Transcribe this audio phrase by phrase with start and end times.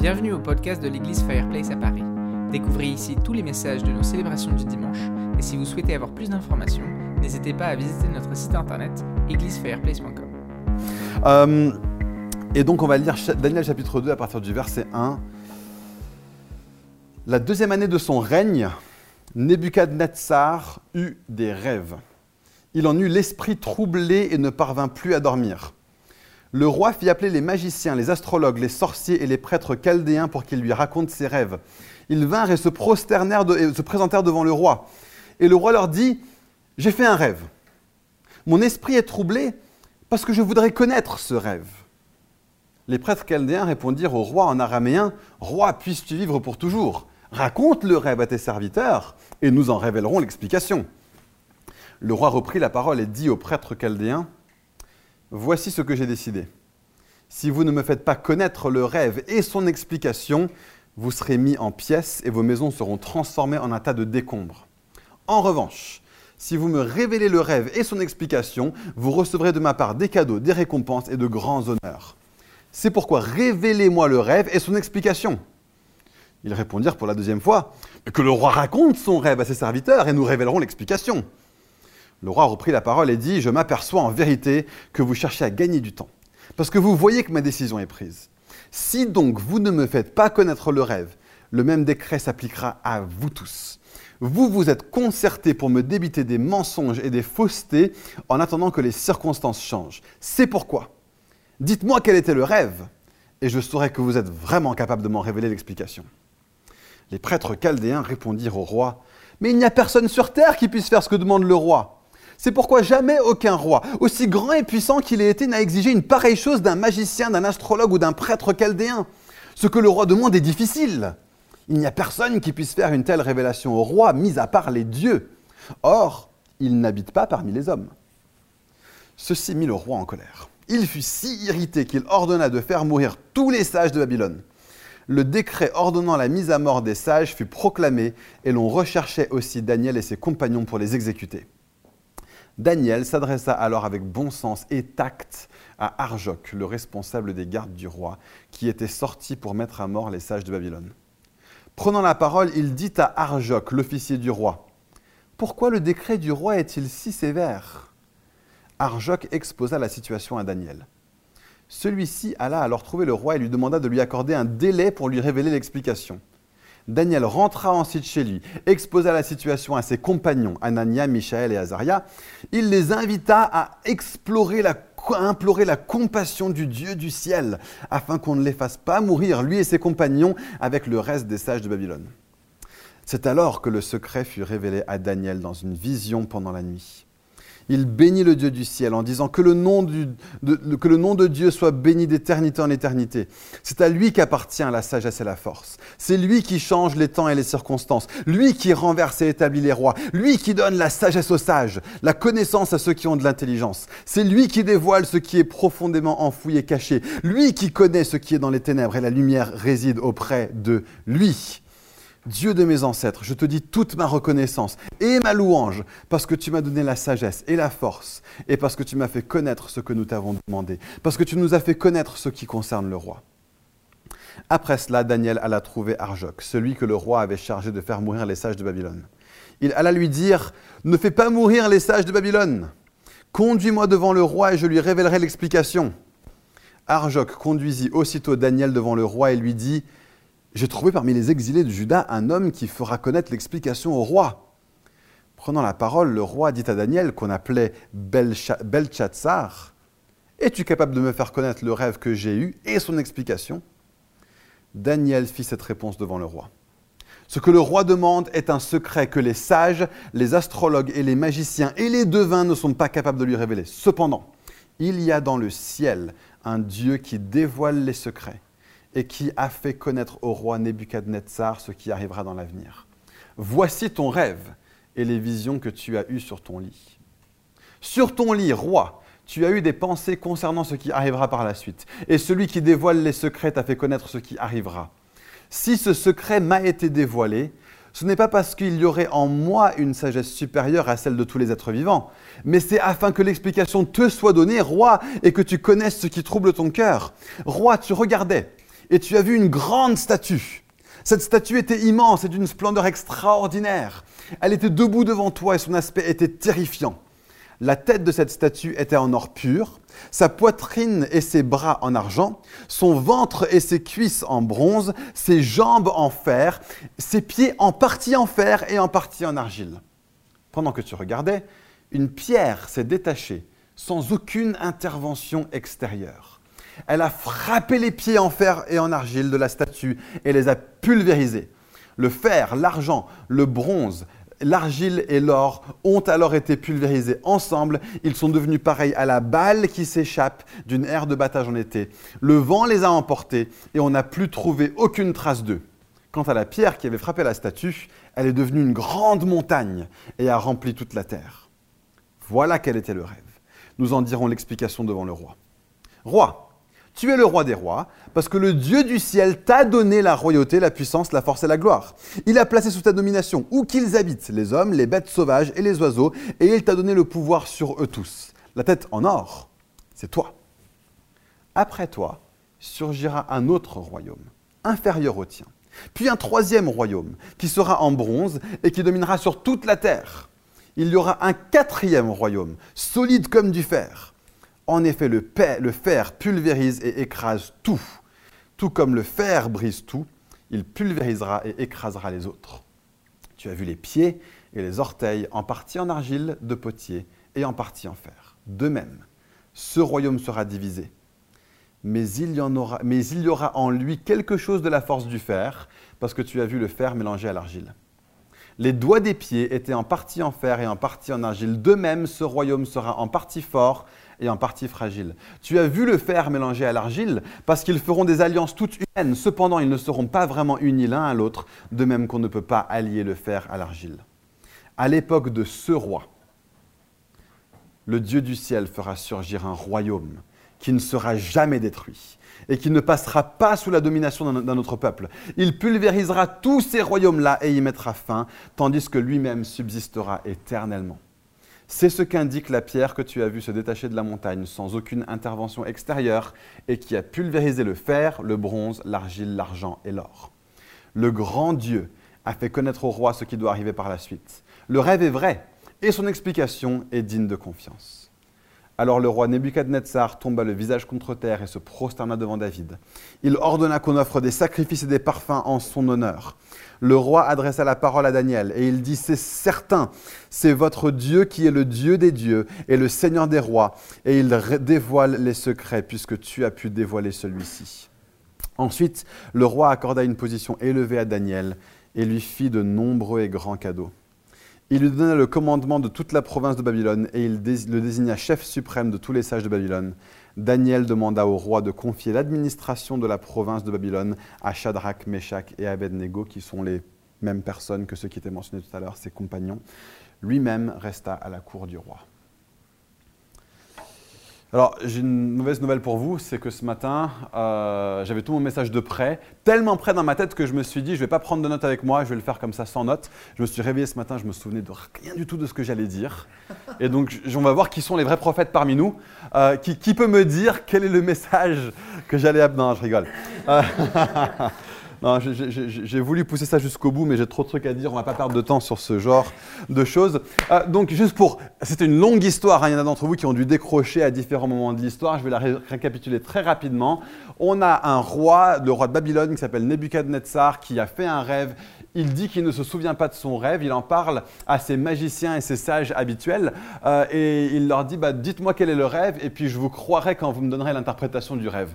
[0.00, 2.02] Bienvenue au podcast de l'église Fireplace à Paris.
[2.50, 4.96] Découvrez ici tous les messages de nos célébrations du dimanche
[5.38, 6.86] et si vous souhaitez avoir plus d'informations,
[7.20, 8.90] n'hésitez pas à visiter notre site internet
[9.28, 10.30] églisefireplace.com.
[11.26, 11.72] Euh,
[12.54, 15.20] et donc on va lire Daniel chapitre 2 à partir du verset 1.
[17.26, 18.70] La deuxième année de son règne,
[19.34, 21.96] Nebuchadnezzar eut des rêves.
[22.72, 25.74] Il en eut l'esprit troublé et ne parvint plus à dormir.
[26.52, 30.44] Le roi fit appeler les magiciens, les astrologues, les sorciers et les prêtres chaldéens pour
[30.44, 31.58] qu'ils lui racontent ses rêves.
[32.08, 34.88] Ils vinrent et se prosternèrent se présentèrent devant le roi.
[35.38, 36.20] Et le roi leur dit
[36.76, 37.42] J'ai fait un rêve.
[38.46, 39.52] Mon esprit est troublé
[40.08, 41.68] parce que je voudrais connaître ce rêve.
[42.88, 47.06] Les prêtres chaldéens répondirent au roi en araméen Roi, puisses-tu vivre pour toujours?
[47.30, 50.84] Raconte le rêve à tes serviteurs et nous en révélerons l'explication.
[52.00, 54.26] Le roi reprit la parole et dit aux prêtres chaldéens
[55.32, 56.48] Voici ce que j'ai décidé.
[57.28, 60.48] Si vous ne me faites pas connaître le rêve et son explication,
[60.96, 64.66] vous serez mis en pièces et vos maisons seront transformées en un tas de décombres.
[65.28, 66.02] En revanche,
[66.36, 70.08] si vous me révélez le rêve et son explication, vous recevrez de ma part des
[70.08, 72.16] cadeaux, des récompenses et de grands honneurs.
[72.72, 75.38] C'est pourquoi révélez-moi le rêve et son explication.
[76.42, 77.72] Ils répondirent pour la deuxième fois
[78.12, 81.24] que le roi raconte son rêve à ses serviteurs et nous révélerons l'explication.
[82.22, 85.50] Le roi reprit la parole et dit, je m'aperçois en vérité que vous cherchez à
[85.50, 86.08] gagner du temps,
[86.56, 88.28] parce que vous voyez que ma décision est prise.
[88.70, 91.16] Si donc vous ne me faites pas connaître le rêve,
[91.50, 93.80] le même décret s'appliquera à vous tous.
[94.20, 97.92] Vous vous êtes concertés pour me débiter des mensonges et des faussetés
[98.28, 100.02] en attendant que les circonstances changent.
[100.20, 100.90] C'est pourquoi.
[101.58, 102.86] Dites-moi quel était le rêve,
[103.40, 106.04] et je saurai que vous êtes vraiment capable de m'en révéler l'explication.
[107.10, 109.02] Les prêtres chaldéens répondirent au roi,
[109.40, 111.99] Mais il n'y a personne sur terre qui puisse faire ce que demande le roi.
[112.42, 116.02] C'est pourquoi jamais aucun roi, aussi grand et puissant qu'il ait été, n'a exigé une
[116.02, 119.06] pareille chose d'un magicien, d'un astrologue ou d'un prêtre chaldéen.
[119.54, 121.16] Ce que le roi demande est difficile.
[121.68, 124.70] Il n'y a personne qui puisse faire une telle révélation au roi, mis à part
[124.70, 125.28] les dieux.
[125.82, 126.30] Or,
[126.60, 127.88] il n'habite pas parmi les hommes.
[129.18, 130.48] Ceci mit le roi en colère.
[130.70, 134.40] Il fut si irrité qu'il ordonna de faire mourir tous les sages de Babylone.
[135.08, 138.14] Le décret ordonnant la mise à mort des sages fut proclamé
[138.46, 141.46] et l'on recherchait aussi Daniel et ses compagnons pour les exécuter.
[142.60, 145.48] Daniel s'adressa alors avec bon sens et tact
[145.78, 148.18] à Arjoc, le responsable des gardes du roi,
[148.50, 150.92] qui était sorti pour mettre à mort les sages de Babylone.
[151.74, 154.66] Prenant la parole, il dit à Arjoc, l'officier du roi,
[155.38, 157.94] Pourquoi le décret du roi est-il si sévère?
[158.78, 160.86] Arjoc exposa la situation à Daniel.
[161.66, 165.08] Celui-ci alla alors trouver le roi et lui demanda de lui accorder un délai pour
[165.08, 166.20] lui révéler l'explication.
[166.90, 172.04] Daniel rentra ensuite chez lui, exposa la situation à ses compagnons, Anania, Michaël et Azaria.
[172.52, 174.76] Il les invita à explorer à
[175.18, 177.58] implorer la compassion du Dieu du ciel,
[177.90, 181.38] afin qu'on ne les fasse pas mourir, lui et ses compagnons, avec le reste des
[181.38, 182.06] sages de Babylone.
[183.06, 187.06] C'est alors que le secret fut révélé à Daniel dans une vision pendant la nuit.
[187.72, 192.08] Il bénit le Dieu du ciel en disant que le nom, de Dieu soit béni
[192.08, 193.28] d'éternité en éternité.
[193.62, 195.76] C'est à lui qu'appartient la sagesse et la force.
[195.96, 198.08] C'est lui qui change les temps et les circonstances.
[198.26, 199.94] Lui qui renverse et établit les rois.
[200.12, 203.86] Lui qui donne la sagesse aux sages, la connaissance à ceux qui ont de l'intelligence.
[204.04, 207.02] C'est lui qui dévoile ce qui est profondément enfoui et caché.
[207.22, 210.82] Lui qui connaît ce qui est dans les ténèbres et la lumière réside auprès de
[211.06, 211.62] lui.
[212.26, 216.34] Dieu de mes ancêtres, je te dis toute ma reconnaissance et ma louange parce que
[216.34, 219.70] tu m'as donné la sagesse et la force et parce que tu m'as fait connaître
[219.70, 222.90] ce que nous t'avons demandé, parce que tu nous as fait connaître ce qui concerne
[222.90, 223.22] le roi.
[224.50, 228.26] Après cela, Daniel alla trouver Arjoc, celui que le roi avait chargé de faire mourir
[228.26, 229.06] les sages de Babylone.
[229.62, 230.52] Il alla lui dire,
[230.84, 232.70] ne fais pas mourir les sages de Babylone.
[233.32, 235.94] Conduis-moi devant le roi et je lui révélerai l'explication.
[236.86, 239.84] Arjoc conduisit aussitôt Daniel devant le roi et lui dit,
[240.54, 244.56] j'ai trouvé parmi les exilés de Juda un homme qui fera connaître l'explication au roi.
[245.36, 249.74] Prenant la parole, le roi dit à Daniel, qu'on appelait Belcha- Belchatsar,
[250.40, 253.60] Es-tu capable de me faire connaître le rêve que j'ai eu et son explication?
[254.74, 256.48] Daniel fit cette réponse devant le roi.
[257.28, 261.14] Ce que le roi demande est un secret que les sages, les astrologues et les
[261.14, 263.64] magiciens et les devins ne sont pas capables de lui révéler.
[263.66, 264.32] Cependant,
[264.78, 268.40] il y a dans le ciel un Dieu qui dévoile les secrets
[268.94, 272.86] et qui a fait connaître au roi Nebuchadnezzar ce qui arrivera dans l'avenir.
[273.36, 274.54] Voici ton rêve
[274.96, 276.98] et les visions que tu as eues sur ton lit.
[277.80, 281.54] Sur ton lit, roi, tu as eu des pensées concernant ce qui arrivera par la
[281.54, 284.90] suite, et celui qui dévoile les secrets t'a fait connaître ce qui arrivera.
[285.48, 287.52] Si ce secret m'a été dévoilé,
[287.92, 291.24] ce n'est pas parce qu'il y aurait en moi une sagesse supérieure à celle de
[291.24, 292.10] tous les êtres vivants,
[292.44, 296.22] mais c'est afin que l'explication te soit donnée, roi, et que tu connaisses ce qui
[296.22, 297.14] trouble ton cœur.
[297.46, 298.50] Roi, tu regardais,
[298.90, 300.64] et tu as vu une grande statue.
[301.04, 304.04] Cette statue était immense et d'une splendeur extraordinaire.
[304.40, 306.98] Elle était debout devant toi et son aspect était terrifiant.
[307.62, 311.94] La tête de cette statue était en or pur, sa poitrine et ses bras en
[311.94, 316.60] argent, son ventre et ses cuisses en bronze, ses jambes en fer,
[316.96, 319.82] ses pieds en partie en fer et en partie en argile.
[320.52, 321.44] Pendant que tu regardais,
[321.90, 323.46] une pierre s'est détachée
[323.76, 326.29] sans aucune intervention extérieure.
[326.86, 330.48] Elle a frappé les pieds en fer et en argile de la statue et les
[330.48, 331.50] a pulvérisés.
[331.96, 334.06] Le fer, l'argent, le bronze,
[334.40, 337.80] l'argile et l'or ont alors été pulvérisés ensemble.
[338.04, 341.90] Ils sont devenus pareils à la balle qui s'échappe d'une aire de battage en été.
[342.20, 345.62] Le vent les a emportés et on n'a plus trouvé aucune trace d'eux.
[346.12, 349.86] Quant à la pierre qui avait frappé la statue, elle est devenue une grande montagne
[350.18, 351.48] et a rempli toute la terre.
[352.28, 353.18] Voilà quel était le rêve.
[353.78, 355.36] Nous en dirons l'explication devant le roi.
[356.04, 356.49] Roi,
[356.94, 360.14] tu es le roi des rois, parce que le Dieu du ciel t'a donné la
[360.14, 361.94] royauté, la puissance, la force et la gloire.
[362.26, 365.62] Il a placé sous ta domination où qu'ils habitent, les hommes, les bêtes sauvages et
[365.62, 368.32] les oiseaux, et il t'a donné le pouvoir sur eux tous.
[368.56, 369.48] La tête en or,
[369.94, 370.34] c'est toi.
[371.54, 372.20] Après toi
[372.58, 374.24] surgira un autre royaume,
[374.64, 375.46] inférieur au tien,
[375.94, 380.28] puis un troisième royaume, qui sera en bronze et qui dominera sur toute la terre.
[380.76, 384.09] Il y aura un quatrième royaume, solide comme du fer
[384.70, 387.80] en effet, le, fer pulvérise et écrase tout.
[388.56, 390.06] Tout comme le fer brise tout,
[390.50, 392.62] il pulvérisera et écrasera les autres.
[393.36, 394.20] Tu as vu les pieds
[394.54, 398.36] et les orteils en partie en argile de potier et en partie en fer.
[398.46, 399.04] De même,
[399.54, 400.92] ce royaume sera divisé.
[401.82, 402.40] Mais il, y
[402.84, 405.68] mais il y aura en lui quelque chose de la force du fer,
[405.98, 407.74] parce que tu as vu le fer mélangé à l'argile.
[408.58, 411.62] Les doigts des pieds étaient en partie en fer et en partie en argile.
[411.62, 413.86] De même, ce royaume sera en partie fort
[414.20, 415.14] et en partie fragile.
[415.42, 419.14] Tu as vu le fer mélangé à l'argile parce qu'ils feront des alliances toutes humaines.
[419.14, 422.42] Cependant, ils ne seront pas vraiment unis l'un à l'autre, de même qu'on ne peut
[422.42, 423.98] pas allier le fer à l'argile.
[424.76, 426.04] À l'époque de ce roi,
[427.86, 430.20] le Dieu du ciel fera surgir un royaume
[430.58, 432.18] qui ne sera jamais détruit
[432.48, 435.08] et qui ne passera pas sous la domination d'un autre peuple.
[435.36, 438.26] Il pulvérisera tous ces royaumes-là et y mettra fin,
[438.56, 440.98] tandis que lui-même subsistera éternellement.
[441.72, 444.74] C'est ce qu'indique la pierre que tu as vue se détacher de la montagne sans
[444.74, 446.34] aucune intervention extérieure
[446.66, 450.32] et qui a pulvérisé le fer, le bronze, l'argile, l'argent et l'or.
[450.94, 451.88] Le grand Dieu
[452.24, 454.42] a fait connaître au roi ce qui doit arriver par la suite.
[454.66, 455.46] Le rêve est vrai
[455.80, 458.09] et son explication est digne de confiance.
[458.80, 462.78] Alors le roi Nebuchadnezzar tomba le visage contre terre et se prosterna devant David.
[463.22, 466.38] Il ordonna qu'on offre des sacrifices et des parfums en son honneur
[466.80, 469.90] le roi adressa la parole à Daniel et il dit, c'est certain,
[470.30, 473.74] c'est votre Dieu qui est le Dieu des dieux et le Seigneur des rois,
[474.06, 477.90] et il dévoile les secrets puisque tu as pu dévoiler celui-ci.
[478.56, 479.04] Ensuite,
[479.34, 481.58] le roi accorda une position élevée à Daniel
[481.94, 483.90] et lui fit de nombreux et grands cadeaux.
[484.72, 488.14] Il lui donna le commandement de toute la province de Babylone et il le désigna
[488.16, 489.96] chef suprême de tous les sages de Babylone.
[490.36, 495.46] Daniel demanda au roi de confier l'administration de la province de Babylone à Shadrach, Meshach
[495.58, 496.82] et Abednego, qui sont les
[497.20, 499.60] mêmes personnes que ceux qui étaient mentionnés tout à l'heure, ses compagnons.
[500.22, 501.98] Lui-même resta à la cour du roi.
[504.52, 508.40] Alors, j'ai une mauvaise nouvelle pour vous, c'est que ce matin, euh, j'avais tout mon
[508.40, 511.04] message de prêt, tellement près dans ma tête que je me suis dit, je ne
[511.04, 513.12] vais pas prendre de notes avec moi, je vais le faire comme ça sans notes.
[513.36, 515.54] Je me suis réveillé ce matin, je me souvenais de rien du tout de ce
[515.54, 516.26] que j'allais dire.
[516.80, 518.96] Et donc, on va voir qui sont les vrais prophètes parmi nous.
[519.36, 521.70] Euh, qui, peut me dire quel est le message
[522.08, 522.48] que j'allais...
[522.48, 523.06] Non, je rigole.
[523.48, 523.62] Euh,
[525.02, 527.92] j'ai voulu pousser ça jusqu'au bout, mais j'ai trop de trucs à dire.
[527.92, 529.32] On va pas perdre de temps sur ce genre
[529.68, 530.20] de choses.
[530.50, 531.38] Euh, donc, juste pour.
[531.62, 532.62] C'était une longue histoire.
[532.64, 532.68] Hein.
[532.70, 535.18] Il y en a d'entre vous qui ont dû décrocher à différents moments de l'histoire.
[535.18, 537.00] Je vais la récapituler très rapidement.
[537.38, 541.22] On a un roi, le roi de Babylone, qui s'appelle Nebuchadnezzar, qui a fait un
[541.22, 541.54] rêve.
[541.94, 544.76] Il dit qu'il ne se souvient pas de son rêve, il en parle à ses
[544.76, 546.52] magiciens et ses sages habituels,
[546.86, 549.70] euh, et il leur dit bah, Dites-moi quel est le rêve, et puis je vous
[549.70, 551.74] croirai quand vous me donnerez l'interprétation du rêve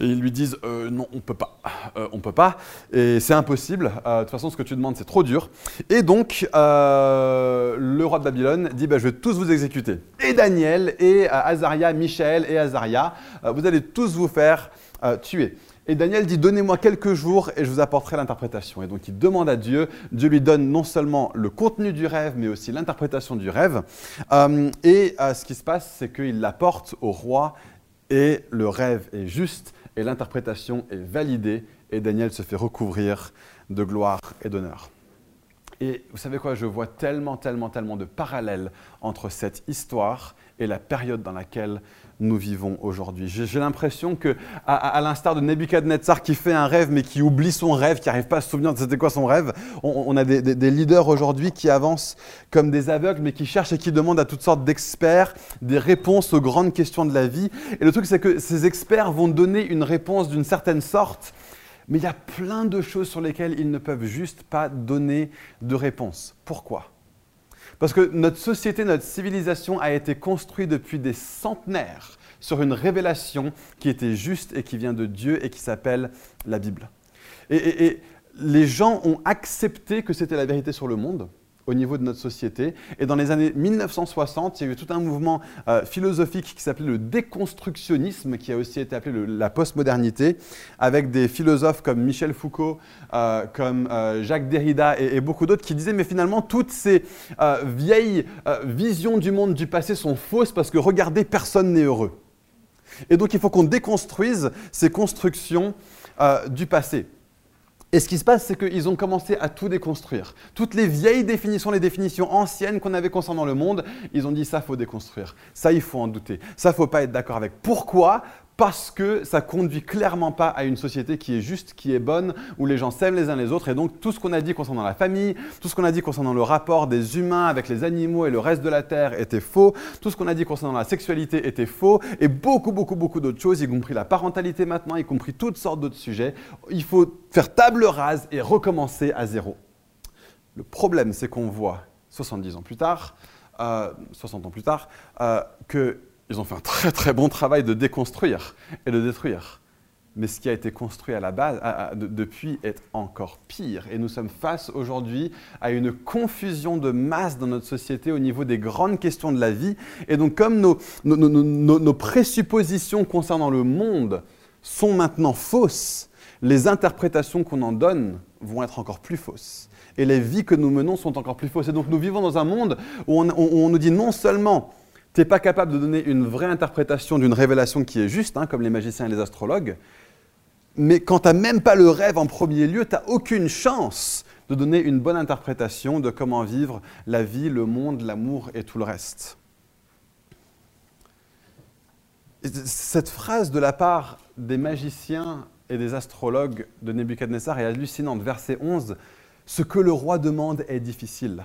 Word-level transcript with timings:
et 0.00 0.06
ils 0.06 0.20
lui 0.20 0.30
disent 0.30 0.56
euh, 0.64 0.90
non, 0.90 1.08
on 1.12 1.20
peut 1.20 1.34
pas, 1.34 1.58
euh, 1.96 2.08
on 2.12 2.18
peut 2.18 2.32
pas, 2.32 2.56
et 2.92 3.20
c'est 3.20 3.34
impossible. 3.34 3.92
Euh, 4.06 4.18
de 4.18 4.24
toute 4.24 4.30
façon, 4.30 4.50
ce 4.50 4.56
que 4.56 4.62
tu 4.62 4.76
demandes, 4.76 4.96
c'est 4.96 5.04
trop 5.04 5.22
dur. 5.22 5.50
Et 5.90 6.02
donc, 6.02 6.48
le 6.52 8.02
roi 8.04 8.18
de 8.18 8.24
Babylone 8.24 8.70
dit 8.74 8.86
bah, 8.86 8.98
je 8.98 9.04
vais 9.04 9.12
tous 9.12 9.36
vous 9.36 9.50
exécuter. 9.50 9.98
Et 10.20 10.32
Daniel, 10.32 10.94
et 10.98 11.28
Azaria, 11.28 11.92
Michel 11.92 12.46
et 12.48 12.58
Azaria, 12.58 13.14
vous 13.42 13.66
allez 13.66 13.82
tous 13.82 14.14
vous 14.14 14.28
faire 14.28 14.70
tuer. 15.22 15.56
Et 15.90 15.94
Daniel 15.94 16.26
dit 16.26 16.36
Donnez-moi 16.36 16.76
quelques 16.76 17.14
jours 17.14 17.50
et 17.56 17.64
je 17.64 17.70
vous 17.70 17.80
apporterai 17.80 18.16
l'interprétation. 18.16 18.82
Et 18.82 18.86
donc 18.86 19.08
il 19.08 19.18
demande 19.18 19.48
à 19.48 19.56
Dieu. 19.56 19.88
Dieu 20.12 20.28
lui 20.28 20.40
donne 20.40 20.68
non 20.68 20.84
seulement 20.84 21.32
le 21.34 21.48
contenu 21.48 21.92
du 21.92 22.06
rêve, 22.06 22.34
mais 22.36 22.48
aussi 22.48 22.72
l'interprétation 22.72 23.36
du 23.36 23.48
rêve. 23.48 23.82
et 24.84 25.16
ce 25.18 25.44
qui 25.44 25.54
se 25.54 25.64
passe, 25.64 25.96
c'est 25.98 26.12
qu'il 26.12 26.40
l'apporte 26.40 26.94
au 27.00 27.10
roi 27.10 27.54
et 28.10 28.40
le 28.50 28.68
rêve 28.68 29.08
est 29.12 29.26
juste 29.26 29.74
et 29.98 30.04
l'interprétation 30.04 30.86
est 30.90 30.96
validée 30.96 31.64
et 31.90 32.00
Daniel 32.00 32.30
se 32.30 32.42
fait 32.42 32.54
recouvrir 32.54 33.32
de 33.68 33.82
gloire 33.82 34.20
et 34.42 34.48
d'honneur. 34.48 34.90
Et 35.80 36.04
vous 36.12 36.16
savez 36.16 36.38
quoi, 36.38 36.54
je 36.54 36.66
vois 36.66 36.86
tellement, 36.86 37.36
tellement, 37.36 37.68
tellement 37.68 37.96
de 37.96 38.04
parallèles 38.04 38.70
entre 39.00 39.28
cette 39.28 39.64
histoire 39.66 40.36
et 40.60 40.68
la 40.68 40.78
période 40.78 41.24
dans 41.24 41.32
laquelle 41.32 41.82
nous 42.20 42.36
vivons 42.36 42.78
aujourd'hui. 42.82 43.28
J'ai 43.28 43.60
l'impression 43.60 44.16
que, 44.16 44.36
à, 44.66 45.00
l'instar 45.00 45.34
de 45.34 45.40
Nebuchadnezzar 45.40 46.22
qui 46.22 46.34
fait 46.34 46.52
un 46.52 46.66
rêve 46.66 46.90
mais 46.90 47.02
qui 47.02 47.22
oublie 47.22 47.52
son 47.52 47.72
rêve, 47.72 48.00
qui 48.00 48.08
n'arrive 48.08 48.26
pas 48.26 48.38
à 48.38 48.40
se 48.40 48.50
souvenir 48.50 48.74
de 48.74 48.78
c'était 48.78 48.96
quoi 48.96 49.10
son 49.10 49.26
rêve, 49.26 49.52
on, 49.82 50.16
a 50.16 50.24
des, 50.24 50.42
des 50.42 50.70
leaders 50.70 51.08
aujourd'hui 51.08 51.52
qui 51.52 51.70
avancent 51.70 52.16
comme 52.50 52.70
des 52.70 52.90
aveugles 52.90 53.20
mais 53.22 53.32
qui 53.32 53.46
cherchent 53.46 53.72
et 53.72 53.78
qui 53.78 53.92
demandent 53.92 54.20
à 54.20 54.24
toutes 54.24 54.42
sortes 54.42 54.64
d'experts 54.64 55.34
des 55.62 55.78
réponses 55.78 56.32
aux 56.32 56.40
grandes 56.40 56.72
questions 56.72 57.04
de 57.04 57.14
la 57.14 57.26
vie. 57.26 57.50
Et 57.80 57.84
le 57.84 57.92
truc, 57.92 58.06
c'est 58.06 58.18
que 58.18 58.38
ces 58.38 58.66
experts 58.66 59.12
vont 59.12 59.28
donner 59.28 59.64
une 59.64 59.82
réponse 59.82 60.28
d'une 60.28 60.44
certaine 60.44 60.80
sorte, 60.80 61.34
mais 61.88 61.98
il 61.98 62.04
y 62.04 62.06
a 62.06 62.14
plein 62.14 62.64
de 62.64 62.80
choses 62.80 63.08
sur 63.08 63.20
lesquelles 63.20 63.58
ils 63.58 63.70
ne 63.70 63.78
peuvent 63.78 64.04
juste 64.04 64.42
pas 64.42 64.68
donner 64.68 65.30
de 65.62 65.74
réponse. 65.74 66.36
Pourquoi? 66.44 66.90
Parce 67.78 67.92
que 67.92 68.10
notre 68.12 68.38
société, 68.38 68.84
notre 68.84 69.04
civilisation 69.04 69.78
a 69.80 69.92
été 69.92 70.14
construite 70.14 70.68
depuis 70.68 70.98
des 70.98 71.12
centenaires 71.12 72.18
sur 72.40 72.62
une 72.62 72.72
révélation 72.72 73.52
qui 73.78 73.88
était 73.88 74.14
juste 74.14 74.56
et 74.56 74.62
qui 74.62 74.76
vient 74.76 74.92
de 74.92 75.06
Dieu 75.06 75.44
et 75.44 75.50
qui 75.50 75.60
s'appelle 75.60 76.10
la 76.46 76.58
Bible. 76.58 76.88
Et, 77.50 78.00
les 78.40 78.68
gens 78.68 79.00
ont 79.02 79.20
accepté 79.24 80.04
que 80.04 80.12
c'était 80.12 80.36
la 80.36 80.46
vérité 80.46 80.70
sur 80.70 80.86
le 80.86 80.94
monde 80.94 81.28
au 81.68 81.74
niveau 81.74 81.98
de 81.98 82.02
notre 82.02 82.18
société. 82.18 82.74
Et 82.98 83.04
dans 83.04 83.14
les 83.14 83.30
années 83.30 83.52
1960, 83.54 84.60
il 84.60 84.66
y 84.66 84.70
a 84.70 84.72
eu 84.72 84.76
tout 84.76 84.92
un 84.92 85.00
mouvement 85.00 85.40
euh, 85.68 85.84
philosophique 85.84 86.54
qui 86.56 86.62
s'appelait 86.62 86.86
le 86.86 86.98
déconstructionnisme, 86.98 88.38
qui 88.38 88.52
a 88.52 88.56
aussi 88.56 88.80
été 88.80 88.96
appelé 88.96 89.26
la 89.26 89.50
postmodernité, 89.50 90.38
avec 90.78 91.10
des 91.10 91.28
philosophes 91.28 91.82
comme 91.82 92.00
Michel 92.00 92.32
Foucault, 92.32 92.78
euh, 93.12 93.44
comme 93.52 93.86
euh, 93.90 94.22
Jacques 94.22 94.48
Derrida 94.48 94.98
et, 94.98 95.16
et 95.16 95.20
beaucoup 95.20 95.44
d'autres 95.44 95.64
qui 95.64 95.74
disaient 95.74 95.92
mais 95.92 96.04
finalement 96.04 96.40
toutes 96.40 96.70
ces 96.70 97.04
vieilles 97.76 98.24
visions 98.64 99.18
du 99.18 99.30
monde 99.30 99.52
du 99.52 99.66
passé 99.66 99.94
sont 99.94 100.16
fausses 100.16 100.52
parce 100.52 100.70
que 100.70 100.78
regardez, 100.78 101.24
personne 101.24 101.74
n'est 101.74 101.82
heureux. 101.82 102.18
Et 103.10 103.18
donc 103.18 103.34
il 103.34 103.40
faut 103.40 103.50
qu'on 103.50 103.64
déconstruise 103.64 104.50
ces 104.72 104.88
constructions 104.88 105.74
du 106.48 106.66
passé. 106.66 107.06
Et 107.90 108.00
ce 108.00 108.08
qui 108.08 108.18
se 108.18 108.24
passe, 108.24 108.44
c'est 108.44 108.58
qu'ils 108.58 108.88
ont 108.88 108.96
commencé 108.96 109.36
à 109.40 109.48
tout 109.48 109.70
déconstruire. 109.70 110.34
Toutes 110.54 110.74
les 110.74 110.86
vieilles 110.86 111.24
définitions, 111.24 111.70
les 111.70 111.80
définitions 111.80 112.30
anciennes 112.30 112.80
qu'on 112.80 112.92
avait 112.92 113.08
concernant 113.08 113.46
le 113.46 113.54
monde, 113.54 113.82
ils 114.12 114.26
ont 114.26 114.32
dit 114.32 114.44
ça, 114.44 114.60
faut 114.60 114.76
déconstruire. 114.76 115.34
Ça, 115.54 115.72
il 115.72 115.80
faut 115.80 115.98
en 115.98 116.08
douter. 116.08 116.38
Ça, 116.56 116.74
faut 116.74 116.86
pas 116.86 117.02
être 117.02 117.12
d'accord 117.12 117.36
avec. 117.36 117.62
Pourquoi? 117.62 118.22
Parce 118.58 118.90
que 118.90 119.22
ça 119.22 119.40
conduit 119.40 119.82
clairement 119.82 120.32
pas 120.32 120.48
à 120.48 120.64
une 120.64 120.76
société 120.76 121.16
qui 121.16 121.36
est 121.38 121.40
juste, 121.40 121.74
qui 121.74 121.94
est 121.94 122.00
bonne, 122.00 122.34
où 122.58 122.66
les 122.66 122.76
gens 122.76 122.90
s'aiment 122.90 123.14
les 123.14 123.30
uns 123.30 123.36
les 123.36 123.52
autres. 123.52 123.68
Et 123.68 123.74
donc 123.76 124.00
tout 124.00 124.10
ce 124.10 124.18
qu'on 124.18 124.32
a 124.32 124.40
dit 124.40 124.52
concernant 124.52 124.82
la 124.82 124.94
famille, 124.94 125.36
tout 125.60 125.68
ce 125.68 125.76
qu'on 125.76 125.84
a 125.84 125.92
dit 125.92 126.02
concernant 126.02 126.34
le 126.34 126.42
rapport 126.42 126.88
des 126.88 127.18
humains 127.18 127.46
avec 127.46 127.68
les 127.68 127.84
animaux 127.84 128.26
et 128.26 128.30
le 128.30 128.40
reste 128.40 128.60
de 128.62 128.68
la 128.68 128.82
Terre 128.82 129.18
était 129.18 129.40
faux. 129.40 129.74
Tout 130.00 130.10
ce 130.10 130.16
qu'on 130.16 130.26
a 130.26 130.34
dit 130.34 130.44
concernant 130.44 130.76
la 130.76 130.82
sexualité 130.82 131.46
était 131.46 131.66
faux. 131.66 132.00
Et 132.18 132.26
beaucoup, 132.26 132.72
beaucoup, 132.72 132.96
beaucoup 132.96 133.20
d'autres 133.20 133.40
choses, 133.40 133.62
y 133.62 133.68
compris 133.68 133.94
la 133.94 134.04
parentalité 134.04 134.66
maintenant, 134.66 134.96
y 134.96 135.04
compris 135.04 135.34
toutes 135.34 135.56
sortes 135.56 135.78
d'autres 135.78 135.94
sujets. 135.94 136.34
Il 136.68 136.82
faut 136.82 137.06
faire 137.30 137.54
table 137.54 137.84
rase 137.84 138.26
et 138.32 138.40
recommencer 138.40 139.12
à 139.12 139.24
zéro. 139.26 139.56
Le 140.56 140.64
problème, 140.64 141.12
c'est 141.12 141.28
qu'on 141.28 141.46
voit 141.46 141.82
70 142.10 142.56
ans 142.56 142.62
plus 142.62 142.76
tard, 142.76 143.14
60 143.56 144.44
euh, 144.44 144.48
ans 144.48 144.50
plus 144.50 144.64
tard, 144.64 144.88
euh, 145.20 145.42
que 145.68 146.00
ils 146.30 146.40
ont 146.40 146.44
fait 146.44 146.54
un 146.54 146.60
très 146.60 146.92
très 146.92 147.12
bon 147.12 147.28
travail 147.28 147.64
de 147.64 147.74
déconstruire 147.74 148.54
et 148.86 148.90
de 148.90 149.00
détruire. 149.00 149.60
Mais 150.16 150.26
ce 150.26 150.40
qui 150.40 150.48
a 150.48 150.52
été 150.52 150.72
construit 150.72 151.14
à 151.14 151.20
la 151.20 151.30
base, 151.30 151.60
depuis, 151.94 152.58
est 152.64 152.82
encore 152.92 153.38
pire. 153.46 153.86
Et 153.92 153.98
nous 153.98 154.08
sommes 154.08 154.28
face 154.28 154.68
aujourd'hui 154.70 155.30
à 155.60 155.70
une 155.70 155.92
confusion 155.92 156.76
de 156.76 156.90
masse 156.90 157.38
dans 157.38 157.46
notre 157.46 157.66
société 157.66 158.10
au 158.10 158.18
niveau 158.18 158.44
des 158.44 158.58
grandes 158.58 158.98
questions 158.98 159.30
de 159.30 159.38
la 159.38 159.52
vie. 159.52 159.76
Et 160.08 160.16
donc, 160.16 160.34
comme 160.34 160.60
nos, 160.60 160.78
nos 161.04 161.94
présuppositions 161.94 163.04
concernant 163.04 163.48
le 163.48 163.62
monde 163.62 164.24
sont 164.60 164.92
maintenant 164.92 165.34
fausses, 165.34 166.10
les 166.42 166.66
interprétations 166.66 167.44
qu'on 167.44 167.62
en 167.62 167.72
donne 167.72 168.18
vont 168.40 168.64
être 168.64 168.80
encore 168.80 168.98
plus 168.98 169.16
fausses. 169.16 169.68
Et 169.96 170.04
les 170.04 170.18
vies 170.18 170.44
que 170.44 170.56
nous 170.56 170.70
menons 170.70 170.96
sont 170.96 171.16
encore 171.16 171.36
plus 171.36 171.48
fausses. 171.48 171.68
Et 171.68 171.72
donc, 171.72 171.86
nous 171.88 171.98
vivons 171.98 172.22
dans 172.22 172.38
un 172.38 172.44
monde 172.44 172.76
où 173.06 173.22
on 173.22 173.68
nous 173.68 173.78
dit 173.78 173.92
non 173.92 174.10
seulement 174.10 174.72
tu 175.18 175.22
n'es 175.22 175.24
pas 175.24 175.40
capable 175.40 175.72
de 175.72 175.78
donner 175.78 176.04
une 176.04 176.24
vraie 176.24 176.46
interprétation 176.46 177.18
d'une 177.18 177.32
révélation 177.32 177.82
qui 177.82 177.98
est 177.98 178.08
juste, 178.08 178.36
hein, 178.36 178.46
comme 178.46 178.62
les 178.62 178.70
magiciens 178.70 179.06
et 179.06 179.08
les 179.08 179.18
astrologues, 179.18 179.76
mais 180.76 181.00
quand 181.00 181.18
tu 181.18 181.26
n'as 181.26 181.32
même 181.32 181.60
pas 181.60 181.74
le 181.74 181.90
rêve 181.90 182.18
en 182.18 182.26
premier 182.26 182.68
lieu, 182.68 182.84
tu 182.84 182.94
n'as 182.94 183.02
aucune 183.08 183.48
chance 183.48 184.24
de 184.48 184.54
donner 184.54 184.78
une 184.78 185.00
bonne 185.00 185.16
interprétation 185.16 185.98
de 185.98 186.10
comment 186.10 186.44
vivre 186.44 186.80
la 187.08 187.24
vie, 187.24 187.50
le 187.50 187.66
monde, 187.66 188.02
l'amour 188.02 188.52
et 188.54 188.62
tout 188.62 188.78
le 188.78 188.84
reste. 188.84 189.38
Cette 192.44 193.08
phrase 193.08 193.50
de 193.50 193.58
la 193.58 193.72
part 193.72 194.18
des 194.36 194.56
magiciens 194.56 195.48
et 195.68 195.78
des 195.78 195.94
astrologues 195.94 196.68
de 196.82 196.92
Nebuchadnezzar 196.92 197.58
est 197.58 197.64
hallucinante. 197.64 198.22
Verset 198.22 198.56
11, 198.60 198.96
Ce 199.46 199.62
que 199.62 199.80
le 199.80 199.90
roi 199.90 200.18
demande 200.18 200.64
est 200.68 200.78
difficile. 200.78 201.44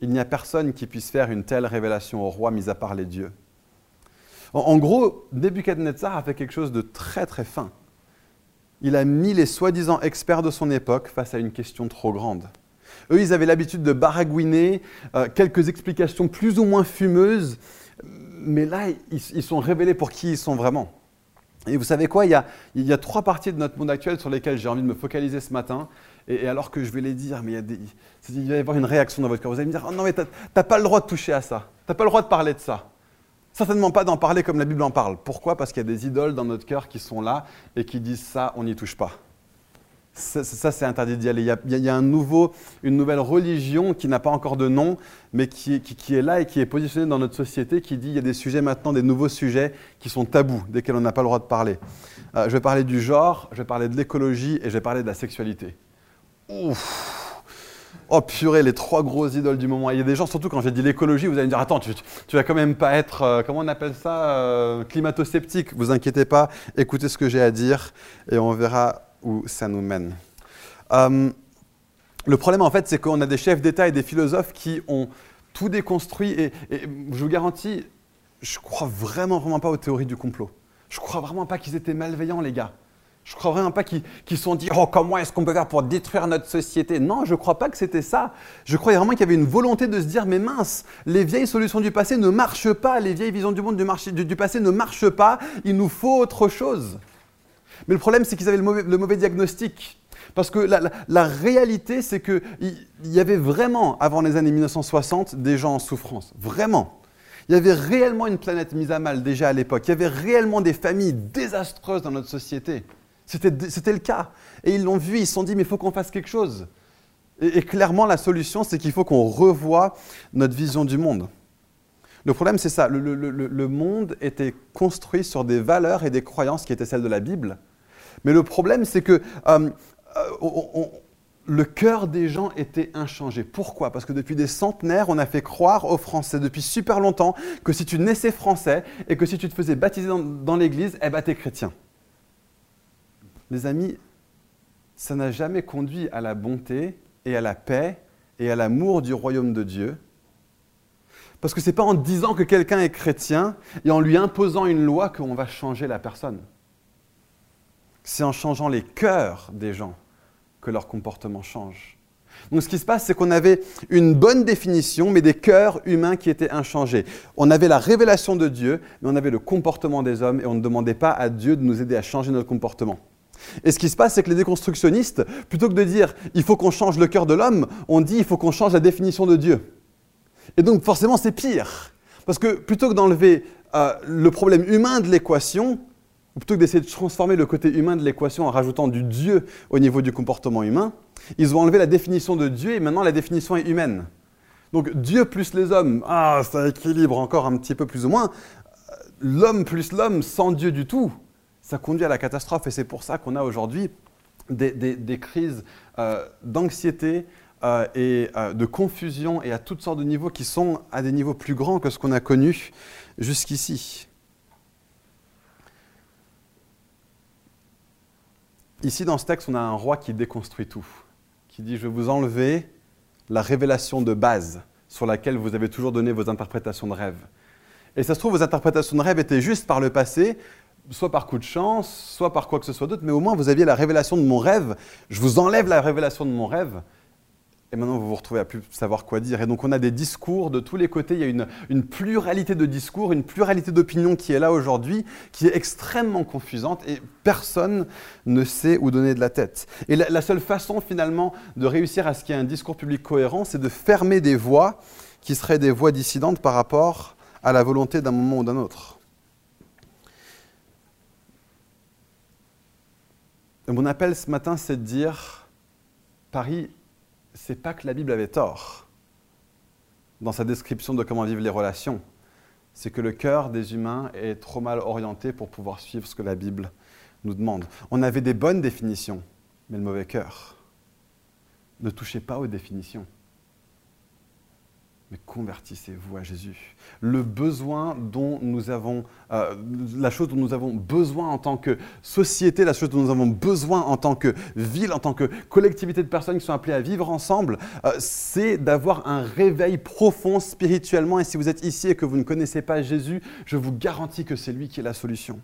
Il 0.00 0.10
n'y 0.10 0.18
a 0.18 0.24
personne 0.24 0.72
qui 0.72 0.86
puisse 0.86 1.10
faire 1.10 1.30
une 1.30 1.44
telle 1.44 1.66
révélation 1.66 2.22
au 2.22 2.30
roi, 2.30 2.50
mis 2.50 2.68
à 2.68 2.74
part 2.74 2.94
les 2.94 3.06
dieux. 3.06 3.32
En, 4.52 4.78
gros, 4.78 5.26
Nebuchadnezzar 5.32 6.16
a 6.16 6.22
fait 6.22 6.34
quelque 6.34 6.52
chose 6.52 6.72
de 6.72 6.80
très 6.80 7.26
très 7.26 7.44
fin. 7.44 7.70
Il 8.80 8.96
a 8.96 9.04
mis 9.04 9.34
les 9.34 9.46
soi-disant 9.46 10.00
experts 10.00 10.42
de 10.42 10.50
son 10.50 10.70
époque 10.70 11.08
face 11.08 11.34
à 11.34 11.38
une 11.38 11.50
question 11.50 11.88
trop 11.88 12.12
grande. 12.12 12.44
Eux, 13.10 13.20
ils 13.20 13.32
avaient 13.32 13.46
l'habitude 13.46 13.82
de 13.82 13.92
baragouiner 13.92 14.82
euh, 15.14 15.28
quelques 15.34 15.68
explications 15.68 16.28
plus 16.28 16.58
ou 16.58 16.64
moins 16.64 16.84
fumeuses, 16.84 17.58
mais 18.02 18.64
là, 18.64 18.88
ils, 19.10 19.42
sont 19.42 19.58
révélés 19.58 19.94
pour 19.94 20.10
qui 20.10 20.32
ils 20.32 20.38
sont 20.38 20.54
vraiment. 20.54 20.92
Et 21.66 21.76
vous 21.76 21.84
savez 21.84 22.06
quoi 22.06 22.26
il 22.26 22.30
y, 22.30 22.92
a, 22.92 22.98
trois 22.98 23.22
parties 23.22 23.52
de 23.52 23.58
notre 23.58 23.78
monde 23.78 23.90
actuel 23.90 24.20
sur 24.20 24.30
lesquelles 24.30 24.56
j'ai 24.56 24.68
envie 24.68 24.82
de 24.82 24.86
me 24.86 24.94
focaliser 24.94 25.40
ce 25.40 25.52
matin. 25.52 25.88
Et, 26.28 26.48
alors 26.48 26.70
que 26.70 26.82
je 26.82 26.90
vais 26.90 27.00
les 27.00 27.14
dire, 27.14 27.42
mais 27.42 27.52
il, 28.28 28.48
va 28.48 28.56
y 28.56 28.58
avoir 28.58 28.76
une 28.76 28.84
réaction 28.84 29.22
dans 29.22 29.28
votre 29.28 29.42
cœur. 29.42 29.52
Vous 29.52 29.58
allez 29.58 29.66
me 29.66 29.72
dire, 29.72 29.86
oh 29.88 29.92
non, 29.92 30.02
mais 30.02 30.12
tu 30.12 30.22
n'as 30.54 30.62
pas 30.64 30.78
le 30.78 30.84
droit 30.84 31.00
de 31.00 31.06
toucher 31.06 31.32
à 31.32 31.40
ça. 31.40 31.68
Tu 31.86 31.92
n'as 31.92 31.94
pas 31.94 32.04
le 32.04 32.10
droit 32.10 32.22
de 32.22 32.28
parler 32.28 32.54
de 32.54 32.58
ça. 32.58 32.88
Certainement 33.52 33.90
pas 33.90 34.04
d'en 34.04 34.16
parler 34.16 34.42
comme 34.42 34.58
la 34.58 34.64
Bible 34.64 34.82
en 34.82 34.90
parle. 34.90 35.16
Pourquoi? 35.24 35.56
Parce 35.56 35.72
qu'il 35.72 35.80
y 35.80 35.86
a 35.86 35.88
des 35.88 36.06
idoles 36.06 36.34
dans 36.34 36.44
notre 36.44 36.66
cœur 36.66 36.88
qui 36.88 36.98
sont 36.98 37.22
là 37.22 37.46
et 37.74 37.84
qui 37.84 38.00
disent 38.00 38.24
ça, 38.24 38.52
on 38.56 38.64
n'y 38.64 38.76
touche 38.76 38.96
pas. 38.96 39.12
Ça, 40.12 40.72
c'est 40.72 40.86
interdit 40.86 41.18
d'y 41.18 41.28
aller. 41.28 41.42
Il 41.42 41.78
y, 41.78 41.90
a, 41.90 41.98
une 41.98 42.96
nouvelle 42.96 43.20
religion 43.20 43.92
qui 43.92 44.08
n'a 44.08 44.18
pas 44.18 44.30
encore 44.30 44.56
de 44.56 44.66
nom, 44.66 44.96
mais 45.34 45.46
qui, 45.46 45.74
est 45.74 46.22
là 46.22 46.40
et 46.40 46.46
qui 46.46 46.58
est 46.58 46.66
positionnée 46.66 47.06
dans 47.06 47.18
notre 47.18 47.34
société, 47.34 47.82
qui 47.82 47.98
dit 47.98 48.08
il 48.08 48.14
y 48.14 48.18
a 48.18 48.22
des 48.22 48.32
sujets 48.32 48.62
maintenant, 48.62 48.94
des 48.94 49.02
nouveaux 49.02 49.28
sujets 49.28 49.74
qui 49.98 50.08
sont 50.08 50.24
tabous, 50.24 50.64
desquels 50.70 50.96
on 50.96 51.02
n'a 51.02 51.12
pas 51.12 51.20
le 51.20 51.26
droit 51.26 51.38
de 51.38 51.44
parler. 51.44 51.78
Euh, 52.34 52.44
je 52.48 52.52
vais 52.52 52.60
parler 52.60 52.82
du 52.82 52.98
genre, 52.98 53.50
je 53.52 53.58
vais 53.58 53.66
parler 53.66 53.90
de 53.90 53.96
l'écologie 53.96 54.58
et 54.62 54.70
je 54.70 54.74
vais 54.74 54.80
parler 54.80 55.02
de 55.02 55.06
la 55.06 55.14
sexualité. 55.14 55.76
Ouf. 56.48 57.42
Oh 58.08 58.20
purée, 58.20 58.62
les 58.62 58.72
trois 58.72 59.02
grosses 59.02 59.34
idoles 59.34 59.58
du 59.58 59.66
moment. 59.66 59.90
Il 59.90 59.98
y 59.98 60.00
a 60.00 60.04
des 60.04 60.14
gens, 60.14 60.26
surtout 60.26 60.48
quand 60.48 60.60
j'ai 60.60 60.70
dit 60.70 60.82
l'écologie, 60.82 61.26
vous 61.26 61.34
allez 61.34 61.44
me 61.44 61.48
dire 61.48 61.58
Attends, 61.58 61.80
tu, 61.80 61.92
vas 62.36 62.44
quand 62.44 62.54
même 62.54 62.76
pas 62.76 62.94
être, 62.94 63.22
euh, 63.22 63.42
comment 63.42 63.60
on 63.60 63.68
appelle 63.68 63.94
ça, 63.94 64.30
euh, 64.30 64.84
climato-sceptique. 64.84 65.74
Vous 65.74 65.90
inquiétez 65.90 66.24
pas, 66.24 66.48
écoutez 66.76 67.08
ce 67.08 67.18
que 67.18 67.28
j'ai 67.28 67.42
à 67.42 67.50
dire 67.50 67.92
et 68.30 68.38
on 68.38 68.52
verra 68.52 69.02
où 69.22 69.42
ça 69.46 69.66
nous 69.66 69.80
mène. 69.80 70.14
Euh, 70.92 71.30
le 72.26 72.36
problème, 72.36 72.62
en 72.62 72.70
fait, 72.70 72.86
c'est 72.86 72.98
qu'on 72.98 73.20
a 73.20 73.26
des 73.26 73.38
chefs 73.38 73.60
d'État 73.60 73.88
et 73.88 73.92
des 73.92 74.04
philosophes 74.04 74.52
qui 74.52 74.82
ont 74.86 75.08
tout 75.52 75.68
déconstruit 75.68 76.30
et, 76.30 76.52
et 76.70 76.82
je 76.82 77.24
vous 77.24 77.28
garantis, 77.28 77.84
je 78.40 78.58
crois 78.60 78.88
vraiment, 78.88 79.40
vraiment 79.40 79.58
pas 79.58 79.70
aux 79.70 79.76
théories 79.76 80.06
du 80.06 80.16
complot. 80.16 80.50
Je 80.90 81.00
crois 81.00 81.20
vraiment 81.20 81.46
pas 81.46 81.58
qu'ils 81.58 81.74
étaient 81.74 81.94
malveillants, 81.94 82.40
les 82.40 82.52
gars. 82.52 82.72
Je 83.26 83.34
ne 83.34 83.38
crois 83.38 83.50
vraiment 83.50 83.72
pas 83.72 83.82
qu'ils 83.82 84.02
se 84.28 84.36
sont 84.36 84.54
dit 84.54 84.68
Oh, 84.76 84.86
comment 84.86 85.18
est-ce 85.18 85.32
qu'on 85.32 85.44
peut 85.44 85.52
faire 85.52 85.66
pour 85.66 85.82
détruire 85.82 86.28
notre 86.28 86.46
société? 86.46 87.00
Non, 87.00 87.24
je 87.24 87.32
ne 87.32 87.36
crois 87.36 87.58
pas 87.58 87.68
que 87.68 87.76
c'était 87.76 88.00
ça. 88.00 88.32
Je 88.64 88.76
crois 88.76 88.92
vraiment 88.92 89.10
qu'il 89.10 89.20
y 89.20 89.24
avait 89.24 89.34
une 89.34 89.48
volonté 89.48 89.88
de 89.88 90.00
se 90.00 90.06
dire 90.06 90.26
Mais 90.26 90.38
mince, 90.38 90.84
les 91.06 91.24
vieilles 91.24 91.48
solutions 91.48 91.80
du 91.80 91.90
passé 91.90 92.16
ne 92.18 92.28
marchent 92.28 92.72
pas, 92.72 93.00
les 93.00 93.14
vieilles 93.14 93.32
visions 93.32 93.50
du 93.50 93.62
monde 93.62 93.76
du, 93.76 94.36
passé 94.36 94.60
ne 94.60 94.70
marchent 94.70 95.08
pas, 95.08 95.40
il 95.64 95.76
nous 95.76 95.88
faut 95.88 96.20
autre 96.20 96.46
chose. 96.46 97.00
Mais 97.88 97.94
le 97.94 97.98
problème, 97.98 98.24
c'est 98.24 98.36
qu'ils 98.36 98.48
avaient 98.48 98.58
le 98.58 98.96
mauvais, 98.96 99.16
diagnostic. 99.16 100.00
Parce 100.36 100.50
que 100.50 100.60
la, 100.60 101.24
réalité, 101.24 102.02
c'est 102.02 102.20
qu'il 102.20 102.42
y 103.02 103.18
avait 103.18 103.36
vraiment, 103.36 103.98
avant 103.98 104.20
les 104.20 104.36
années 104.36 104.52
1960, 104.52 105.34
des 105.34 105.58
gens 105.58 105.74
en 105.74 105.78
souffrance. 105.80 106.32
Vraiment. 106.38 107.00
Il 107.48 107.56
y 107.56 107.58
avait 107.58 107.74
réellement 107.74 108.28
une 108.28 108.38
planète 108.38 108.72
mise 108.72 108.92
à 108.92 109.00
mal 109.00 109.24
déjà 109.24 109.48
à 109.48 109.52
l'époque. 109.52 109.82
Il 109.88 109.90
y 109.90 109.92
avait 109.92 110.06
réellement 110.06 110.60
des 110.60 110.72
familles 110.72 111.12
désastreuses 111.12 112.02
dans 112.02 112.12
notre 112.12 112.28
société. 112.28 112.84
C'était 113.26 113.92
le 113.92 113.98
cas. 113.98 114.30
Et 114.64 114.74
ils 114.76 114.84
l'ont 114.84 114.96
vu, 114.96 115.18
ils 115.18 115.26
se 115.26 115.34
sont 115.34 115.42
dit, 115.42 115.54
mais 115.56 115.62
il 115.62 115.68
faut 115.68 115.78
qu'on 115.78 115.90
fasse 115.90 116.10
quelque 116.10 116.28
chose. 116.28 116.66
Et, 117.40 117.62
clairement, 117.62 118.06
la 118.06 118.16
solution, 118.16 118.64
c'est 118.64 118.78
qu'il 118.78 118.92
faut 118.92 119.04
qu'on 119.04 119.24
revoie 119.24 119.94
notre 120.32 120.54
vision 120.54 120.84
du 120.84 120.96
monde. 120.96 121.28
Le 122.24 122.32
problème, 122.32 122.56
c'est 122.56 122.70
ça. 122.70 122.88
Le, 122.88 123.68
monde 123.68 124.16
était 124.20 124.54
construit 124.72 125.22
sur 125.22 125.44
des 125.44 125.60
valeurs 125.60 126.04
et 126.04 126.10
des 126.10 126.22
croyances 126.22 126.64
qui 126.64 126.72
étaient 126.72 126.86
celles 126.86 127.02
de 127.02 127.08
la 127.08 127.20
Bible. 127.20 127.58
Mais 128.24 128.32
le 128.32 128.42
problème, 128.42 128.84
c'est 128.84 129.02
que 129.02 129.20
euh, 129.48 129.70
le 131.46 131.64
cœur 131.64 132.08
des 132.08 132.28
gens 132.28 132.50
était 132.56 132.90
inchangé. 132.94 133.44
Pourquoi? 133.44 133.92
Parce 133.92 134.04
que 134.04 134.12
depuis 134.12 134.34
des 134.34 134.46
centenaires, 134.46 135.08
on 135.08 135.18
a 135.18 135.26
fait 135.26 135.42
croire 135.42 135.84
aux 135.84 135.98
Français 135.98 136.40
depuis 136.40 136.62
super 136.62 137.00
longtemps 137.00 137.34
que 137.64 137.72
si 137.72 137.84
tu 137.84 137.98
naissais 137.98 138.32
français 138.32 138.82
et 139.08 139.16
que 139.16 139.26
si 139.26 139.38
tu 139.38 139.48
te 139.48 139.54
faisais 139.54 139.76
baptiser 139.76 140.08
dans, 140.08 140.56
l'église, 140.56 140.98
eh 141.02 141.10
ben 141.10 141.22
chrétien. 141.22 141.72
Les 143.50 143.66
amis, 143.66 143.96
ça 144.96 145.14
n'a 145.14 145.30
jamais 145.30 145.62
conduit 145.62 146.08
à 146.10 146.20
la 146.20 146.34
bonté 146.34 146.98
et 147.24 147.36
à 147.36 147.40
la 147.40 147.54
paix 147.54 147.98
et 148.38 148.50
à 148.50 148.56
l'amour 148.56 149.02
du 149.02 149.14
royaume 149.14 149.52
de 149.52 149.62
Dieu. 149.62 149.96
Parce 151.40 151.54
que 151.54 151.60
ce 151.60 151.70
n'est 151.70 151.74
pas 151.74 151.82
en 151.82 151.94
disant 151.94 152.34
que 152.34 152.42
quelqu'un 152.42 152.80
est 152.80 152.90
chrétien 152.90 153.56
et 153.84 153.90
en 153.90 154.00
lui 154.00 154.16
imposant 154.16 154.66
une 154.66 154.84
loi 154.84 155.10
qu'on 155.10 155.34
va 155.34 155.46
changer 155.46 155.86
la 155.86 155.98
personne. 155.98 156.40
C'est 158.02 158.24
en 158.24 158.32
changeant 158.32 158.68
les 158.68 158.82
cœurs 158.82 159.50
des 159.52 159.74
gens 159.74 159.94
que 160.60 160.70
leur 160.70 160.88
comportement 160.88 161.42
change. 161.42 161.98
Donc 162.50 162.62
ce 162.62 162.68
qui 162.68 162.78
se 162.78 162.84
passe, 162.84 163.04
c'est 163.04 163.14
qu'on 163.14 163.30
avait 163.30 163.60
une 163.88 164.14
bonne 164.14 164.44
définition, 164.44 165.10
mais 165.10 165.22
des 165.22 165.34
cœurs 165.34 165.80
humains 165.86 166.16
qui 166.16 166.30
étaient 166.30 166.50
inchangés. 166.50 167.04
On 167.36 167.50
avait 167.50 167.68
la 167.68 167.78
révélation 167.78 168.36
de 168.36 168.48
Dieu, 168.48 168.80
mais 169.00 169.10
on 169.10 169.16
avait 169.16 169.30
le 169.30 169.38
comportement 169.38 170.02
des 170.02 170.22
hommes, 170.22 170.40
et 170.40 170.46
on 170.46 170.54
ne 170.54 170.60
demandait 170.60 170.94
pas 170.94 171.10
à 171.10 171.28
Dieu 171.28 171.56
de 171.56 171.62
nous 171.62 171.80
aider 171.80 171.96
à 171.96 172.02
changer 172.02 172.30
notre 172.30 172.48
comportement. 172.48 172.98
Et 173.64 173.72
ce 173.72 173.78
qui 173.78 173.88
se 173.88 173.96
passe, 173.96 174.14
c'est 174.14 174.22
que 174.22 174.30
les 174.30 174.36
déconstructionnistes, 174.36 175.24
plutôt 175.48 175.68
que 175.68 175.74
de 175.74 175.84
dire 175.84 176.14
il 176.34 176.42
faut 176.42 176.56
qu'on 176.56 176.70
change 176.70 176.98
le 176.98 177.06
cœur 177.06 177.26
de 177.26 177.34
l'homme, 177.34 177.66
on 177.88 178.00
dit 178.00 178.16
il 178.18 178.24
faut 178.24 178.36
qu'on 178.36 178.50
change 178.50 178.72
la 178.72 178.80
définition 178.80 179.26
de 179.26 179.36
Dieu. 179.36 179.72
Et 180.56 180.62
donc 180.62 180.82
forcément, 180.82 181.16
c'est 181.16 181.32
pire. 181.32 181.92
Parce 182.24 182.38
que 182.38 182.54
plutôt 182.54 182.88
que 182.88 182.94
d'enlever 182.94 183.44
euh, 183.74 183.92
le 184.06 184.30
problème 184.30 184.64
humain 184.66 185.00
de 185.00 185.08
l'équation, 185.08 185.78
ou 186.34 186.40
plutôt 186.40 186.54
que 186.54 186.60
d'essayer 186.60 186.80
de 186.80 186.90
transformer 186.90 187.36
le 187.36 187.46
côté 187.46 187.70
humain 187.72 187.96
de 187.96 188.02
l'équation 188.02 188.46
en 188.46 188.50
rajoutant 188.50 188.88
du 188.88 189.02
Dieu 189.02 189.46
au 189.70 189.78
niveau 189.78 190.02
du 190.02 190.12
comportement 190.12 190.62
humain, 190.62 190.92
ils 191.38 191.56
ont 191.56 191.60
enlevé 191.60 191.78
la 191.78 191.86
définition 191.86 192.36
de 192.36 192.48
Dieu 192.48 192.72
et 192.72 192.80
maintenant 192.80 193.02
la 193.02 193.12
définition 193.12 193.56
est 193.56 193.66
humaine. 193.66 194.04
Donc 194.72 194.94
Dieu 194.94 195.24
plus 195.24 195.54
les 195.54 195.72
hommes, 195.72 196.04
ah, 196.06 196.42
ça 196.44 196.68
équilibre 196.68 197.18
encore 197.18 197.46
un 197.46 197.56
petit 197.56 197.74
peu 197.74 197.86
plus 197.86 198.04
ou 198.04 198.08
moins. 198.08 198.30
L'homme 199.20 199.64
plus 199.64 199.92
l'homme 199.92 200.22
sans 200.22 200.52
Dieu 200.52 200.72
du 200.72 200.86
tout, 200.86 201.10
ça 201.66 201.78
conduit 201.78 202.04
à 202.04 202.08
la 202.08 202.16
catastrophe 202.16 202.68
et 202.68 202.70
c'est 202.70 202.84
pour 202.84 203.02
ça 203.02 203.18
qu'on 203.18 203.34
a 203.34 203.42
aujourd'hui 203.42 203.90
des, 204.48 205.18
crises 205.18 205.64
euh, 205.98 206.24
d'anxiété 206.44 207.26
euh, 207.64 207.88
et 207.96 208.30
euh, 208.36 208.54
de 208.54 208.66
confusion 208.66 209.42
et 209.42 209.50
à 209.50 209.58
toutes 209.58 209.82
sortes 209.82 209.98
de 209.98 210.04
niveaux 210.04 210.30
qui 210.30 210.44
sont 210.44 210.82
à 210.92 211.02
des 211.02 211.10
niveaux 211.10 211.34
plus 211.34 211.56
grands 211.56 211.80
que 211.80 211.90
ce 211.90 211.98
qu'on 211.98 212.12
a 212.12 212.20
connu 212.20 212.70
jusqu'ici. 213.18 214.06
Ici, 218.84 219.04
dans 219.04 219.18
ce 219.18 219.26
texte, 219.26 219.48
on 219.48 219.56
a 219.56 219.60
un 219.60 219.72
roi 219.72 219.96
qui 219.96 220.14
déconstruit 220.14 220.68
tout, 220.68 220.86
qui 221.48 221.62
dit, 221.62 221.78
je 221.78 221.82
vais 221.82 221.92
vous 221.92 222.10
enlever 222.10 222.70
la 223.28 223.42
révélation 223.42 224.02
de 224.02 224.14
base 224.14 224.62
sur 224.86 225.04
laquelle 225.04 225.36
vous 225.36 225.56
avez 225.56 225.68
toujours 225.68 225.90
donné 225.90 226.12
vos 226.12 226.30
interprétations 226.30 226.86
de 226.86 226.92
rêve. 226.92 227.26
Et 227.96 228.04
ça 228.04 228.14
se 228.14 228.20
trouve, 228.20 228.36
vos 228.36 228.42
interprétations 228.44 228.96
de 228.96 229.02
rêve 229.02 229.18
étaient 229.18 229.40
juste 229.40 229.66
par 229.66 229.80
le 229.80 229.90
passé, 229.90 230.38
soit 230.90 231.10
par 231.10 231.26
coup 231.26 231.38
de 231.38 231.44
chance, 231.44 232.14
soit 232.16 232.32
par 232.32 232.48
quoi 232.48 232.60
que 232.60 232.66
ce 232.66 232.72
soit 232.72 232.86
d'autre, 232.86 233.02
mais 233.04 233.12
au 233.12 233.20
moins 233.20 233.34
vous 233.34 233.48
aviez 233.48 233.64
la 233.64 233.74
révélation 233.74 234.16
de 234.16 234.22
mon 234.22 234.38
rêve. 234.38 234.76
Je 235.10 235.20
vous 235.20 235.38
enlève 235.38 235.68
la 235.68 235.80
révélation 235.80 236.24
de 236.24 236.30
mon 236.30 236.46
rêve 236.46 236.82
et 237.72 237.76
maintenant, 237.76 237.98
vous 237.98 238.08
vous 238.08 238.14
retrouvez 238.14 238.40
à 238.40 238.44
plus 238.44 238.62
savoir 238.70 239.04
quoi 239.04 239.18
dire. 239.18 239.42
Et 239.42 239.46
donc, 239.46 239.64
on 239.64 239.72
a 239.72 239.80
des 239.80 239.90
discours 239.90 240.50
de 240.50 240.60
tous 240.60 240.76
les 240.76 240.86
côtés. 240.86 241.14
Il 241.14 241.20
y 241.20 241.24
a 241.24 241.26
une, 241.26 241.48
une 241.68 241.82
pluralité 241.82 242.54
de 242.54 242.64
discours, 242.64 243.12
une 243.12 243.24
pluralité 243.24 243.72
d'opinions 243.72 244.14
qui 244.14 244.32
est 244.32 244.38
là 244.38 244.52
aujourd'hui, 244.52 245.04
qui 245.32 245.48
est 245.48 245.56
extrêmement 245.56 246.22
confusante 246.22 246.88
et 246.88 247.02
personne 247.24 247.86
ne 248.24 248.44
sait 248.44 248.78
où 248.80 248.92
donner 248.92 249.14
de 249.14 249.20
la 249.20 249.30
tête. 249.30 249.66
Et 249.88 249.96
la, 249.96 250.20
seule 250.22 250.38
façon, 250.38 250.80
finalement, 250.80 251.32
de 251.56 251.66
réussir 251.66 252.06
à 252.06 252.14
ce 252.14 252.22
qu'il 252.22 252.36
y 252.36 252.38
ait 252.38 252.40
un 252.40 252.44
discours 252.44 252.76
public 252.76 253.02
cohérent, 253.02 253.44
c'est 253.44 253.60
de 253.60 253.68
fermer 253.68 254.20
des 254.20 254.36
voix 254.36 254.80
qui 255.20 255.34
seraient 255.34 255.58
des 255.58 255.72
voix 255.72 255.90
dissidentes 255.90 256.38
par 256.38 256.54
rapport 256.54 257.16
à 257.42 257.52
la 257.52 257.64
volonté 257.64 258.00
d'un 258.00 258.12
moment 258.12 258.38
ou 258.38 258.44
d'un 258.44 258.56
autre. 258.56 258.95
Mon 263.68 263.86
appel 263.86 264.14
ce 264.14 264.30
matin, 264.30 264.56
c'est 264.56 264.76
de 264.76 264.82
dire 264.82 265.48
Paris 266.30 266.70
c'est 267.36 267.60
pas 267.62 267.74
que 267.74 267.86
la 267.86 267.92
Bible 267.94 268.12
avait 268.12 268.28
tort 268.28 268.88
dans 270.20 270.32
sa 270.32 270.44
description 270.44 270.94
de 270.94 271.04
comment 271.04 271.24
vivre 271.24 271.42
les 271.42 271.50
relations. 271.50 272.00
C'est 272.72 272.90
que 272.90 273.02
le 273.02 273.12
cœur 273.12 273.50
des 273.50 273.74
humains 273.74 274.10
est 274.14 274.36
trop 274.36 274.60
mal 274.60 274.78
orienté 274.78 275.32
pour 275.32 275.50
pouvoir 275.50 275.80
suivre 275.80 276.06
ce 276.06 276.14
que 276.14 276.22
la 276.22 276.34
Bible 276.34 276.70
nous 277.24 277.34
demande. 277.34 277.66
On 277.90 278.02
avait 278.02 278.22
des 278.22 278.34
bonnes 278.34 278.62
définitions, 278.62 279.22
mais 279.68 279.76
le 279.76 279.84
mauvais 279.84 280.06
cœur. 280.06 280.56
Ne 281.80 281.90
touchez 281.90 282.20
pas 282.20 282.38
aux 282.38 282.46
définitions 282.46 283.06
mais 285.10 285.18
convertissez-vous 285.24 286.16
à 286.16 286.24
Jésus. 286.24 286.74
Le 287.00 287.22
besoin 287.22 287.94
dont 287.94 288.40
nous 288.42 288.70
avons, 288.70 289.04
euh, 289.30 289.54
la 289.96 290.10
chose 290.10 290.28
dont 290.28 290.36
nous 290.36 290.52
avons 290.52 290.74
besoin 290.74 291.28
en 291.28 291.38
tant 291.38 291.56
que 291.56 291.78
société, 292.02 292.64
la 292.64 292.72
chose 292.72 292.90
dont 292.90 293.02
nous 293.02 293.10
avons 293.10 293.28
besoin 293.28 293.82
en 293.82 293.96
tant 293.96 294.16
que 294.16 294.34
ville, 294.56 294.92
en 294.92 294.98
tant 294.98 295.14
que 295.14 295.30
collectivité 295.48 296.02
de 296.02 296.08
personnes 296.08 296.38
qui 296.38 296.44
sont 296.44 296.52
appelées 296.52 296.72
à 296.72 296.80
vivre 296.80 297.08
ensemble, 297.08 297.58
euh, 297.84 297.92
c'est 298.00 298.58
d'avoir 298.58 299.06
un 299.06 299.22
réveil 299.22 299.78
profond 299.78 300.40
spirituellement. 300.40 301.20
Et 301.20 301.24
si 301.24 301.36
vous 301.36 301.48
êtes 301.48 301.64
ici 301.64 301.88
et 301.90 301.94
que 301.94 302.04
vous 302.04 302.16
ne 302.16 302.24
connaissez 302.24 302.62
pas 302.62 302.82
Jésus, 302.82 303.22
je 303.44 303.56
vous 303.56 303.72
garantis 303.72 304.24
que 304.24 304.34
c'est 304.34 304.52
lui 304.52 304.68
qui 304.68 304.80
est 304.80 304.82
la 304.82 304.94
solution. 304.94 305.40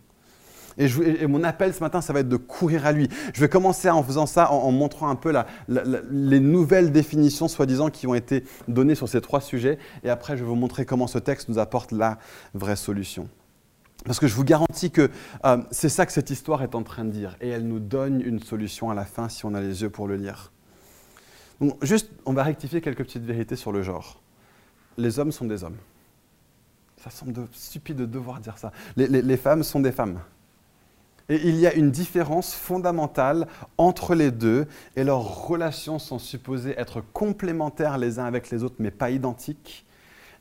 Et, 0.79 1.27
mon 1.27 1.45
appel 1.45 1.75
ce 1.75 1.81
matin, 1.81 2.01
ça 2.01 2.13
va 2.13 2.21
être 2.21 2.29
de 2.29 2.37
courir 2.37 2.87
à 2.87 2.93
lui. 2.93 3.09
Je 3.35 3.41
vais 3.41 3.49
commencer 3.49 3.91
en 3.91 4.03
faisant 4.03 4.27
ça, 4.27 4.51
en, 4.51 4.71
montrant 4.71 5.09
un 5.09 5.17
peu 5.17 5.33
les 5.69 6.41
nouvelles 6.41 6.93
définitions, 6.93 7.49
soi-disant, 7.49 7.91
qui 7.91 8.07
ont 8.07 8.15
été 8.15 8.45
données 8.69 8.95
sur 8.95 9.09
ces 9.09 9.21
trois 9.21 9.41
sujets. 9.41 9.79
Et 10.05 10.11
après, 10.11 10.37
je 10.37 10.43
vais 10.43 10.49
vous 10.49 10.55
montrer 10.55 10.85
comment 10.85 11.07
ce 11.07 11.19
texte 11.19 11.49
nous 11.49 11.59
apporte 11.59 11.93
la 11.93 12.19
vraie 12.55 12.77
solution. 12.77 13.29
Parce 14.05 14.19
que 14.19 14.27
je 14.27 14.35
vous 14.35 14.45
garantis 14.45 14.91
que 14.91 15.11
euh, 15.45 15.59
c'est 15.71 15.89
ça 15.89 16.07
que 16.07 16.13
cette 16.13 16.31
histoire 16.31 16.63
est 16.63 16.75
en 16.75 16.83
train 16.83 17.05
de 17.05 17.11
dire. 17.11 17.37
Et 17.41 17.49
elle 17.49 17.67
nous 17.67 17.79
donne 17.79 18.21
une 18.21 18.41
solution 18.41 18.91
à 18.91 18.95
la 18.95 19.05
fin 19.05 19.29
si 19.29 19.45
on 19.45 19.55
a 19.55 19.61
les 19.61 19.83
yeux 19.83 19.91
pour 19.91 20.09
le 20.09 20.17
lire. 20.17 20.53
Donc, 21.61 21.77
juste, 21.85 22.11
on 22.25 22.33
va 22.33 22.43
rectifier 22.43 22.81
quelques 22.81 23.05
petites 23.05 23.25
vérités 23.25 23.55
sur 23.55 23.71
le 23.71 23.83
genre. 23.83 24.21
Les 24.99 25.21
hommes 25.21 25.31
sont 25.31 25.45
des 25.45 25.63
hommes. 25.63 25.77
Ça 26.97 27.11
semble 27.11 27.47
stupide 27.53 27.97
de 27.97 28.07
devoir 28.07 28.41
dire 28.41 28.59
ça. 28.59 28.73
les 28.97 29.37
femmes 29.37 29.63
sont 29.63 29.81
des 29.81 29.93
femmes. 29.93 30.21
Et 31.33 31.49
il 31.49 31.57
y 31.57 31.67
a 31.67 31.73
une 31.73 31.91
différence 31.91 32.53
fondamentale 32.53 33.49
entre 33.79 34.15
les 34.15 34.31
deux, 34.31 34.67
et 34.97 35.03
leurs 35.03 35.47
relations 35.47 35.99
sont 35.99 36.19
supposées 36.19 36.79
être 36.79 37.01
complémentaires 37.15 37.97
les 37.97 38.19
uns 38.19 38.27
avec 38.27 38.51
les 38.51 38.63
autres, 38.63 38.75
mais 38.79 38.91
pas 38.91 39.11
identiques, 39.11 39.87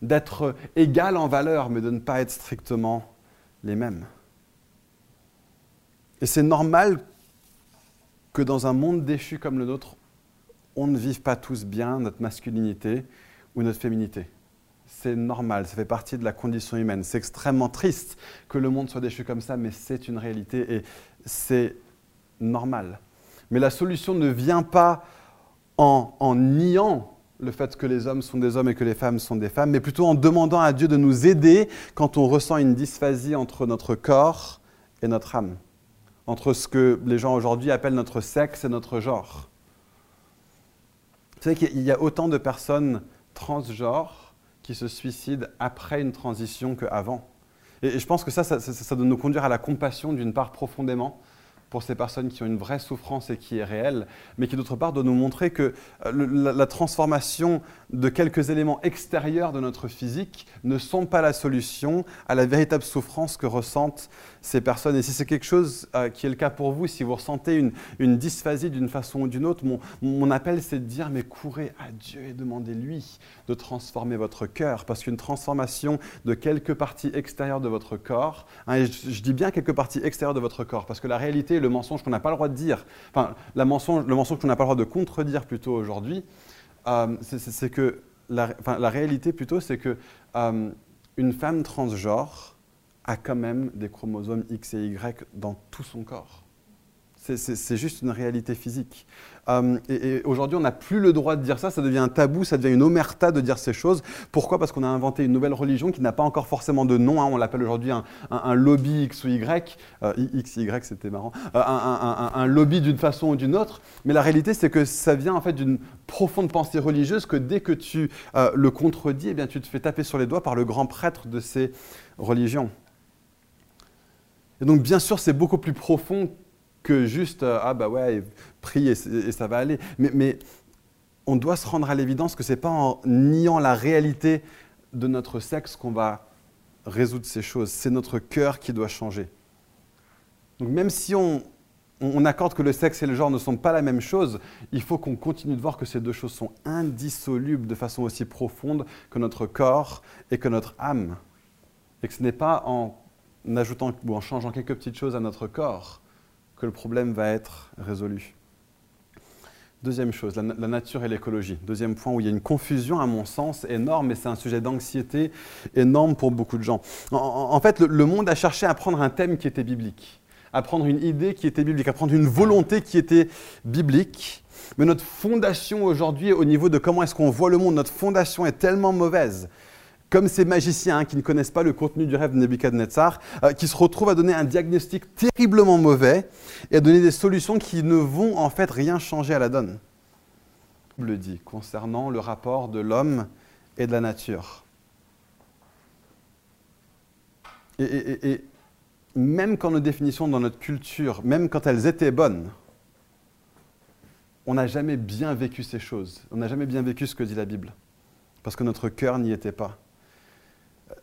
d'être 0.01 0.53
égales 0.75 1.15
en 1.15 1.29
valeur, 1.29 1.69
mais 1.69 1.79
de 1.79 1.91
ne 1.91 1.99
pas 1.99 2.19
être 2.19 2.31
strictement 2.31 3.05
les 3.63 3.77
mêmes. 3.77 4.05
Et 6.19 6.25
c'est 6.25 6.43
normal 6.43 6.99
que 8.33 8.41
dans 8.41 8.67
un 8.67 8.73
monde 8.73 9.05
déchu 9.05 9.39
comme 9.39 9.59
le 9.59 9.65
nôtre, 9.65 9.95
on 10.75 10.87
ne 10.87 10.97
vive 10.97 11.21
pas 11.21 11.37
tous 11.37 11.63
bien 11.63 11.99
notre 11.99 12.21
masculinité 12.21 13.05
ou 13.55 13.63
notre 13.63 13.79
féminité 13.79 14.27
c'est 15.01 15.15
normal, 15.15 15.65
ça 15.65 15.75
fait 15.75 15.85
partie 15.85 16.17
de 16.17 16.23
la 16.23 16.33
condition 16.33 16.77
humaine. 16.77 17.03
C'est 17.03 17.17
extrêmement 17.17 17.69
triste 17.69 18.17
que 18.49 18.57
le 18.57 18.69
monde 18.69 18.89
soit 18.89 19.01
déchu 19.01 19.23
comme 19.23 19.41
ça, 19.41 19.57
mais 19.57 19.71
c'est 19.71 20.07
une 20.07 20.17
réalité 20.17 20.75
et 20.75 20.83
c'est 21.25 21.75
normal. 22.39 22.99
Mais 23.49 23.59
la 23.59 23.69
solution 23.69 24.13
ne 24.13 24.27
vient 24.27 24.63
pas 24.63 25.03
en, 25.77 26.35
niant 26.35 27.17
le 27.39 27.51
fait 27.51 27.75
que 27.75 27.87
les 27.87 28.05
hommes 28.05 28.21
sont 28.21 28.37
des 28.37 28.57
hommes 28.57 28.69
et 28.69 28.75
que 28.75 28.83
les 28.83 28.93
femmes 28.93 29.17
sont 29.17 29.35
des 29.35 29.49
femmes, 29.49 29.71
mais 29.71 29.79
plutôt 29.79 30.05
en 30.05 30.13
demandant 30.13 30.59
à 30.59 30.73
Dieu 30.73 30.87
de 30.87 30.97
nous 30.97 31.25
aider 31.25 31.69
quand 31.95 32.17
on 32.17 32.27
ressent 32.27 32.57
une 32.57 32.75
dysphasie 32.75 33.33
entre 33.33 33.65
notre 33.65 33.95
corps 33.95 34.61
et 35.01 35.07
notre 35.07 35.35
âme, 35.35 35.57
entre 36.27 36.53
ce 36.53 36.67
que 36.67 36.99
les 37.05 37.17
gens 37.17 37.33
aujourd'hui 37.33 37.71
appellent 37.71 37.95
notre 37.95 38.21
sexe 38.21 38.65
et 38.65 38.69
notre 38.69 38.99
genre. 38.99 39.49
Vous 41.37 41.43
savez 41.43 41.55
qu'il 41.55 41.81
y 41.81 41.91
a 41.91 41.99
autant 41.99 42.27
de 42.27 42.37
personnes 42.37 43.01
transgenres 43.33 44.30
qui 44.63 44.75
se 44.75 44.87
suicident 44.87 45.47
après 45.59 46.01
une 46.01 46.11
transition 46.11 46.75
qu'avant. 46.75 47.27
Et, 47.81 47.99
je 47.99 48.05
pense 48.05 48.23
que 48.23 48.31
ça, 48.31 48.43
ça, 48.43 48.95
doit 48.95 49.05
nous 49.05 49.17
conduire 49.17 49.43
à 49.43 49.49
la 49.49 49.57
compassion 49.57 50.13
d'une 50.13 50.33
part 50.33 50.51
profondément 50.51 51.19
pour 51.71 51.83
ces 51.83 51.95
personnes 51.95 52.27
qui 52.27 52.43
ont 52.43 52.45
une 52.45 52.57
vraie 52.57 52.79
souffrance 52.79 53.29
et 53.29 53.37
qui 53.37 53.57
est 53.57 53.63
réelle, 53.63 54.05
mais 54.37 54.47
qui 54.47 54.57
d'autre 54.57 54.75
part 54.75 54.91
doit 54.91 55.03
nous 55.03 55.15
montrer 55.15 55.51
que 55.51 55.73
euh, 56.05 56.53
la, 56.53 56.67
transformation 56.67 57.61
de 57.91 58.09
quelques 58.09 58.49
éléments 58.49 58.81
extérieurs 58.83 59.53
de 59.53 59.61
notre 59.61 59.87
physique 59.87 60.47
ne 60.65 60.77
sont 60.77 61.05
pas 61.05 61.21
la 61.21 61.31
solution 61.31 62.03
à 62.27 62.35
la 62.35 62.45
véritable 62.45 62.83
souffrance 62.83 63.37
que 63.37 63.45
ressentent 63.45 64.09
ces 64.41 64.59
personnes. 64.59 64.95
Et 64.95 65.01
si 65.01 65.11
c'est 65.11 65.25
quelque 65.25 65.45
chose 65.45 65.87
euh, 65.95 66.09
qui 66.09 66.25
est 66.25 66.29
le 66.29 66.35
cas 66.35 66.49
pour 66.49 66.71
vous, 66.71 66.87
si 66.87 67.03
vous 67.03 67.15
ressentez 67.15 67.55
une, 67.55 67.71
une 67.99 68.17
dysphasie 68.17 68.69
d'une 68.69 68.89
façon 68.89 69.21
ou 69.21 69.27
d'une 69.27 69.45
autre, 69.45 69.63
mon, 70.01 70.31
appel 70.31 70.61
c'est 70.61 70.79
de 70.79 70.85
dire 70.85 71.09
mais 71.09 71.23
courez 71.23 71.73
à 71.79 71.91
Dieu 71.91 72.23
et 72.23 72.33
demandez-lui 72.33 73.19
de 73.47 73.53
transformer 73.53 74.17
votre 74.17 74.47
cœur. 74.47 74.85
Parce 74.85 75.03
qu'une 75.03 75.17
transformation 75.17 75.99
de 76.25 76.33
quelques 76.33 76.73
parties 76.73 77.11
extérieures 77.13 77.61
de 77.61 77.69
votre 77.69 77.97
corps, 77.97 78.47
hein, 78.67 78.75
et 78.75 78.85
je, 78.87 79.21
dis 79.21 79.33
bien 79.33 79.51
quelques 79.51 79.73
parties 79.73 80.01
extérieures 80.03 80.33
de 80.33 80.39
votre 80.39 80.63
corps, 80.63 80.85
parce 80.85 80.99
que 80.99 81.07
la 81.07 81.17
réalité, 81.17 81.59
le 81.59 81.69
mensonge 81.69 82.03
qu'on 82.03 82.09
n'a 82.09 82.19
pas 82.19 82.31
le 82.31 82.35
droit 82.35 82.49
de 82.49 82.55
dire, 82.55 82.85
enfin 83.13 83.35
le 83.55 83.63
mensonge 83.65 84.39
qu'on 84.39 84.47
n'a 84.47 84.55
pas 84.55 84.63
le 84.63 84.67
droit 84.67 84.75
de 84.75 84.83
contredire 84.83 85.45
plutôt 85.45 85.73
aujourd'hui, 85.73 86.23
euh, 86.87 87.15
c'est 87.21 87.69
que 87.69 88.01
la, 88.29 88.55
la, 88.65 88.89
réalité 88.89 89.33
plutôt, 89.33 89.59
c'est 89.59 89.77
que 89.77 89.97
euh, 90.35 90.71
une 91.17 91.33
femme 91.33 91.63
transgenre 91.63 92.50
a 93.05 93.17
quand 93.17 93.35
même 93.35 93.71
des 93.73 93.89
chromosomes 93.89 94.43
X 94.49 94.73
et 94.73 94.85
Y 94.85 95.25
dans 95.33 95.55
tout 95.71 95.83
son 95.83 96.03
corps. 96.03 96.43
C'est 97.23 97.77
juste 97.77 98.01
une 98.01 98.09
réalité 98.09 98.55
physique. 98.55 99.05
Euh, 99.47 99.77
et, 99.89 100.23
aujourd'hui, 100.25 100.57
on 100.57 100.61
n'a 100.61 100.71
plus 100.71 100.99
le 100.99 101.13
droit 101.13 101.35
de 101.35 101.43
dire 101.43 101.59
ça, 101.59 101.69
ça 101.69 101.83
devient 101.83 101.99
un 101.99 102.07
tabou, 102.07 102.43
ça 102.43 102.57
devient 102.57 102.73
une 102.73 102.81
omerta 102.81 103.31
de 103.31 103.41
dire 103.41 103.59
ces 103.59 103.73
choses. 103.73 104.01
Pourquoi? 104.31 104.57
Parce 104.57 104.71
qu'on 104.71 104.81
a 104.81 104.87
inventé 104.87 105.23
une 105.23 105.31
nouvelle 105.31 105.53
religion 105.53 105.91
qui 105.91 106.01
n'a 106.01 106.13
pas 106.13 106.23
encore 106.23 106.47
forcément 106.47 106.83
de 106.83 106.97
nom. 106.97 107.21
Hein. 107.21 107.29
on 107.31 107.37
l'appelle 107.37 107.61
aujourd'hui 107.61 107.91
un, 107.91 108.55
lobby 108.55 109.03
X 109.03 109.23
ou 109.23 109.27
Y. 109.27 109.77
Euh, 110.01 110.13
X, 110.33 110.57
Y, 110.57 110.83
c'était 110.83 111.11
marrant. 111.11 111.31
Euh, 111.55 111.61
un, 111.63 112.47
lobby 112.47 112.81
d'une 112.81 112.97
façon 112.97 113.27
ou 113.27 113.35
d'une 113.35 113.55
autre. 113.55 113.81
Mais 114.03 114.13
la 114.15 114.23
réalité, 114.23 114.55
c'est 114.55 114.71
que 114.71 114.83
ça 114.83 115.13
vient 115.13 115.35
en 115.35 115.41
fait 115.41 115.53
d'une 115.53 115.77
profonde 116.07 116.51
pensée 116.51 116.79
religieuse 116.79 117.27
que 117.27 117.35
dès 117.35 117.59
que 117.59 117.71
tu 117.71 118.09
le 118.33 118.71
contredis, 118.71 119.29
eh 119.29 119.33
bien, 119.35 119.45
tu 119.45 119.61
te 119.61 119.67
fais 119.67 119.79
taper 119.79 120.03
sur 120.03 120.17
les 120.17 120.25
doigts 120.25 120.41
par 120.41 120.55
le 120.55 120.65
grand 120.65 120.87
prêtre 120.87 121.27
de 121.27 121.39
ces 121.39 121.71
religions. 122.17 122.71
Et 124.61 124.65
donc, 124.65 124.81
bien 124.81 124.99
sûr, 124.99 125.19
c'est 125.19 125.33
beaucoup 125.33 125.57
plus 125.57 125.73
profond 125.73 126.29
que 126.83 127.05
juste 127.05 127.43
euh, 127.43 127.59
ah 127.61 127.73
bah 127.73 127.89
ouais, 127.89 128.23
prie 128.61 128.87
et, 128.87 128.95
ça 128.95 129.47
va 129.47 129.57
aller. 129.57 129.79
Mais, 129.97 130.39
on 131.27 131.35
doit 131.35 131.55
se 131.55 131.67
rendre 131.67 131.89
à 131.89 131.95
l'évidence 131.95 132.35
que 132.35 132.41
ce 132.41 132.53
n'est 132.53 132.57
pas 132.57 132.69
en 132.69 132.99
niant 133.05 133.59
la 133.59 133.75
réalité 133.75 134.41
de 134.91 135.07
notre 135.07 135.39
sexe 135.39 135.75
qu'on 135.75 135.91
va 135.91 136.27
résoudre 136.85 137.27
ces 137.27 137.43
choses. 137.43 137.69
C'est 137.69 137.91
notre 137.91 138.17
cœur 138.17 138.59
qui 138.59 138.73
doit 138.73 138.87
changer. 138.87 139.29
Donc 140.57 140.69
même 140.69 140.89
si 140.89 141.13
on, 141.13 141.43
on 142.01 142.25
accorde 142.25 142.55
que 142.55 142.63
le 142.63 142.73
sexe 142.73 143.03
et 143.03 143.05
le 143.05 143.13
genre 143.13 143.29
ne 143.29 143.37
sont 143.37 143.55
pas 143.55 143.71
la 143.71 143.83
même 143.83 144.01
chose, 144.01 144.39
il 144.71 144.81
faut 144.81 144.97
qu'on 144.97 145.15
continue 145.15 145.55
de 145.55 145.61
voir 145.61 145.77
que 145.77 145.85
ces 145.85 146.01
deux 146.01 146.11
choses 146.11 146.33
sont 146.33 146.51
indissolubles 146.65 147.67
de 147.67 147.75
façon 147.75 148.01
aussi 148.01 148.25
profonde 148.25 148.85
que 149.11 149.19
notre 149.19 149.45
corps 149.45 150.01
et 150.31 150.39
que 150.39 150.49
notre 150.49 150.73
âme. 150.79 151.17
Et 152.01 152.07
que 152.07 152.13
ce 152.15 152.23
n'est 152.23 152.31
pas 152.31 152.63
en 152.65 153.00
ajoutant 153.55 153.93
ou 154.05 154.15
en 154.15 154.21
changeant 154.21 154.51
quelques 154.51 154.75
petites 154.75 154.97
choses 154.97 155.15
à 155.15 155.19
notre 155.19 155.47
corps 155.47 156.01
que 156.57 156.65
le 156.65 156.71
problème 156.71 157.13
va 157.13 157.29
être 157.29 157.71
résolu. 157.77 158.35
Deuxième 159.83 160.13
chose, 160.13 160.35
la, 160.35 160.43
nature 160.43 161.03
et 161.03 161.07
l'écologie. 161.07 161.57
Deuxième 161.63 161.95
point 161.95 162.13
où 162.13 162.19
il 162.19 162.27
y 162.27 162.29
a 162.29 162.31
une 162.31 162.39
confusion, 162.39 162.99
à 162.99 163.07
mon 163.07 163.25
sens, 163.25 163.65
énorme, 163.67 164.11
et 164.11 164.15
c'est 164.15 164.29
un 164.29 164.35
sujet 164.35 164.61
d'anxiété 164.61 165.31
énorme 165.73 166.15
pour 166.15 166.29
beaucoup 166.29 166.59
de 166.59 166.63
gens. 166.63 166.81
En, 167.11 167.59
fait, 167.59 167.79
le, 167.79 168.05
monde 168.05 168.29
a 168.29 168.35
cherché 168.35 168.67
à 168.67 168.75
prendre 168.75 169.01
un 169.01 169.09
thème 169.09 169.39
qui 169.39 169.47
était 169.47 169.63
biblique, 169.63 170.21
à 170.53 170.61
prendre 170.61 170.85
une 170.85 171.03
idée 171.03 171.33
qui 171.33 171.47
était 171.47 171.63
biblique, 171.63 171.87
à 171.87 171.93
prendre 171.93 172.13
une 172.13 172.27
volonté 172.27 172.81
qui 172.81 172.99
était 172.99 173.27
biblique. 173.65 174.43
Mais 174.77 174.85
notre 174.85 175.03
fondation 175.03 175.83
aujourd'hui, 175.83 176.31
au 176.31 176.45
niveau 176.45 176.69
de 176.69 176.77
comment 176.77 177.01
est-ce 177.01 177.15
qu'on 177.15 177.31
voit 177.31 177.49
le 177.49 177.57
monde, 177.57 177.73
notre 177.73 177.91
fondation 177.91 178.45
est 178.45 178.59
tellement 178.59 178.93
mauvaise 178.93 179.49
comme 180.11 180.27
ces 180.27 180.45
magiciens 180.45 181.05
qui 181.05 181.15
ne 181.15 181.21
connaissent 181.21 181.49
pas 181.49 181.63
le 181.63 181.73
contenu 181.73 182.05
du 182.05 182.15
rêve 182.15 182.33
de 182.33 182.37
Nebuchadnezzar, 182.37 183.19
euh, 183.43 183.53
qui 183.53 183.67
se 183.67 183.75
retrouvent 183.75 184.09
à 184.09 184.15
donner 184.15 184.33
un 184.33 184.43
diagnostic 184.43 185.15
terriblement 185.15 185.77
mauvais 185.77 186.29
et 186.69 186.75
à 186.75 186.81
donner 186.81 187.01
des 187.01 187.11
solutions 187.11 187.57
qui 187.57 187.81
ne 187.81 187.95
vont 187.95 188.37
en 188.37 188.49
fait 188.49 188.69
rien 188.69 188.99
changer 188.99 189.33
à 189.33 189.39
la 189.39 189.49
donne. 189.49 189.79
Le 190.99 191.17
dit 191.17 191.39
concernant 191.43 192.09
le 192.09 192.19
rapport 192.19 192.67
de 192.67 192.79
l'homme 192.79 193.25
et 193.77 193.87
de 193.87 193.91
la 193.91 194.01
nature. 194.01 194.65
et, 197.79 198.43
même 199.15 199.57
quand 199.57 199.71
nos 199.71 199.79
définitions 199.79 200.27
dans 200.27 200.39
notre 200.39 200.59
culture, 200.59 201.21
même 201.23 201.49
quand 201.49 201.65
elles 201.65 201.87
étaient 201.87 202.11
bonnes, 202.11 202.49
on 204.45 204.53
n'a 204.53 204.67
jamais 204.67 204.97
bien 204.97 205.33
vécu 205.33 205.63
ces 205.63 205.79
choses. 205.79 206.21
On 206.31 206.37
n'a 206.37 206.47
jamais 206.47 206.65
bien 206.65 206.81
vécu 206.81 207.07
ce 207.07 207.15
que 207.15 207.23
dit 207.23 207.35
la 207.35 207.45
Bible. 207.45 207.73
Parce 208.43 208.55
que 208.55 208.63
notre 208.63 208.89
cœur 208.89 209.17
n'y 209.17 209.31
était 209.31 209.51
pas 209.51 209.77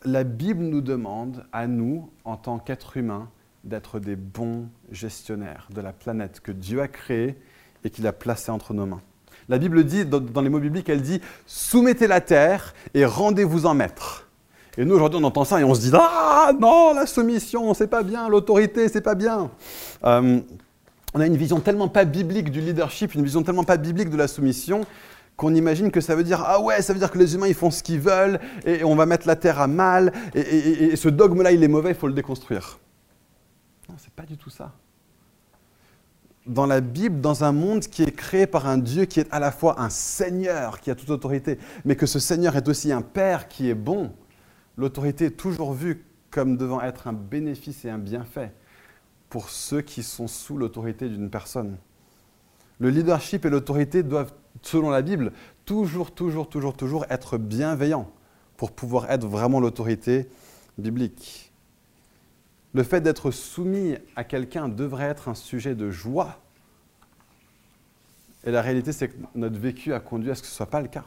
la 0.03 0.23
Bible 0.23 0.63
nous 0.63 0.81
demande, 0.81 1.45
à 1.51 1.67
nous, 1.67 2.09
en 2.25 2.37
tant 2.37 2.59
qu'êtres 2.59 2.97
humains, 2.97 3.29
d'être 3.63 3.99
des 3.99 4.15
bons 4.15 4.69
gestionnaires 4.91 5.67
de 5.73 5.81
la 5.81 5.91
planète 5.91 6.39
que 6.39 6.51
Dieu 6.51 6.81
a 6.81 6.87
créée 6.87 7.37
et 7.83 7.89
qu'il 7.89 8.07
a 8.07 8.13
placée 8.13 8.51
entre 8.51 8.73
nos 8.73 8.85
mains. 8.85 9.01
La 9.47 9.57
Bible 9.57 9.83
dit, 9.83 10.05
dans, 10.05 10.41
les 10.41 10.49
mots 10.49 10.59
bibliques, 10.59 10.89
elle 10.89 11.01
dit 11.01 11.21
Soumettez 11.45 12.07
la 12.07 12.21
terre 12.21 12.73
et 12.93 13.05
rendez-vous 13.05 13.65
en 13.65 13.73
maître. 13.73 14.27
Et 14.77 14.85
nous, 14.85 14.95
aujourd'hui, 14.95 15.19
on 15.21 15.25
entend 15.25 15.43
ça 15.43 15.59
et 15.59 15.63
on 15.63 15.73
se 15.73 15.81
dit 15.81 15.91
Ah 15.93 16.51
non, 16.59 16.93
la 16.93 17.05
soumission, 17.05 17.73
c'est 17.73 17.87
pas 17.87 18.03
bien, 18.03 18.29
l'autorité, 18.29 18.87
c'est 18.87 19.01
pas 19.01 19.15
bien. 19.15 19.49
Euh, 20.03 20.39
on 21.13 21.19
a 21.19 21.25
une 21.25 21.35
vision 21.37 21.59
tellement 21.59 21.87
pas 21.87 22.05
biblique 22.05 22.51
du 22.51 22.61
leadership, 22.61 23.15
une 23.15 23.23
vision 23.23 23.41
tellement 23.41 23.63
pas 23.63 23.77
biblique 23.77 24.11
de 24.11 24.17
la 24.17 24.27
soumission, 24.27 24.81
qu'on 25.39 25.55
imagine 25.55 25.89
que 25.89 26.01
ça 26.01 26.15
veut 26.15 26.23
dire 26.25 26.43
ah 26.45 26.59
ouais, 26.59 26.81
ça 26.81 26.91
veut 26.91 26.99
dire 26.99 27.09
que 27.09 27.17
les 27.17 27.33
humains 27.33 27.47
ils 27.47 27.55
font 27.55 27.71
ce 27.71 27.81
qu'ils 27.81 28.01
veulent 28.01 28.39
et 28.65 28.83
on 28.83 28.93
va 28.95 29.05
mettre 29.05 29.25
la 29.25 29.37
terre 29.37 29.61
à 29.61 29.67
mal 29.67 30.11
et, 30.35 30.95
ce 30.97 31.07
dogme-là 31.07 31.53
il 31.53 31.63
est 31.63 31.69
mauvais, 31.69 31.91
il 31.91 31.95
faut 31.95 32.07
le 32.07 32.13
déconstruire. 32.13 32.77
Non, 33.87 33.95
c'est 33.97 34.13
pas 34.13 34.23
du 34.23 34.37
tout 34.37 34.49
ça. 34.49 34.73
Dans 36.45 36.65
la 36.65 36.81
Bible, 36.81 37.21
dans 37.21 37.45
un 37.45 37.53
monde 37.53 37.81
qui 37.81 38.03
est 38.03 38.11
créé 38.11 38.47
par 38.47 38.67
un 38.67 38.77
Dieu 38.77 39.05
qui 39.05 39.21
est 39.21 39.31
à 39.31 39.39
la 39.39 39.51
fois 39.51 39.81
un 39.81 39.89
Seigneur 39.89 40.81
qui 40.81 40.91
a 40.91 40.95
toute 40.95 41.09
autorité, 41.09 41.57
mais 41.85 41.95
que 41.95 42.05
ce 42.05 42.19
Seigneur 42.19 42.57
est 42.57 42.67
aussi 42.67 42.91
un 42.91 43.01
Père 43.01 43.47
qui 43.47 43.69
est 43.69 43.75
bon, 43.75 44.11
l'autorité 44.75 45.25
est 45.25 45.37
toujours 45.37 45.73
vue 45.73 46.05
comme 46.31 46.57
devant 46.57 46.81
être 46.81 47.07
un 47.07 47.13
bénéfice 47.13 47.85
et 47.85 47.89
un 47.89 47.97
bienfait 47.97 48.51
pour 49.29 49.49
ceux 49.49 49.81
qui 49.81 50.03
sont 50.03 50.27
sous 50.27 50.57
l'autorité 50.57 51.07
d'une 51.07 51.29
personne. 51.29 51.77
Le 52.79 52.89
leadership 52.89 53.45
et 53.45 53.49
l'autorité 53.49 54.03
doivent 54.03 54.33
selon 54.61 54.89
la 54.89 55.01
Bible, 55.01 55.31
toujours, 55.65 56.11
toujours, 56.11 56.49
toujours, 56.49 56.75
toujours 56.75 57.05
être 57.09 57.37
bienveillant 57.37 58.11
pour 58.57 58.71
pouvoir 58.71 59.09
être 59.09 59.25
vraiment 59.25 59.59
l'autorité 59.59 60.27
biblique. 60.77 61.51
Le 62.73 62.83
fait 62.83 63.01
d'être 63.01 63.31
soumis 63.31 63.95
à 64.15 64.23
quelqu'un 64.23 64.69
devrait 64.69 65.05
être 65.05 65.27
un 65.27 65.35
sujet 65.35 65.75
de 65.75 65.89
joie. 65.89 66.39
Et 68.45 68.51
la 68.51 68.61
réalité, 68.61 68.91
c'est 68.91 69.09
que 69.09 69.17
notre 69.35 69.57
vécu 69.57 69.93
a 69.93 69.99
conduit 69.99 70.31
à 70.31 70.35
ce 70.35 70.41
que 70.41 70.47
ce 70.47 70.53
ne 70.53 70.57
soit 70.57 70.65
pas 70.69 70.81
le 70.81 70.87
cas. 70.87 71.05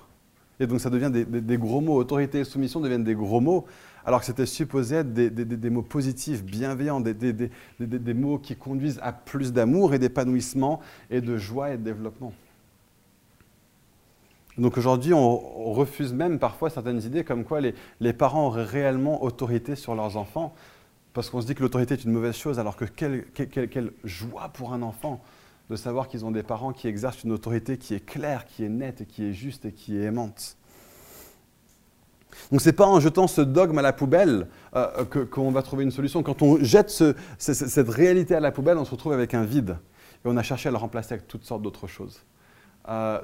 Et 0.60 0.66
donc 0.66 0.80
ça 0.80 0.90
devient 0.90 1.10
des, 1.10 1.58
gros 1.58 1.80
mots. 1.80 1.96
Autorité 1.96 2.40
et 2.40 2.44
soumission 2.44 2.80
deviennent 2.80 3.04
des 3.04 3.14
gros 3.14 3.40
mots, 3.40 3.66
alors 4.04 4.20
que 4.20 4.26
c'était 4.26 4.46
supposé 4.46 4.96
être 4.96 5.12
des, 5.12 5.70
mots 5.70 5.82
positifs, 5.82 6.44
bienveillants, 6.44 7.00
des 7.00 8.14
mots 8.14 8.38
qui 8.38 8.54
conduisent 8.54 9.00
à 9.02 9.12
plus 9.12 9.52
d'amour 9.52 9.94
et 9.94 9.98
d'épanouissement 9.98 10.80
et 11.10 11.20
de 11.20 11.36
joie 11.36 11.72
et 11.72 11.78
de 11.78 11.82
développement. 11.82 12.32
Donc 14.58 14.76
aujourd'hui, 14.76 15.14
on 15.14 15.72
refuse 15.72 16.12
même 16.12 16.38
parfois 16.38 16.68
certaines 16.68 17.02
idées 17.02 17.24
comme 17.24 17.44
quoi 17.44 17.60
les, 17.60 18.12
parents 18.12 18.46
auraient 18.46 18.64
réellement 18.64 19.22
autorité 19.22 19.76
sur 19.76 19.94
leurs 19.94 20.16
enfants, 20.16 20.54
parce 21.14 21.30
qu'on 21.30 21.40
se 21.40 21.46
dit 21.46 21.54
que 21.54 21.62
l'autorité 21.62 21.94
est 21.94 22.04
une 22.04 22.12
mauvaise 22.12 22.36
chose, 22.36 22.58
alors 22.58 22.76
que 22.76 22.84
quelle, 22.84 23.92
joie 24.04 24.50
pour 24.52 24.72
un 24.72 24.82
enfant 24.82 25.22
de 25.70 25.76
savoir 25.76 26.08
qu'ils 26.08 26.24
ont 26.26 26.30
des 26.30 26.42
parents 26.42 26.72
qui 26.72 26.86
exercent 26.86 27.24
une 27.24 27.32
autorité 27.32 27.78
qui 27.78 27.94
est 27.94 28.04
claire, 28.04 28.44
qui 28.44 28.64
est 28.64 28.68
nette, 28.68 29.06
qui 29.08 29.24
est 29.24 29.32
juste 29.32 29.64
et 29.64 29.72
qui 29.72 29.96
est 29.96 30.02
aimante. 30.02 30.56
Donc 32.50 32.60
ce 32.60 32.68
n'est 32.68 32.74
pas 32.74 32.86
en 32.86 33.00
jetant 33.00 33.26
ce 33.26 33.40
dogme 33.40 33.78
à 33.78 33.82
la 33.82 33.92
poubelle 33.92 34.48
euh, 34.74 35.04
qu'on 35.04 35.50
va 35.50 35.62
trouver 35.62 35.84
une 35.84 35.90
solution. 35.90 36.22
Quand 36.22 36.42
on 36.42 36.62
jette 36.62 36.90
cette 37.38 37.88
réalité 37.88 38.34
à 38.34 38.40
la 38.40 38.52
poubelle, 38.52 38.76
on 38.76 38.84
se 38.84 38.90
retrouve 38.90 39.12
avec 39.12 39.32
un 39.34 39.44
vide. 39.44 39.78
Et 40.24 40.28
on 40.28 40.36
a 40.36 40.42
cherché 40.42 40.68
à 40.68 40.72
le 40.72 40.78
remplacer 40.78 41.14
avec 41.14 41.26
toutes 41.26 41.44
sortes 41.44 41.62
d'autres 41.62 41.86
choses. 41.86 42.22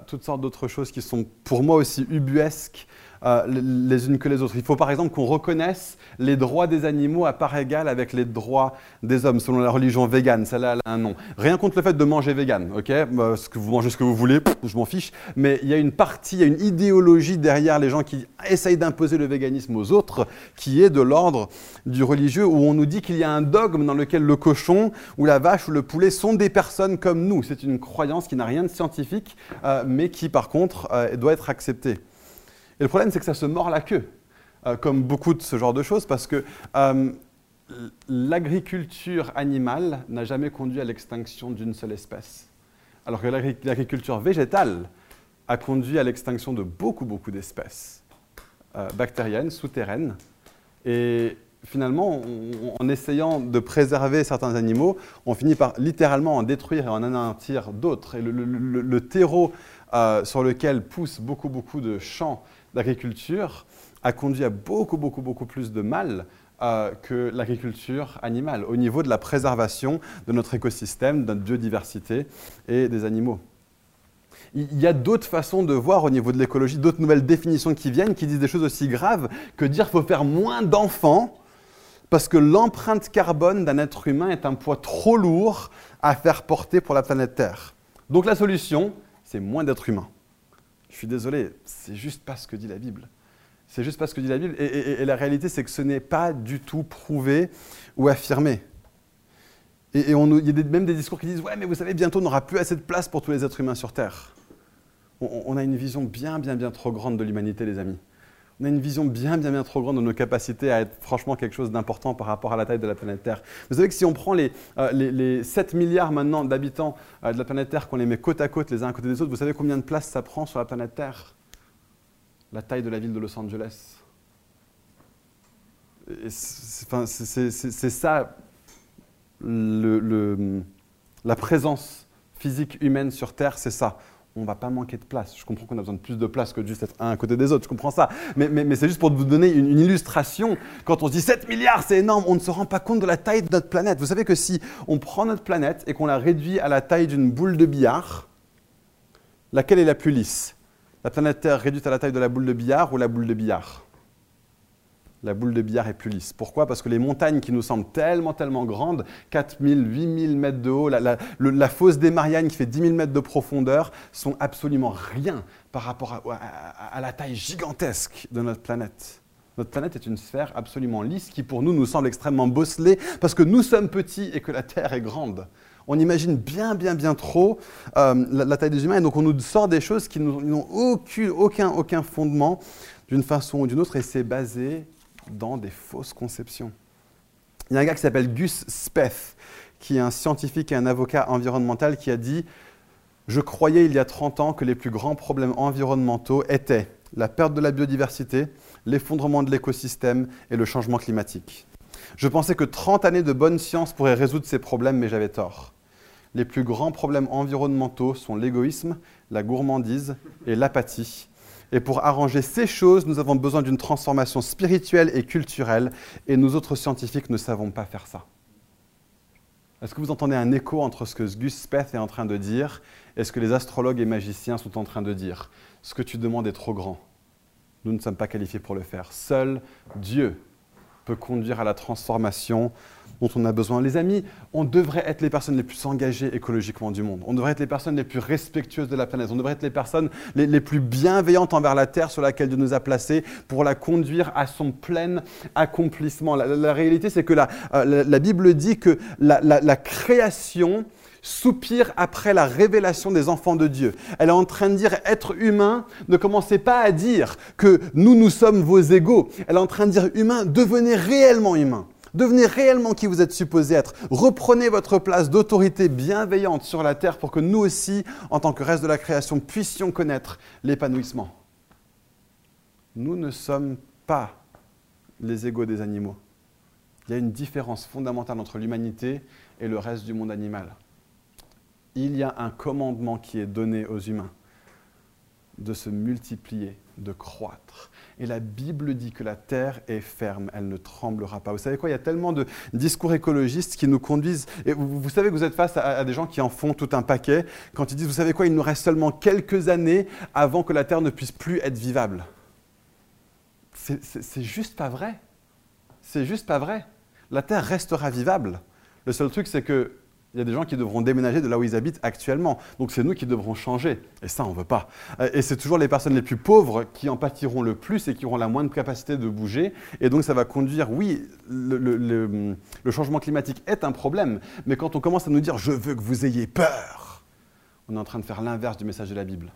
Toutes 0.07 0.23
sortes 0.23 0.41
d'autres 0.41 0.69
choses 0.69 0.93
qui 0.93 1.03
sont 1.03 1.25
pour 1.45 1.63
moi 1.63 1.77
aussi 1.77 2.07
ubuesques 2.11 2.87
euh, 3.25 3.43
les 3.47 4.07
unes 4.07 4.19
que 4.19 4.29
les 4.29 4.43
autres. 4.43 4.55
Il 4.57 4.63
faut 4.63 4.77
par 4.77 4.91
exemple 4.91 5.11
qu'on 5.11 5.27
reconnaisse 5.27 5.99
les 6.19 6.37
droits 6.37 6.67
des 6.67 6.85
animaux 6.85 7.27
à 7.27 7.33
part 7.33 7.57
égale 7.57 7.89
avec 7.89 8.13
les 8.13 8.25
droits 8.25 8.75
des 9.03 9.27
hommes, 9.27 9.41
selon 9.41 9.59
la 9.59 9.71
religion 9.71 10.07
végane. 10.07 10.47
Celle-là, 10.47 10.77
a 10.85 10.93
un 10.93 10.99
nom. 10.99 11.15
Rien 11.37 11.57
contre 11.57 11.77
le 11.77 11.83
fait 11.83 11.97
de 11.97 12.05
manger 12.05 12.35
vegan, 12.35 12.71
ok? 12.77 12.91
Euh, 12.91 13.37
ce 13.37 13.49
que 13.49 13.59
Vous 13.59 13.71
mangez 13.71 13.91
ce 13.91 13.97
que 13.97 14.05
vous 14.05 14.15
voulez, 14.15 14.41
je 14.63 14.77
m'en 14.77 14.85
fiche. 14.85 15.13
Mais 15.37 15.59
il 15.63 15.69
y 15.69 15.75
a 15.75 15.77
une 15.77 15.93
partie, 15.93 16.37
il 16.37 16.41
y 16.41 16.45
a 16.45 16.47
une 16.47 16.61
idéologie 16.61 17.39
derrière 17.39 17.79
les 17.79 17.91
gens 17.91 18.03
qui 18.03 18.27
essayent 18.49 18.77
d'imposer 18.77 19.19
le 19.19 19.27
véganisme 19.27 19.77
aux 19.77 19.93
autres, 19.93 20.27
qui 20.57 20.83
est 20.83 20.91
de 20.91 21.01
l'ordre 21.01 21.49
du 21.87 22.03
religieux, 22.03 22.47
où 22.47 22.57
on 22.57 22.75
nous 22.75 22.87
dit 22.87 23.01
qu'il 23.01 23.17
y 23.17 23.25
a 23.25 23.31
un 23.31 23.43
dogme 23.43 23.85
dans 23.85 23.95
lequel 23.95 24.23
le 24.23 24.37
cochon 24.37 24.93
ou 25.17 25.27
la 25.27 25.39
vache 25.39 25.69
ou 25.69 25.71
le 25.73 25.83
poulet 25.83 26.11
sont 26.11 26.35
des 26.35 26.51
personnes 26.51 26.99
comme 26.99 27.27
nous. 27.27 27.43
C'est 27.43 27.63
une 27.63 27.79
croyance 27.79 28.29
qui 28.29 28.37
n'a 28.37 28.45
rien 28.45 28.63
de 28.63 28.69
scientifique, 28.69 29.37
euh, 29.65 29.85
mais 29.87 30.11
qui 30.11 30.29
par 30.29 30.49
contre 30.49 30.89
doit 31.17 31.33
être 31.33 31.51
acceptée. 31.51 31.99
Et 32.81 32.85
le 32.85 32.89
problème, 32.89 33.11
c'est 33.11 33.19
que 33.19 33.25
ça 33.25 33.35
se 33.35 33.47
mord 33.47 33.71
la 33.71 33.81
queue, 33.81 34.09
euh, 34.67 34.77
comme 34.77 35.03
beaucoup 35.03 35.35
de 35.35 35.43
ce 35.43 35.59
genre 35.59 35.75
de 35.75 35.83
choses, 35.83 36.07
parce 36.07 36.29
que 36.29 36.45
euh, 36.77 37.11
l'agriculture 38.09 39.33
animale 39.35 40.05
n'a 40.09 40.25
jamais 40.25 40.51
conduit 40.51 40.81
à 40.81 40.85
l'extinction 40.85 41.51
d'une 41.51 41.75
seule 41.75 41.93
espèce, 41.93 42.49
alors 43.05 43.21
que 43.21 43.27
l'agriculture 43.27 44.21
végétale 44.21 44.89
a 45.49 45.57
conduit 45.57 45.99
à 45.99 46.05
l'extinction 46.05 46.53
de 46.53 46.63
beaucoup, 46.63 47.05
beaucoup 47.05 47.33
d'espèces 47.33 48.05
euh, 48.77 48.89
bactériennes, 48.95 49.51
souterraines. 49.51 50.15
Et 50.85 51.37
finalement, 51.65 52.23
en 52.79 52.89
essayant 52.89 53.41
de 53.41 53.59
préserver 53.59 54.23
certains 54.23 54.55
animaux, 54.55 54.99
on 55.27 55.35
finit 55.35 55.57
par 55.57 55.73
littéralement 55.79 56.37
en 56.37 56.45
détruire 56.45 56.85
et 56.85 56.89
en 56.89 57.03
anéantir 57.03 57.73
d'autres. 57.73 58.15
Et 58.15 58.23
le, 58.23 59.01
terreau 59.01 59.53
sur 60.23 60.45
lequel 60.45 60.85
poussent 60.85 61.21
beaucoup, 61.21 61.49
beaucoup 61.49 61.81
de 61.81 61.99
champs 61.99 62.45
d'agriculture 62.75 63.67
a 64.03 64.13
conduit 64.13 64.45
à 64.45 64.51
beaucoup, 64.51 64.97
beaucoup, 64.97 65.23
beaucoup 65.23 65.47
plus 65.47 65.73
de 65.73 65.83
mal 65.83 66.27
euh, 66.61 66.93
que 67.03 67.31
l'agriculture 67.33 68.19
animale, 68.23 68.65
au 68.65 68.77
niveau 68.77 69.03
de 69.03 69.09
la 69.09 69.19
préservation 69.19 70.01
de 70.27 70.33
notre 70.33 70.55
écosystème, 70.55 71.23
de 71.23 71.33
notre 71.33 71.43
biodiversité 71.43 72.27
et 72.67 72.89
des 72.89 73.05
animaux. 73.05 73.39
Il 74.55 74.81
y 74.81 74.87
a 74.87 74.93
d'autres 74.93 75.27
façons 75.27 75.63
de 75.63 75.75
voir 75.75 76.05
au 76.05 76.11
niveau 76.11 76.33
de 76.33 76.39
l'écologie, 76.39 76.79
d'autres 76.79 77.01
nouvelles 77.01 77.27
définitions 77.27 77.75
qui 77.75 77.91
viennent, 77.91 78.15
qui 78.15 78.27
disent 78.27 78.39
des 78.39 78.49
choses 78.49 78.63
aussi 78.63 78.89
graves 78.89 79.29
que 79.57 79.65
dire 79.65 79.85
qu'il 79.85 80.01
faut 80.01 80.07
faire 80.07 80.25
moins 80.25 80.63
d'enfants 80.63 81.35
parce 82.11 82.29
que 82.29 82.39
l'empreinte 82.39 83.11
carbone 83.11 83.65
d'un 83.65 83.79
être 83.79 84.09
humain 84.09 84.31
est 84.31 84.47
un 84.47 84.55
poids 84.55 84.77
trop 84.77 85.17
lourd 85.17 85.71
à 86.03 86.15
faire 86.15 86.43
porter 86.43 86.81
pour 86.81 86.95
la 86.95 87.03
planète 87.03 87.35
Terre. 87.35 87.75
Donc 88.09 88.25
la 88.25 88.35
solution, 88.35 88.95
c'est 89.25 89.41
moins 89.41 89.65
d'êtres 89.65 89.91
humains. 89.91 90.09
Je 90.91 90.97
suis 90.97 91.07
désolé, 91.07 91.51
c'est 91.65 91.95
juste 91.95 92.25
pas 92.25 92.37
ce 92.37 92.47
que 92.47 92.57
dit 92.57 92.69
la 92.69 92.79
Bible. 92.79 93.09
C'est 93.67 93.85
juste 93.85 93.99
pas 93.99 94.07
ce 94.07 94.15
que 94.15 94.21
dit 94.21 94.29
la 94.29 94.39
Bible. 94.39 94.55
Et, 94.59 95.05
la 95.05 95.17
réalité, 95.17 95.49
c'est 95.49 95.63
que 95.63 95.71
ce 95.71 95.83
n'est 95.83 96.01
pas 96.01 96.33
du 96.33 96.61
tout 96.61 96.83
prouvé 96.83 97.51
ou 97.97 98.09
affirmé. 98.09 98.63
Et, 99.93 100.11
il 100.11 100.11
y 100.11 100.15
a 100.15 100.65
même 100.65 100.87
des 100.87 100.95
discours 100.95 101.21
qui 101.21 101.27
disent 101.27 101.41
Ouais, 101.41 101.57
mais 101.57 101.67
vous 101.67 101.75
savez, 101.75 101.93
bientôt 101.95 102.21
on 102.21 102.23
n'aura 102.23 102.47
plus 102.47 102.59
assez 102.59 102.77
de 102.77 102.81
place 102.81 103.09
pour 103.09 103.21
tous 103.21 103.31
les 103.31 103.45
êtres 103.45 103.61
humains 103.61 103.75
sur 103.75 103.93
Terre. 103.93 104.35
on 105.21 105.57
a 105.57 105.63
une 105.63 105.77
vision 105.77 106.05
bien, 106.05 106.39
bien, 106.39 106.57
bien 106.57 106.71
trop 106.71 106.93
grande 106.93 107.19
de 107.19 107.25
l'humanité, 107.25 107.67
les 107.67 107.79
amis 107.79 107.99
on 108.61 108.65
a 108.65 108.69
une 108.69 108.81
vision 108.81 109.05
bien, 109.05 109.39
bien, 109.39 109.53
bien 109.53 109.63
trop 109.63 109.81
grande 109.81 109.97
de 109.97 110.01
nos 110.01 110.13
capacités 110.13 110.73
à 110.73 110.81
être 110.81 110.97
franchement 111.01 111.37
quelque 111.37 111.55
chose 111.55 111.71
d'important 111.71 112.15
par 112.15 112.27
rapport 112.27 112.53
à 112.53 112.57
la 112.57 112.67
taille 112.67 112.81
de 112.81 112.87
la 112.87 112.97
planète 112.97 113.23
Terre. 113.23 113.43
Vous 113.71 113.77
savez 113.77 113.89
que 113.89 113.95
si 113.95 114.05
on 114.05 114.13
prend 114.13 114.35
les, 114.35 114.53
7 114.77 115.75
euh, 115.75 115.79
milliards 115.79 116.11
maintenant 116.11 116.45
d'habitants 116.45 116.97
euh, 117.25 117.33
de 117.33 117.39
la 117.39 117.45
planète 117.45 117.69
Terre, 117.69 117.89
qu'on 117.89 117.97
les 117.97 118.07
met 118.07 118.19
côte 118.19 118.41
à 118.41 118.49
côte 118.49 118.71
les 118.71 118.83
uns 118.83 118.89
à 118.89 118.93
côté 118.93 119.07
des 119.09 119.23
autres, 119.23 119.31
vous 119.31 119.37
savez 119.37 119.55
combien 119.55 119.77
de 119.77 119.83
place 119.83 120.09
ça 120.09 120.23
prend 120.23 120.45
sur 120.45 120.59
la 120.59 120.65
planète 120.65 120.95
Terre? 120.97 121.37
La 122.53 122.63
taille 122.63 122.83
de 122.83 122.91
la 122.91 122.99
ville 122.99 123.13
de 123.13 123.21
Los 123.21 123.39
Angeles. 123.39 123.97
C'est 126.29 127.91
ça 127.91 128.37
la 129.41 131.37
présence 131.37 132.09
physique 132.35 132.79
humaine 132.81 133.11
sur 133.11 133.35
Terre, 133.35 133.59
c'est 133.59 133.71
ça 133.71 133.99
on 134.39 134.45
va 134.45 134.55
pas 134.55 134.71
manquer 134.71 134.97
de 134.97 135.05
place. 135.05 135.37
Je 135.37 135.45
comprends 135.45 135.67
qu'on 135.67 135.77
a 135.77 135.81
besoin 135.81 135.95
de 135.95 135.99
plus 135.99 136.17
de 136.17 136.27
place 136.27 136.53
que 136.53 136.61
de 136.61 136.67
juste 136.67 136.83
être 136.83 136.95
un 137.01 137.11
à 137.11 137.17
côté 137.17 137.37
des 137.37 137.53
autres, 137.53 137.65
je 137.65 137.69
comprends 137.69 137.91
ça. 137.91 138.09
Mais, 138.37 138.77
c'est 138.77 138.89
juste 138.89 139.01
pour 139.01 139.13
vous 139.13 139.25
donner 139.25 139.51
une, 139.51 139.79
illustration. 139.79 140.57
Quand 140.85 141.03
on 141.03 141.09
se 141.09 141.13
dit 141.13 141.21
7 141.21 141.49
milliards, 141.49 141.83
c'est 141.83 141.99
énorme, 141.99 142.25
on 142.27 142.35
ne 142.35 142.41
se 142.41 142.51
rend 142.51 142.67
pas 142.67 142.81
compte 142.81 143.01
de 143.01 143.07
la 143.07 143.17
taille 143.17 143.43
de 143.43 143.49
notre 143.51 143.69
planète. 143.69 143.99
Vous 143.99 144.07
savez 144.07 144.25
que 144.25 144.35
si 144.35 144.61
on 144.87 144.99
prend 144.99 145.27
notre 145.27 145.43
planète 145.43 145.85
et 145.87 145.95
qu'on 145.95 146.07
la 146.07 146.19
réduit 146.19 146.61
à 146.61 146.69
la 146.69 146.81
taille 146.81 147.07
d'une 147.07 147.31
boule 147.31 147.57
de 147.57 147.67
billard, 147.67 148.29
laquelle 149.53 149.79
est 149.79 149.85
la 149.85 149.95
plus 149.95 150.11
lisse? 150.11 150.57
La 151.05 151.11
planète 151.11 151.41
Terre 151.41 151.61
réduite 151.61 151.87
à 151.87 151.91
la 151.91 151.99
taille 151.99 152.13
de 152.13 152.19
la 152.19 152.29
boule 152.29 152.45
de 152.47 152.53
billard 152.53 152.93
ou 152.93 152.97
la 152.97 153.09
boule 153.09 153.27
de 153.27 153.35
billard? 153.35 153.85
La 155.23 155.35
boule 155.35 155.53
de 155.53 155.63
billard 155.63 155.89
est 155.89 155.95
plus 155.95 156.11
lisse. 156.11 156.33
Pourquoi? 156.33 156.67
Parce 156.67 156.83
que 156.83 156.89
les 156.89 156.99
montagnes 156.99 157.41
qui 157.41 157.53
nous 157.53 157.63
semblent 157.63 157.91
tellement, 157.93 158.35
tellement 158.35 158.65
grandes, 158.65 159.05
4000, 159.31 159.87
8000 159.87 160.37
mètres 160.37 160.63
de 160.63 160.71
haut, 160.71 160.89
la, 160.89 161.69
fosse 161.69 161.99
des 161.99 162.11
Mariannes 162.11 162.49
qui 162.49 162.57
fait 162.57 162.67
10 162.67 162.81
000 162.81 162.95
mètres 162.95 163.13
de 163.13 163.21
profondeur, 163.21 163.91
sont 164.13 164.37
absolument 164.39 164.91
rien 164.91 165.43
par 165.73 165.83
rapport 165.83 166.23
à, 166.31 167.01
la 167.01 167.13
taille 167.13 167.35
gigantesque 167.35 168.29
de 168.31 168.43
notre 168.43 168.61
planète. 168.61 169.23
Notre 169.57 169.71
planète 169.71 169.97
est 169.97 170.07
une 170.07 170.17
sphère 170.17 170.53
absolument 170.55 171.03
lisse 171.03 171.31
qui 171.31 171.43
pour 171.43 171.63
nous 171.63 171.73
nous 171.73 171.87
semble 171.87 172.07
extrêmement 172.07 172.47
bosselée 172.47 172.97
parce 173.21 173.35
que 173.35 173.43
nous 173.43 173.65
sommes 173.65 173.89
petits 173.89 174.31
et 174.33 174.41
que 174.41 174.53
la 174.53 174.63
Terre 174.63 174.93
est 174.93 175.01
grande. 175.01 175.49
On 175.89 175.99
imagine 175.99 176.37
bien, 176.37 176.77
bien, 176.77 176.95
bien 176.95 177.15
trop 177.15 177.59
euh, 177.97 178.25
la, 178.31 178.57
taille 178.57 178.71
des 178.71 178.85
humains 178.85 178.99
et 178.99 179.01
donc 179.01 179.17
on 179.17 179.23
nous 179.23 179.37
sort 179.41 179.67
des 179.67 179.81
choses 179.81 180.07
qui 180.07 180.21
n'ont 180.21 180.67
aucun, 180.71 181.71
aucun 181.71 182.03
fondement 182.05 182.61
d'une 183.09 183.25
façon 183.25 183.61
ou 183.61 183.67
d'une 183.67 183.81
autre 183.81 183.97
et 183.97 184.03
c'est 184.03 184.23
basé 184.23 184.87
dans 185.33 185.57
des 185.57 185.71
fausses 185.71 186.13
conceptions. 186.13 186.73
Il 187.71 187.75
y 187.75 187.77
a 187.77 187.81
un 187.81 187.85
gars 187.85 187.95
qui 187.95 188.01
s'appelle 188.01 188.33
Gus 188.33 188.65
Speth, 188.67 189.37
qui 189.79 189.97
est 189.97 190.01
un 190.01 190.11
scientifique 190.11 190.73
et 190.73 190.75
un 190.75 190.87
avocat 190.87 191.31
environnemental, 191.31 191.97
qui 191.97 192.11
a 192.11 192.17
dit 192.17 192.45
Je 193.27 193.41
croyais 193.41 193.85
il 193.85 193.93
y 193.93 193.99
a 193.99 194.05
30 194.05 194.41
ans 194.41 194.53
que 194.53 194.65
les 194.65 194.75
plus 194.75 194.91
grands 194.91 195.15
problèmes 195.15 195.55
environnementaux 195.57 196.45
étaient 196.49 196.91
la 197.17 197.29
perte 197.29 197.55
de 197.55 197.61
la 197.61 197.71
biodiversité, 197.71 198.47
l'effondrement 198.87 199.43
de 199.43 199.51
l'écosystème 199.51 200.29
et 200.51 200.57
le 200.57 200.65
changement 200.65 200.99
climatique. 200.99 201.67
Je 202.17 202.29
pensais 202.29 202.55
que 202.55 202.65
30 202.65 203.05
années 203.05 203.23
de 203.23 203.33
bonne 203.33 203.59
science 203.59 203.93
pourraient 203.93 204.15
résoudre 204.15 204.47
ces 204.47 204.59
problèmes, 204.59 204.99
mais 204.99 205.09
j'avais 205.09 205.29
tort. 205.29 205.73
Les 206.35 206.45
plus 206.45 206.63
grands 206.63 206.93
problèmes 206.93 207.29
environnementaux 207.31 208.15
sont 208.15 208.37
l'égoïsme, 208.37 208.99
la 209.31 209.43
gourmandise 209.43 210.17
et 210.47 210.55
l'apathie, 210.55 211.29
et 211.73 211.81
pour 211.81 212.05
arranger 212.05 212.43
ces 212.43 212.67
choses, 212.67 213.07
nous 213.07 213.19
avons 213.19 213.35
besoin 213.35 213.63
d'une 213.63 213.77
transformation 213.77 214.41
spirituelle 214.41 215.11
et 215.15 215.25
culturelle, 215.25 215.93
et 216.27 216.37
nous 216.37 216.57
autres 216.57 216.77
scientifiques 216.77 217.31
ne 217.31 217.37
savons 217.37 217.71
pas 217.71 217.85
faire 217.85 218.07
ça. 218.07 218.25
Est-ce 219.81 219.95
que 219.95 220.01
vous 220.01 220.11
entendez 220.11 220.35
un 220.35 220.51
écho 220.51 220.83
entre 220.83 221.05
ce 221.05 221.15
que 221.15 221.23
Gus 221.37 221.55
Speth 221.55 221.95
est 221.95 221.99
en 221.99 222.09
train 222.09 222.25
de 222.25 222.37
dire 222.37 222.83
et 223.17 223.23
ce 223.23 223.31
que 223.31 223.39
les 223.39 223.53
astrologues 223.53 224.01
et 224.01 224.07
magiciens 224.07 224.59
sont 224.59 224.77
en 224.77 224.85
train 224.85 225.03
de 225.03 225.13
dire? 225.13 225.51
Ce 225.83 225.95
que 225.95 226.03
tu 226.03 226.19
demandes 226.19 226.49
est 226.49 226.53
trop 226.53 226.75
grand. 226.75 226.99
Nous 227.85 227.93
ne 227.93 228.01
sommes 228.01 228.17
pas 228.17 228.27
qualifiés 228.27 228.59
pour 228.59 228.75
le 228.75 228.81
faire. 228.81 229.13
Seul 229.13 229.63
Dieu 229.95 230.41
peut 231.05 231.15
conduire 231.15 231.61
à 231.61 231.65
la 231.65 231.75
transformation 231.75 232.73
dont 233.21 233.29
on 233.35 233.45
a 233.45 233.53
besoin. 233.53 233.83
Les 233.83 233.97
amis, 233.97 234.25
on 234.53 234.65
devrait 234.65 235.05
être 235.07 235.21
les 235.21 235.31
personnes 235.31 235.57
les 235.57 235.63
plus 235.63 235.85
engagées 235.87 236.35
écologiquement 236.35 236.91
du 236.91 237.03
monde. 237.03 237.23
On 237.27 237.35
devrait 237.35 237.53
être 237.53 237.61
les 237.61 237.67
personnes 237.67 237.97
les 237.97 238.05
plus 238.05 238.19
respectueuses 238.19 238.89
de 238.89 238.97
la 238.97 239.07
planète. 239.07 239.29
On 239.31 239.37
devrait 239.37 239.53
être 239.53 239.63
les 239.63 239.71
personnes 239.71 240.11
les, 240.35 240.61
plus 240.61 240.81
bienveillantes 240.81 241.55
envers 241.55 241.75
la 241.75 241.87
Terre 241.87 242.11
sur 242.11 242.23
laquelle 242.23 242.49
Dieu 242.49 242.59
nous 242.59 242.75
a 242.75 242.81
placés 242.81 243.25
pour 243.47 243.65
la 243.65 243.75
conduire 243.75 244.33
à 244.35 244.47
son 244.47 244.73
plein 244.73 245.23
accomplissement. 245.55 246.37
La, 246.37 246.73
réalité, 246.73 247.11
c'est 247.11 247.25
que 247.25 247.35
la, 247.35 247.49
euh, 247.75 248.05
la, 248.07 248.19
Bible 248.19 248.55
dit 248.55 248.79
que 248.79 248.99
la 249.21 249.77
création 249.77 250.85
soupire 251.23 251.93
après 251.97 252.35
la 252.35 252.47
révélation 252.47 253.11
des 253.11 253.29
enfants 253.29 253.57
de 253.57 253.69
Dieu. 253.69 253.95
Elle 254.19 254.29
est 254.29 254.33
en 254.33 254.45
train 254.45 254.69
de 254.69 254.77
dire, 254.77 254.97
être 255.05 255.35
humain, 255.39 255.85
ne 256.09 256.17
commencez 256.17 256.59
pas 256.59 256.81
à 256.81 256.91
dire 256.91 257.37
que 257.57 257.81
nous, 257.95 258.15
nous 258.15 258.31
sommes 258.31 258.63
vos 258.63 258.81
égaux. 258.81 259.29
Elle 259.47 259.57
est 259.57 259.61
en 259.61 259.67
train 259.67 259.87
de 259.87 259.93
dire, 259.93 260.11
humain, 260.15 260.45
devenez 260.45 260.95
réellement 260.95 261.57
humain. 261.57 261.87
Devenez 262.19 262.47
réellement 262.47 262.95
qui 262.95 263.07
vous 263.07 263.23
êtes 263.23 263.31
supposé 263.31 263.77
être. 263.77 263.95
Reprenez 264.11 264.69
votre 264.71 264.99
place 264.99 265.31
d'autorité 265.31 265.89
bienveillante 265.89 266.65
sur 266.65 266.83
la 266.83 266.97
terre 266.97 267.17
pour 267.17 267.31
que 267.31 267.39
nous 267.39 267.61
aussi, 267.61 268.03
en 268.31 268.41
tant 268.41 268.53
que 268.53 268.65
reste 268.65 268.83
de 268.83 268.89
la 268.89 268.99
création, 268.99 269.39
puissions 269.39 269.93
connaître 269.93 270.41
l'épanouissement. 270.65 271.33
Nous 272.97 273.15
ne 273.15 273.31
sommes 273.31 273.77
pas 274.05 274.35
les 275.21 275.47
égaux 275.47 275.65
des 275.65 275.81
animaux. 275.81 276.17
Il 277.07 277.13
y 277.13 277.15
a 277.15 277.19
une 277.19 277.31
différence 277.31 277.87
fondamentale 277.87 278.41
entre 278.41 278.59
l'humanité 278.59 279.21
et 279.61 279.69
le 279.69 279.79
reste 279.79 280.05
du 280.05 280.13
monde 280.13 280.33
animal. 280.33 280.75
Il 281.95 282.17
y 282.17 282.25
a 282.25 282.35
un 282.37 282.51
commandement 282.51 283.19
qui 283.19 283.39
est 283.39 283.47
donné 283.47 283.87
aux 283.87 284.01
humains 284.01 284.33
de 285.59 285.73
se 285.73 285.89
multiplier, 285.89 286.77
de 286.97 287.13
croître. 287.13 287.88
Et 288.21 288.27
la 288.27 288.41
Bible 288.41 288.95
dit 288.95 289.13
que 289.13 289.23
la 289.23 289.37
terre 289.37 289.81
est 289.87 290.01
ferme, 290.01 290.51
elle 290.53 290.69
ne 290.69 290.77
tremblera 290.77 291.41
pas. 291.41 291.53
Vous 291.53 291.59
savez 291.59 291.77
quoi 291.77 291.89
Il 291.89 291.93
y 291.93 291.95
a 291.95 292.01
tellement 292.01 292.33
de 292.33 292.47
discours 292.73 293.15
écologistes 293.15 293.77
qui 293.77 293.87
nous 293.87 294.01
conduisent. 294.01 294.47
Vous, 294.67 295.09
savez 295.09 295.29
que 295.29 295.35
vous 295.35 295.45
êtes 295.45 295.55
face 295.55 295.77
à, 295.77 296.05
des 296.05 296.13
gens 296.13 296.27
qui 296.27 296.41
en 296.41 296.49
font 296.49 296.75
tout 296.75 296.89
un 296.93 297.03
paquet 297.03 297.47
quand 297.75 297.93
ils 297.93 297.95
disent 297.95 298.09
Vous 298.09 298.13
savez 298.13 298.33
quoi 298.33 298.47
Il 298.47 298.55
nous 298.55 298.63
reste 298.63 298.85
seulement 298.85 299.13
quelques 299.13 299.69
années 299.69 300.09
avant 300.35 300.65
que 300.65 300.73
la 300.73 300.85
terre 300.85 301.01
ne 301.01 301.11
puisse 301.11 301.33
plus 301.33 301.59
être 301.61 301.79
vivable. 301.79 302.25
C'est 303.73 304.43
juste 304.43 304.77
pas 304.77 304.89
vrai. 304.89 305.19
C'est 306.03 306.25
juste 306.25 306.47
pas 306.47 306.59
vrai. 306.59 306.85
La 307.31 307.43
terre 307.43 307.65
restera 307.65 308.11
vivable. 308.11 308.61
Le 309.07 309.13
seul 309.13 309.31
truc, 309.31 309.47
c'est 309.47 309.63
que 309.63 309.93
il 310.39 310.43
y 310.43 310.43
a 310.43 310.45
des 310.45 310.53
gens 310.53 310.65
qui 310.65 310.77
devront 310.77 311.03
déménager 311.03 311.41
de 311.41 311.49
là 311.49 311.59
où 311.59 311.65
ils 311.65 311.75
habitent 311.75 311.99
actuellement. 312.05 312.59
Donc 312.79 312.93
c'est 312.93 313.03
nous 313.03 313.15
qui 313.15 313.27
devrons 313.27 313.55
changer. 313.55 314.01
Et 314.23 314.29
ça, 314.29 314.45
on 314.45 314.51
ne 314.51 314.55
veut 314.55 314.63
pas. 314.63 314.89
Euh, 315.19 315.29
et 315.33 315.43
c'est 315.43 315.57
toujours 315.57 315.79
les 315.79 315.89
personnes 315.89 316.15
les 316.15 316.23
plus 316.23 316.37
pauvres 316.37 316.85
qui 316.95 317.09
en 317.09 317.17
pâtiront 317.17 317.61
le 317.61 317.75
plus 317.75 318.07
et 318.07 318.15
qui 318.15 318.25
auront 318.25 318.37
la 318.37 318.47
moindre 318.47 318.73
capacité 318.73 319.17
de 319.17 319.29
bouger. 319.29 319.73
Et 320.01 320.11
donc 320.11 320.23
ça 320.23 320.35
va 320.35 320.45
conduire, 320.45 320.93
oui, 320.93 321.29
le, 321.49 322.57
changement 322.91 323.19
climatique 323.19 323.65
est 323.67 323.83
un 323.83 323.91
problème. 323.91 324.39
Mais 324.65 324.77
quand 324.77 324.95
on 324.95 325.01
commence 325.01 325.27
à 325.27 325.31
nous 325.31 325.41
dire 325.41 325.59
je 325.59 325.73
veux 325.73 325.97
que 325.97 326.03
vous 326.03 326.25
ayez 326.25 326.47
peur, 326.47 327.25
on 327.89 327.97
est 327.97 327.99
en 327.99 328.05
train 328.05 328.21
de 328.21 328.25
faire 328.25 328.41
l'inverse 328.41 328.77
du 328.77 328.85
message 328.85 329.11
de 329.11 329.17
la 329.17 329.25
Bible. 329.25 329.53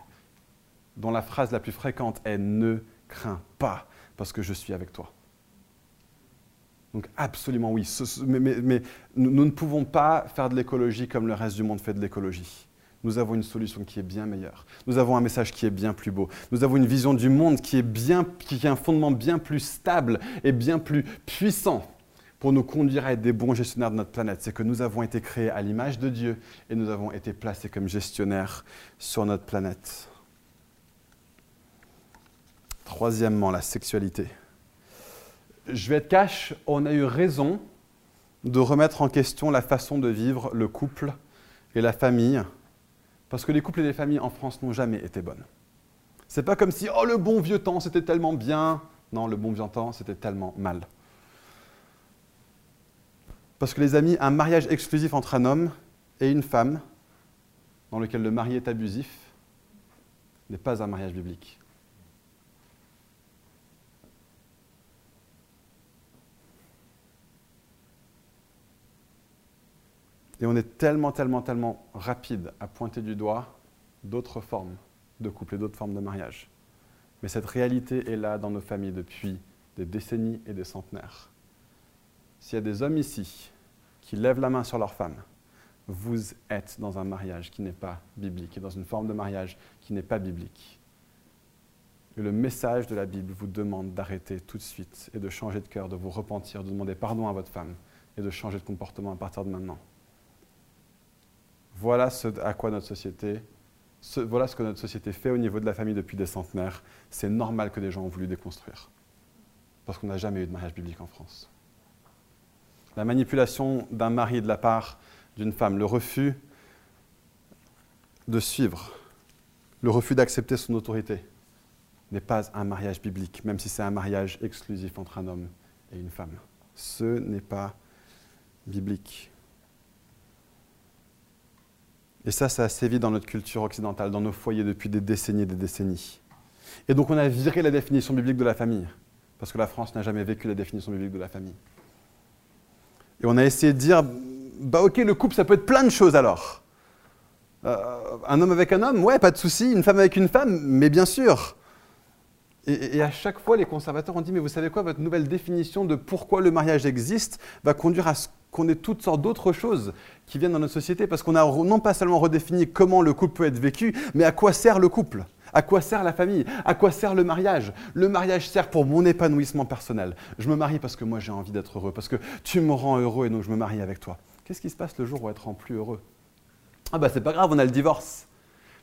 Dont 0.97 1.11
la 1.11 1.21
phrase 1.21 1.53
la 1.53 1.61
plus 1.61 1.71
fréquente 1.71 2.19
est 2.25 2.37
ne 2.37 2.79
crains 3.07 3.41
pas 3.57 3.87
parce 4.17 4.33
que 4.33 4.41
je 4.41 4.51
suis 4.51 4.73
avec 4.73 4.91
toi. 4.91 5.13
Donc 6.93 7.09
absolument 7.17 7.71
oui. 7.71 7.87
Mais, 8.25 8.81
nous, 9.15 9.45
ne 9.45 9.51
pouvons 9.51 9.83
pas 9.83 10.25
faire 10.35 10.49
de 10.49 10.55
l'écologie 10.55 11.07
comme 11.07 11.27
le 11.27 11.33
reste 11.33 11.55
du 11.55 11.63
monde 11.63 11.81
fait 11.81 11.93
de 11.93 11.99
l'écologie. 11.99 12.67
Nous 13.03 13.17
avons 13.17 13.33
une 13.35 13.43
solution 13.43 13.83
qui 13.83 13.99
est 13.99 14.03
bien 14.03 14.25
meilleure. 14.25 14.65
Nous 14.87 14.97
avons 14.97 15.17
un 15.17 15.21
message 15.21 15.51
qui 15.51 15.65
est 15.65 15.71
bien 15.71 15.93
plus 15.93 16.11
beau. 16.11 16.29
Nous 16.51 16.63
avons 16.63 16.77
une 16.77 16.85
vision 16.85 17.13
du 17.13 17.29
monde 17.29 17.59
qui 17.59 17.77
est 17.77 17.81
bien, 17.81 18.25
qui 18.39 18.65
a 18.65 18.71
un 18.71 18.75
fondement 18.75 19.11
bien 19.11 19.39
plus 19.39 19.59
stable 19.59 20.19
et 20.43 20.51
bien 20.51 20.79
plus 20.79 21.03
puissant 21.25 21.89
pour 22.39 22.53
nous 22.53 22.63
conduire 22.63 23.05
à 23.05 23.13
être 23.13 23.21
des 23.21 23.33
bons 23.33 23.53
gestionnaires 23.53 23.91
de 23.91 23.95
notre 23.95 24.11
planète. 24.11 24.41
C'est 24.41 24.53
que 24.53 24.63
nous 24.63 24.81
avons 24.81 25.01
été 25.01 25.19
créés 25.19 25.49
à 25.49 25.61
l'image 25.61 25.99
de 25.99 26.09
Dieu 26.09 26.37
et 26.69 26.75
nous 26.75 26.89
avons 26.89 27.11
été 27.11 27.33
placés 27.33 27.69
comme 27.69 27.89
gestionnaires 27.89 28.63
sur 28.99 29.25
notre 29.25 29.43
planète. 29.43 30.09
Troisièmement, 32.85 33.49
la 33.49 33.61
sexualité 33.61 34.27
je 35.67 35.89
vais 35.89 35.95
être 35.95 36.09
cash, 36.09 36.53
on 36.67 36.85
a 36.85 36.93
eu 36.93 37.03
raison 37.03 37.59
de 38.43 38.59
remettre 38.59 39.01
en 39.01 39.09
question 39.09 39.51
la 39.51 39.61
façon 39.61 39.97
de 39.97 40.09
vivre 40.09 40.51
le 40.53 40.67
couple 40.67 41.13
et 41.75 41.81
la 41.81 41.93
famille, 41.93 42.41
parce 43.29 43.45
que 43.45 43.51
les 43.51 43.61
couples 43.61 43.79
et 43.79 43.83
les 43.83 43.93
familles 43.93 44.19
en 44.19 44.29
France 44.29 44.61
n'ont 44.61 44.73
jamais 44.73 44.97
été 44.97 45.21
bonnes. 45.21 45.43
C'est 46.27 46.43
pas 46.43 46.55
comme 46.55 46.71
si, 46.71 46.87
oh 46.93 47.05
le 47.05 47.17
bon 47.17 47.41
vieux 47.41 47.59
temps, 47.59 47.79
c'était 47.79 48.01
tellement 48.01 48.33
bien. 48.33 48.81
Non, 49.11 49.27
le 49.27 49.35
bon 49.35 49.51
vieux 49.51 49.67
temps, 49.67 49.91
c'était 49.91 50.15
tellement 50.15 50.53
mal. 50.57 50.81
Parce 53.59 53.73
que 53.73 53.81
les 53.81 53.95
amis, 53.95 54.17
un 54.19 54.31
mariage 54.31 54.67
exclusif 54.69 55.13
entre 55.13 55.35
un 55.35 55.45
homme 55.45 55.71
et 56.19 56.29
une 56.29 56.43
femme, 56.43 56.81
dans 57.91 57.99
lequel 57.99 58.23
le 58.23 58.31
mari 58.31 58.55
est 58.55 58.67
abusif, 58.67 59.09
n'est 60.49 60.57
pas 60.57 60.83
un 60.83 60.87
mariage 60.87 61.13
biblique. 61.13 61.59
Et 70.41 70.45
on 70.45 70.55
est 70.55 70.77
tellement, 70.77 71.11
tellement, 71.11 71.41
tellement 71.41 71.85
rapide 71.93 72.53
à 72.59 72.67
pointer 72.67 73.01
du 73.01 73.15
doigt 73.15 73.59
d'autres 74.03 74.41
formes 74.41 74.75
de 75.19 75.29
couple 75.29 75.55
et 75.55 75.57
d'autres 75.57 75.77
formes 75.77 75.93
de 75.93 75.99
mariage. 75.99 76.49
Mais 77.21 77.29
cette 77.29 77.45
réalité 77.45 78.11
est 78.11 78.17
là 78.17 78.37
dans 78.37 78.49
nos 78.49 78.61
familles 78.61 78.91
depuis 78.91 79.39
des 79.77 79.85
décennies 79.85 80.41
et 80.45 80.53
des 80.53 80.63
centenaires. 80.63 81.29
S'il 82.39 82.57
y 82.57 82.57
a 82.57 82.61
des 82.61 82.81
hommes 82.81 82.97
ici 82.97 83.51
qui 84.01 84.17
lèvent 84.17 84.41
la 84.41 84.49
main 84.49 84.63
sur 84.63 84.77
leur 84.77 84.93
femme, 84.93 85.15
vous 85.87 86.33
êtes 86.49 86.77
dans 86.79 86.97
un 86.97 87.03
mariage 87.03 87.51
qui 87.51 87.61
n'est 87.61 87.71
pas 87.71 88.01
biblique 88.17 88.57
et 88.57 88.59
dans 88.59 88.69
une 88.69 88.85
forme 88.85 89.07
de 89.07 89.13
mariage 89.13 89.57
qui 89.81 89.93
n'est 89.93 90.03
pas 90.03 90.19
biblique. 90.19 90.79
Et 92.17 92.21
le 92.21 92.31
message 92.31 92.87
de 92.87 92.95
la 92.95 93.05
Bible 93.05 93.33
vous 93.33 93.47
demande 93.47 93.93
d'arrêter 93.93 94.39
tout 94.39 94.57
de 94.57 94.61
suite 94.61 95.09
et 95.13 95.19
de 95.19 95.29
changer 95.29 95.61
de 95.61 95.67
cœur, 95.67 95.89
de 95.89 95.95
vous 95.95 96.09
repentir, 96.09 96.63
de 96.63 96.69
demander 96.69 96.95
pardon 96.95 97.27
à 97.27 97.33
votre 97.33 97.49
femme 97.49 97.75
et 98.17 98.21
de 98.21 98.29
changer 98.29 98.59
de 98.59 98.63
comportement 98.63 99.11
à 99.13 99.15
partir 99.15 99.43
de 99.43 99.49
maintenant. 99.49 99.79
Voilà 101.75 102.09
ce 102.09 102.27
à 102.39 102.53
quoi 102.53 102.71
notre 102.71 102.85
société, 102.85 103.41
voilà 104.17 104.47
ce 104.47 104.55
que 104.55 104.63
notre 104.63 104.79
société 104.79 105.11
fait 105.11 105.29
au 105.29 105.37
niveau 105.37 105.59
de 105.59 105.65
la 105.65 105.73
famille 105.73 105.93
depuis 105.93 106.17
des 106.17 106.25
centenaires. 106.25 106.83
C'est 107.09 107.29
normal 107.29 107.71
que 107.71 107.79
des 107.79 107.91
gens 107.91 108.03
ont 108.03 108.09
voulu 108.09 108.27
déconstruire. 108.27 108.89
Parce 109.85 109.97
qu'on 109.97 110.07
n'a 110.07 110.17
jamais 110.17 110.43
eu 110.43 110.47
de 110.47 110.51
mariage 110.51 110.73
biblique 110.73 111.01
en 111.01 111.07
France. 111.07 111.49
La 112.95 113.05
manipulation 113.05 113.87
d'un 113.91 114.09
mari 114.09 114.41
de 114.41 114.47
la 114.47 114.57
part 114.57 114.99
d'une 115.35 115.51
femme, 115.51 115.77
le 115.77 115.85
refus 115.85 116.35
de 118.27 118.39
suivre, 118.39 118.93
le 119.81 119.89
refus 119.89 120.15
d'accepter 120.15 120.57
son 120.57 120.75
autorité 120.75 121.25
n'est 122.11 122.21
pas 122.21 122.51
un 122.53 122.63
mariage 122.63 123.01
biblique, 123.01 123.43
même 123.43 123.59
si 123.59 123.67
c'est 123.67 123.81
un 123.81 123.91
mariage 123.91 124.37
exclusif 124.41 124.97
entre 124.97 125.17
un 125.17 125.27
homme 125.27 125.49
et 125.91 125.99
une 125.99 126.11
femme. 126.11 126.37
Ce 126.75 127.03
n'est 127.03 127.41
pas 127.41 127.75
biblique. 128.67 129.31
Et 132.25 132.31
ça, 132.31 132.49
ça 132.49 132.63
a 132.63 132.69
sévi 132.69 132.99
dans 132.99 133.11
notre 133.11 133.25
culture 133.25 133.63
occidentale, 133.63 134.11
dans 134.11 134.21
nos 134.21 134.31
foyers 134.31 134.63
depuis 134.63 134.89
des 134.89 135.01
décennies 135.01 135.43
et 135.43 135.45
des 135.45 135.55
décennies. 135.55 136.21
Et 136.87 136.93
donc 136.93 137.09
on 137.09 137.17
a 137.17 137.27
viré 137.27 137.61
la 137.61 137.71
définition 137.71 138.13
biblique 138.13 138.37
de 138.37 138.43
la 138.43 138.53
famille, 138.53 138.87
parce 139.39 139.51
que 139.51 139.57
la 139.57 139.67
France 139.67 139.93
n'a 139.95 140.01
jamais 140.01 140.23
vécu 140.23 140.47
la 140.47 140.55
définition 140.55 140.91
biblique 140.91 141.11
de 141.11 141.19
la 141.19 141.27
famille. 141.27 141.55
Et 143.21 143.25
on 143.25 143.37
a 143.37 143.43
essayé 143.43 143.73
de 143.73 143.77
dire, 143.77 144.03
bah 144.59 144.81
ok, 144.81 144.97
le 144.97 145.13
couple, 145.13 145.35
ça 145.35 145.45
peut 145.45 145.55
être 145.55 145.65
plein 145.65 145.83
de 145.83 145.89
choses 145.89 146.15
alors. 146.15 146.61
Euh, 147.65 148.17
un 148.27 148.41
homme 148.41 148.51
avec 148.51 148.71
un 148.73 148.83
homme, 148.83 149.03
ouais, 149.03 149.19
pas 149.19 149.31
de 149.31 149.37
souci. 149.37 149.71
Une 149.71 149.83
femme 149.83 149.99
avec 149.99 150.17
une 150.17 150.27
femme, 150.27 150.59
mais 150.63 150.89
bien 150.89 151.05
sûr. 151.05 151.55
Et, 152.67 152.97
et, 152.97 153.01
à 153.01 153.11
chaque 153.11 153.39
fois, 153.39 153.55
les 153.55 153.65
conservateurs 153.65 154.15
ont 154.15 154.21
dit, 154.21 154.31
mais 154.31 154.39
vous 154.39 154.49
savez 154.49 154.69
quoi, 154.69 154.81
votre 154.81 154.99
nouvelle 154.99 155.27
définition 155.27 155.85
de 155.85 155.95
pourquoi 155.95 156.41
le 156.41 156.51
mariage 156.51 156.85
existe 156.85 157.39
va 157.63 157.73
conduire 157.73 158.07
à 158.07 158.15
ce 158.15 158.27
qu'on 158.53 158.69
ait 158.69 158.75
toutes 158.75 159.01
sortes 159.01 159.21
d'autres 159.21 159.51
choses 159.51 159.91
qui 160.25 160.37
viennent 160.37 160.53
dans 160.53 160.59
notre 160.59 160.71
société, 160.71 161.07
parce 161.07 161.21
qu'on 161.23 161.35
a 161.35 161.43
non 161.43 161.79
pas 161.79 161.93
seulement 161.93 162.19
redéfini 162.19 162.71
comment 162.71 163.01
le 163.01 163.13
couple 163.13 163.33
peut 163.33 163.45
être 163.45 163.59
vécu, 163.59 163.93
mais 164.13 164.23
à 164.23 164.31
quoi 164.31 164.53
sert 164.53 164.79
le 164.79 164.87
couple? 164.87 165.25
À 165.51 165.61
quoi 165.61 165.81
sert 165.81 166.03
la 166.03 166.13
famille? 166.13 166.45
À 166.63 166.73
quoi 166.73 166.89
sert 166.91 167.13
le 167.13 167.23
mariage? 167.23 167.73
Le 167.93 168.07
mariage 168.07 168.49
sert 168.49 168.69
pour 168.69 168.85
mon 168.85 169.05
épanouissement 169.05 169.65
personnel. 169.65 170.15
Je 170.39 170.49
me 170.49 170.55
marie 170.55 170.79
parce 170.79 170.95
que 170.95 171.03
moi 171.03 171.19
j'ai 171.19 171.31
envie 171.31 171.51
d'être 171.51 171.77
heureux, 171.77 171.91
parce 171.91 172.07
que 172.07 172.15
tu 172.43 172.61
me 172.61 172.71
rends 172.71 172.97
heureux 172.97 173.25
et 173.25 173.29
donc 173.29 173.43
je 173.43 173.51
me 173.51 173.55
marie 173.57 173.81
avec 173.81 173.99
toi. 173.99 174.17
Qu'est-ce 174.45 174.61
qui 174.61 174.69
se 174.69 174.75
passe 174.75 174.97
le 174.97 175.05
jour 175.05 175.21
où 175.21 175.29
être 175.29 175.43
rend 175.43 175.53
plus 175.53 175.75
heureux? 175.75 175.99
Ah 176.91 176.97
bah 176.97 177.09
c'est 177.13 177.21
pas 177.21 177.33
grave, 177.33 177.51
on 177.51 177.59
a 177.59 177.65
le 177.65 177.71
divorce. 177.71 178.27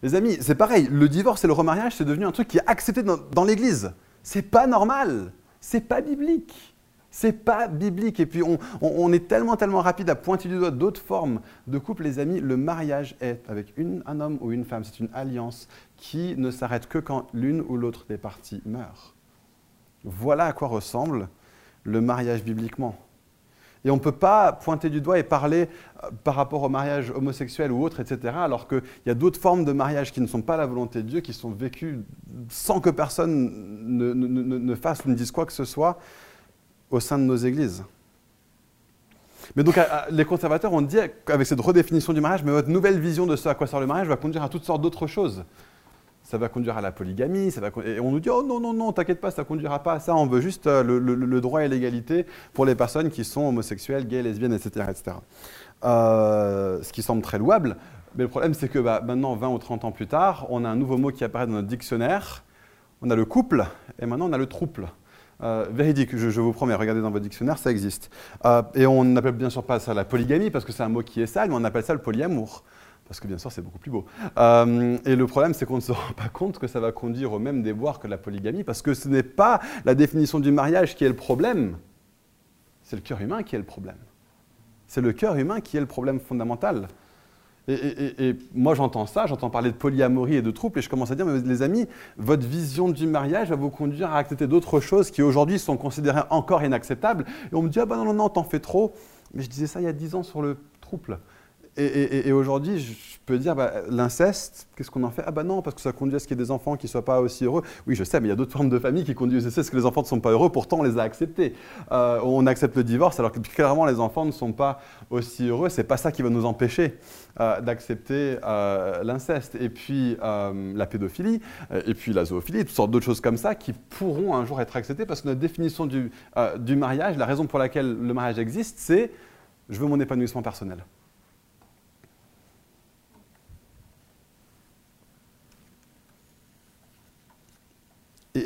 Les 0.02 0.14
amis, 0.14 0.38
c'est 0.40 0.54
pareil, 0.54 0.88
le 0.90 1.08
divorce 1.08 1.44
et 1.44 1.46
le 1.46 1.52
remariage, 1.52 1.96
c'est 1.96 2.04
devenu 2.04 2.24
un 2.24 2.32
truc 2.32 2.48
qui 2.48 2.58
est 2.58 2.66
accepté 2.66 3.02
dans, 3.02 3.16
dans 3.16 3.44
l'Église. 3.44 3.92
C'est 4.22 4.42
pas 4.42 4.66
normal, 4.66 5.32
c'est 5.60 5.82
pas 5.82 6.00
biblique. 6.00 6.69
C'est 7.10 7.32
pas 7.32 7.66
biblique. 7.66 8.20
Et 8.20 8.26
puis 8.26 8.42
on, 8.80 9.12
est 9.12 9.26
tellement, 9.26 9.56
tellement 9.56 9.80
rapide 9.80 10.10
à 10.10 10.14
pointer 10.14 10.48
du 10.48 10.58
doigt 10.58 10.70
d'autres 10.70 11.00
formes 11.00 11.40
de 11.66 11.78
couple, 11.78 12.04
les 12.04 12.18
amis. 12.18 12.40
Le 12.40 12.56
mariage 12.56 13.16
est 13.20 13.48
avec 13.48 13.74
un 14.06 14.20
homme 14.20 14.38
ou 14.40 14.52
une 14.52 14.64
femme. 14.64 14.84
C'est 14.84 15.00
une 15.00 15.10
alliance 15.12 15.68
qui 15.96 16.34
ne 16.36 16.50
s'arrête 16.50 16.88
que 16.88 16.98
quand 16.98 17.26
l'une 17.34 17.62
ou 17.62 17.76
l'autre 17.76 18.06
des 18.08 18.18
parties 18.18 18.62
meurt. 18.64 19.14
Voilà 20.04 20.46
à 20.46 20.52
quoi 20.52 20.68
ressemble 20.68 21.28
le 21.82 22.00
mariage 22.00 22.44
bibliquement. 22.44 22.96
Et 23.84 23.90
on 23.90 23.94
ne 23.94 24.00
peut 24.00 24.12
pas 24.12 24.52
pointer 24.52 24.90
du 24.90 25.00
doigt 25.00 25.18
et 25.18 25.22
parler 25.22 25.68
euh, 26.04 26.10
par 26.22 26.34
rapport 26.34 26.62
au 26.62 26.68
mariage 26.68 27.10
homosexuel 27.10 27.72
ou 27.72 27.82
autre, 27.82 28.00
etc., 28.00 28.34
alors 28.36 28.68
qu'il 28.68 28.82
y 29.06 29.10
a 29.10 29.14
d'autres 29.14 29.40
formes 29.40 29.64
de 29.64 29.72
mariage 29.72 30.12
qui 30.12 30.20
ne 30.20 30.26
sont 30.26 30.42
pas 30.42 30.58
la 30.58 30.66
volonté 30.66 31.02
de 31.02 31.08
Dieu, 31.08 31.20
qui 31.20 31.32
sont 31.32 31.50
vécues 31.50 32.00
sans 32.50 32.80
que 32.80 32.90
personne 32.90 33.50
ne, 33.86 34.12
ne 34.12 34.74
fasse 34.74 35.04
ou 35.06 35.08
ne 35.08 35.14
dise 35.14 35.30
quoi 35.30 35.46
que 35.46 35.52
ce 35.52 35.64
soit 35.64 35.98
au 36.90 37.00
sein 37.00 37.18
de 37.18 37.24
nos 37.24 37.36
églises. 37.36 37.84
Mais 39.56 39.64
donc, 39.64 39.78
les 40.10 40.24
conservateurs 40.24 40.72
ont 40.72 40.82
dit, 40.82 40.98
avec 40.98 41.46
cette 41.46 41.60
redéfinition 41.60 42.12
du 42.12 42.20
mariage, 42.20 42.44
mais 42.44 42.52
votre 42.52 42.68
nouvelle 42.68 43.00
vision 43.00 43.26
de 43.26 43.36
ce 43.36 43.48
à 43.48 43.54
quoi 43.54 43.66
sert 43.66 43.80
le 43.80 43.86
mariage 43.86 44.06
va 44.06 44.16
conduire 44.16 44.42
à 44.42 44.48
toutes 44.48 44.64
sortes 44.64 44.80
d'autres 44.80 45.06
choses. 45.06 45.44
Ça 46.22 46.38
va 46.38 46.48
conduire 46.48 46.76
à 46.76 46.80
la 46.80 46.92
polygamie, 46.92 47.50
ça 47.50 47.60
va, 47.60 47.70
et 47.84 47.98
on 47.98 48.12
nous 48.12 48.20
dit, 48.20 48.30
oh 48.30 48.44
non, 48.44 48.60
non, 48.60 48.72
non, 48.72 48.92
t'inquiète 48.92 49.20
pas, 49.20 49.32
ça 49.32 49.42
conduira 49.42 49.82
pas 49.82 49.94
à 49.94 50.00
ça, 50.00 50.14
on 50.14 50.26
veut 50.26 50.40
juste 50.40 50.68
euh, 50.68 50.84
le, 50.84 51.40
droit 51.40 51.64
et 51.64 51.68
l'égalité 51.68 52.26
pour 52.52 52.64
les 52.64 52.76
personnes 52.76 53.10
qui 53.10 53.24
sont 53.24 53.48
homosexuelles, 53.48 54.06
gays, 54.06 54.22
lesbiennes, 54.22 54.52
etc. 54.52 54.86
etc. 54.90 55.16
Euh, 55.82 56.80
ce 56.82 56.92
qui 56.92 57.02
semble 57.02 57.22
très 57.22 57.38
louable, 57.38 57.76
mais 58.14 58.22
le 58.24 58.28
problème 58.28 58.54
c'est 58.54 58.68
que 58.68 58.78
bah, 58.78 59.02
maintenant, 59.04 59.34
20 59.34 59.48
ou 59.48 59.58
30 59.58 59.84
ans 59.86 59.92
plus 59.92 60.06
tard, 60.06 60.46
on 60.50 60.64
a 60.64 60.68
un 60.68 60.76
nouveau 60.76 60.98
mot 60.98 61.10
qui 61.10 61.24
apparaît 61.24 61.48
dans 61.48 61.54
notre 61.54 61.68
dictionnaire, 61.68 62.44
on 63.02 63.10
a 63.10 63.16
le 63.16 63.24
couple, 63.24 63.66
et 63.98 64.06
maintenant 64.06 64.28
on 64.28 64.32
a 64.32 64.38
le 64.38 64.46
trouble. 64.46 64.88
Euh, 65.42 65.66
véridique, 65.70 66.16
je, 66.16 66.40
vous 66.40 66.52
promets, 66.52 66.74
regardez 66.74 67.00
dans 67.00 67.10
votre 67.10 67.22
dictionnaire, 67.22 67.58
ça 67.58 67.70
existe. 67.70 68.10
Euh, 68.44 68.62
et 68.74 68.86
on 68.86 69.04
n'appelle 69.04 69.32
bien 69.32 69.50
sûr 69.50 69.64
pas 69.64 69.80
ça 69.80 69.94
la 69.94 70.04
polygamie, 70.04 70.50
parce 70.50 70.64
que 70.64 70.72
c'est 70.72 70.82
un 70.82 70.88
mot 70.88 71.02
qui 71.02 71.20
est 71.22 71.26
sale, 71.26 71.48
mais 71.48 71.54
on 71.54 71.64
appelle 71.64 71.84
ça 71.84 71.94
le 71.94 72.00
polyamour. 72.00 72.64
Parce 73.08 73.18
que 73.18 73.26
bien 73.26 73.38
sûr, 73.38 73.50
c'est 73.50 73.62
beaucoup 73.62 73.78
plus 73.78 73.90
beau. 73.90 74.04
Euh, 74.38 74.96
et 75.04 75.16
le 75.16 75.26
problème, 75.26 75.52
c'est 75.52 75.66
qu'on 75.66 75.76
ne 75.76 75.80
se 75.80 75.92
rend 75.92 76.12
pas 76.16 76.28
compte 76.28 76.58
que 76.58 76.66
ça 76.66 76.78
va 76.78 76.92
conduire 76.92 77.32
au 77.32 77.38
même 77.38 77.62
déboire 77.62 77.98
que 77.98 78.06
la 78.06 78.18
polygamie, 78.18 78.64
parce 78.64 78.82
que 78.82 78.94
ce 78.94 79.08
n'est 79.08 79.22
pas 79.22 79.60
la 79.84 79.94
définition 79.94 80.38
du 80.38 80.52
mariage 80.52 80.94
qui 80.94 81.04
est 81.04 81.08
le 81.08 81.16
problème, 81.16 81.76
c'est 82.82 82.96
le 82.96 83.02
cœur 83.02 83.20
humain 83.20 83.42
qui 83.42 83.56
est 83.56 83.58
le 83.58 83.64
problème. 83.64 83.98
C'est 84.86 85.00
le 85.00 85.12
cœur 85.12 85.36
humain 85.36 85.60
qui 85.60 85.76
est 85.76 85.80
le 85.80 85.86
problème 85.86 86.20
fondamental. 86.20 86.88
Et, 87.68 88.36
moi, 88.54 88.74
j'entends 88.74 89.06
ça, 89.06 89.26
j'entends 89.26 89.50
parler 89.50 89.70
de 89.70 89.76
polyamorie 89.76 90.36
et 90.36 90.42
de 90.42 90.50
trouble, 90.50 90.78
et 90.78 90.82
je 90.82 90.88
commence 90.88 91.10
à 91.10 91.14
dire, 91.14 91.26
mais 91.26 91.40
les 91.40 91.62
amis, 91.62 91.86
votre 92.16 92.46
vision 92.46 92.88
du 92.88 93.06
mariage 93.06 93.50
va 93.50 93.56
vous 93.56 93.70
conduire 93.70 94.10
à 94.10 94.18
accepter 94.18 94.46
d'autres 94.46 94.80
choses 94.80 95.10
qui 95.10 95.22
aujourd'hui 95.22 95.58
sont 95.58 95.76
considérées 95.76 96.22
encore 96.30 96.64
inacceptables. 96.64 97.24
Et 97.52 97.54
on 97.54 97.62
me 97.62 97.68
dit, 97.68 97.78
ah 97.78 97.86
ben 97.86 97.96
non, 97.96 98.06
non, 98.06 98.14
non, 98.14 98.28
t'en 98.28 98.44
fais 98.44 98.60
trop. 98.60 98.92
Mais 99.34 99.42
je 99.42 99.48
disais 99.48 99.66
ça 99.66 99.80
il 99.80 99.84
y 99.84 99.88
a 99.88 99.92
dix 99.92 100.14
ans 100.14 100.22
sur 100.22 100.42
le 100.42 100.56
trouble. 100.80 101.20
Et, 101.80 102.32
aujourd'hui, 102.32 102.78
je 102.78 103.18
peux 103.24 103.38
dire, 103.38 103.54
bah, 103.54 103.72
l'inceste, 103.88 104.68
qu'est-ce 104.76 104.90
qu'on 104.90 105.02
en 105.02 105.10
fait? 105.10 105.22
Ah 105.26 105.30
bah 105.30 105.44
non, 105.44 105.62
parce 105.62 105.74
que 105.74 105.80
ça 105.80 105.92
conduit 105.92 106.16
à 106.16 106.18
ce 106.18 106.26
qu'il 106.26 106.36
y 106.36 106.40
ait 106.40 106.44
des 106.44 106.50
enfants 106.50 106.76
qui 106.76 106.86
ne 106.86 106.90
soient 106.90 107.04
pas 107.04 107.20
aussi 107.20 107.44
heureux. 107.44 107.62
Oui, 107.86 107.94
je 107.94 108.04
sais, 108.04 108.20
mais 108.20 108.26
il 108.26 108.30
y 108.30 108.32
a 108.32 108.36
d'autres 108.36 108.52
formes 108.52 108.68
de 108.68 108.78
famille 108.78 109.04
qui 109.04 109.14
conduisent 109.14 109.46
à 109.46 109.62
ce 109.62 109.70
que 109.70 109.76
les 109.76 109.86
enfants 109.86 110.02
ne 110.02 110.06
sont 110.06 110.20
pas 110.20 110.30
heureux, 110.30 110.50
pourtant 110.50 110.80
on 110.80 110.82
les 110.82 110.98
a 110.98 111.02
acceptés. 111.02 111.54
Euh, 111.92 112.20
on 112.22 112.46
accepte 112.46 112.76
le 112.76 112.84
divorce, 112.84 113.18
alors 113.18 113.32
que 113.32 113.38
clairement 113.38 113.86
les 113.86 113.98
enfants 113.98 114.24
ne 114.24 114.30
sont 114.30 114.52
pas 114.52 114.80
aussi 115.08 115.48
heureux. 115.48 115.70
C'est 115.70 115.84
pas 115.84 115.96
ça 115.96 116.12
qui 116.12 116.22
va 116.22 116.28
nous 116.28 116.44
empêcher 116.44 116.98
euh, 117.40 117.60
d'accepter 117.60 118.36
euh, 118.44 119.02
l'inceste. 119.02 119.56
Et 119.58 119.70
puis 119.70 120.16
la 120.20 120.86
pédophilie, 120.86 121.40
et 121.86 121.94
puis 121.94 122.12
la 122.12 122.24
zoophilie, 122.26 122.64
toutes 122.64 122.74
sortes 122.74 122.90
d'autres 122.90 123.06
choses 123.06 123.20
comme 123.20 123.36
ça 123.36 123.54
qui 123.54 123.72
pourront 123.72 124.34
un 124.34 124.44
jour 124.44 124.60
être 124.60 124.76
acceptées 124.76 125.06
parce 125.06 125.22
que 125.22 125.28
notre 125.28 125.40
définition 125.40 125.86
du, 125.86 126.10
du 126.58 126.76
mariage, 126.76 127.16
la 127.16 127.26
raison 127.26 127.46
pour 127.46 127.58
laquelle 127.58 127.96
le 128.00 128.14
mariage 128.14 128.38
existe, 128.38 128.78
c'est 128.78 129.10
je 129.70 129.78
veux 129.78 129.86
mon 129.86 130.00
épanouissement 130.00 130.42
personnel. 130.42 130.84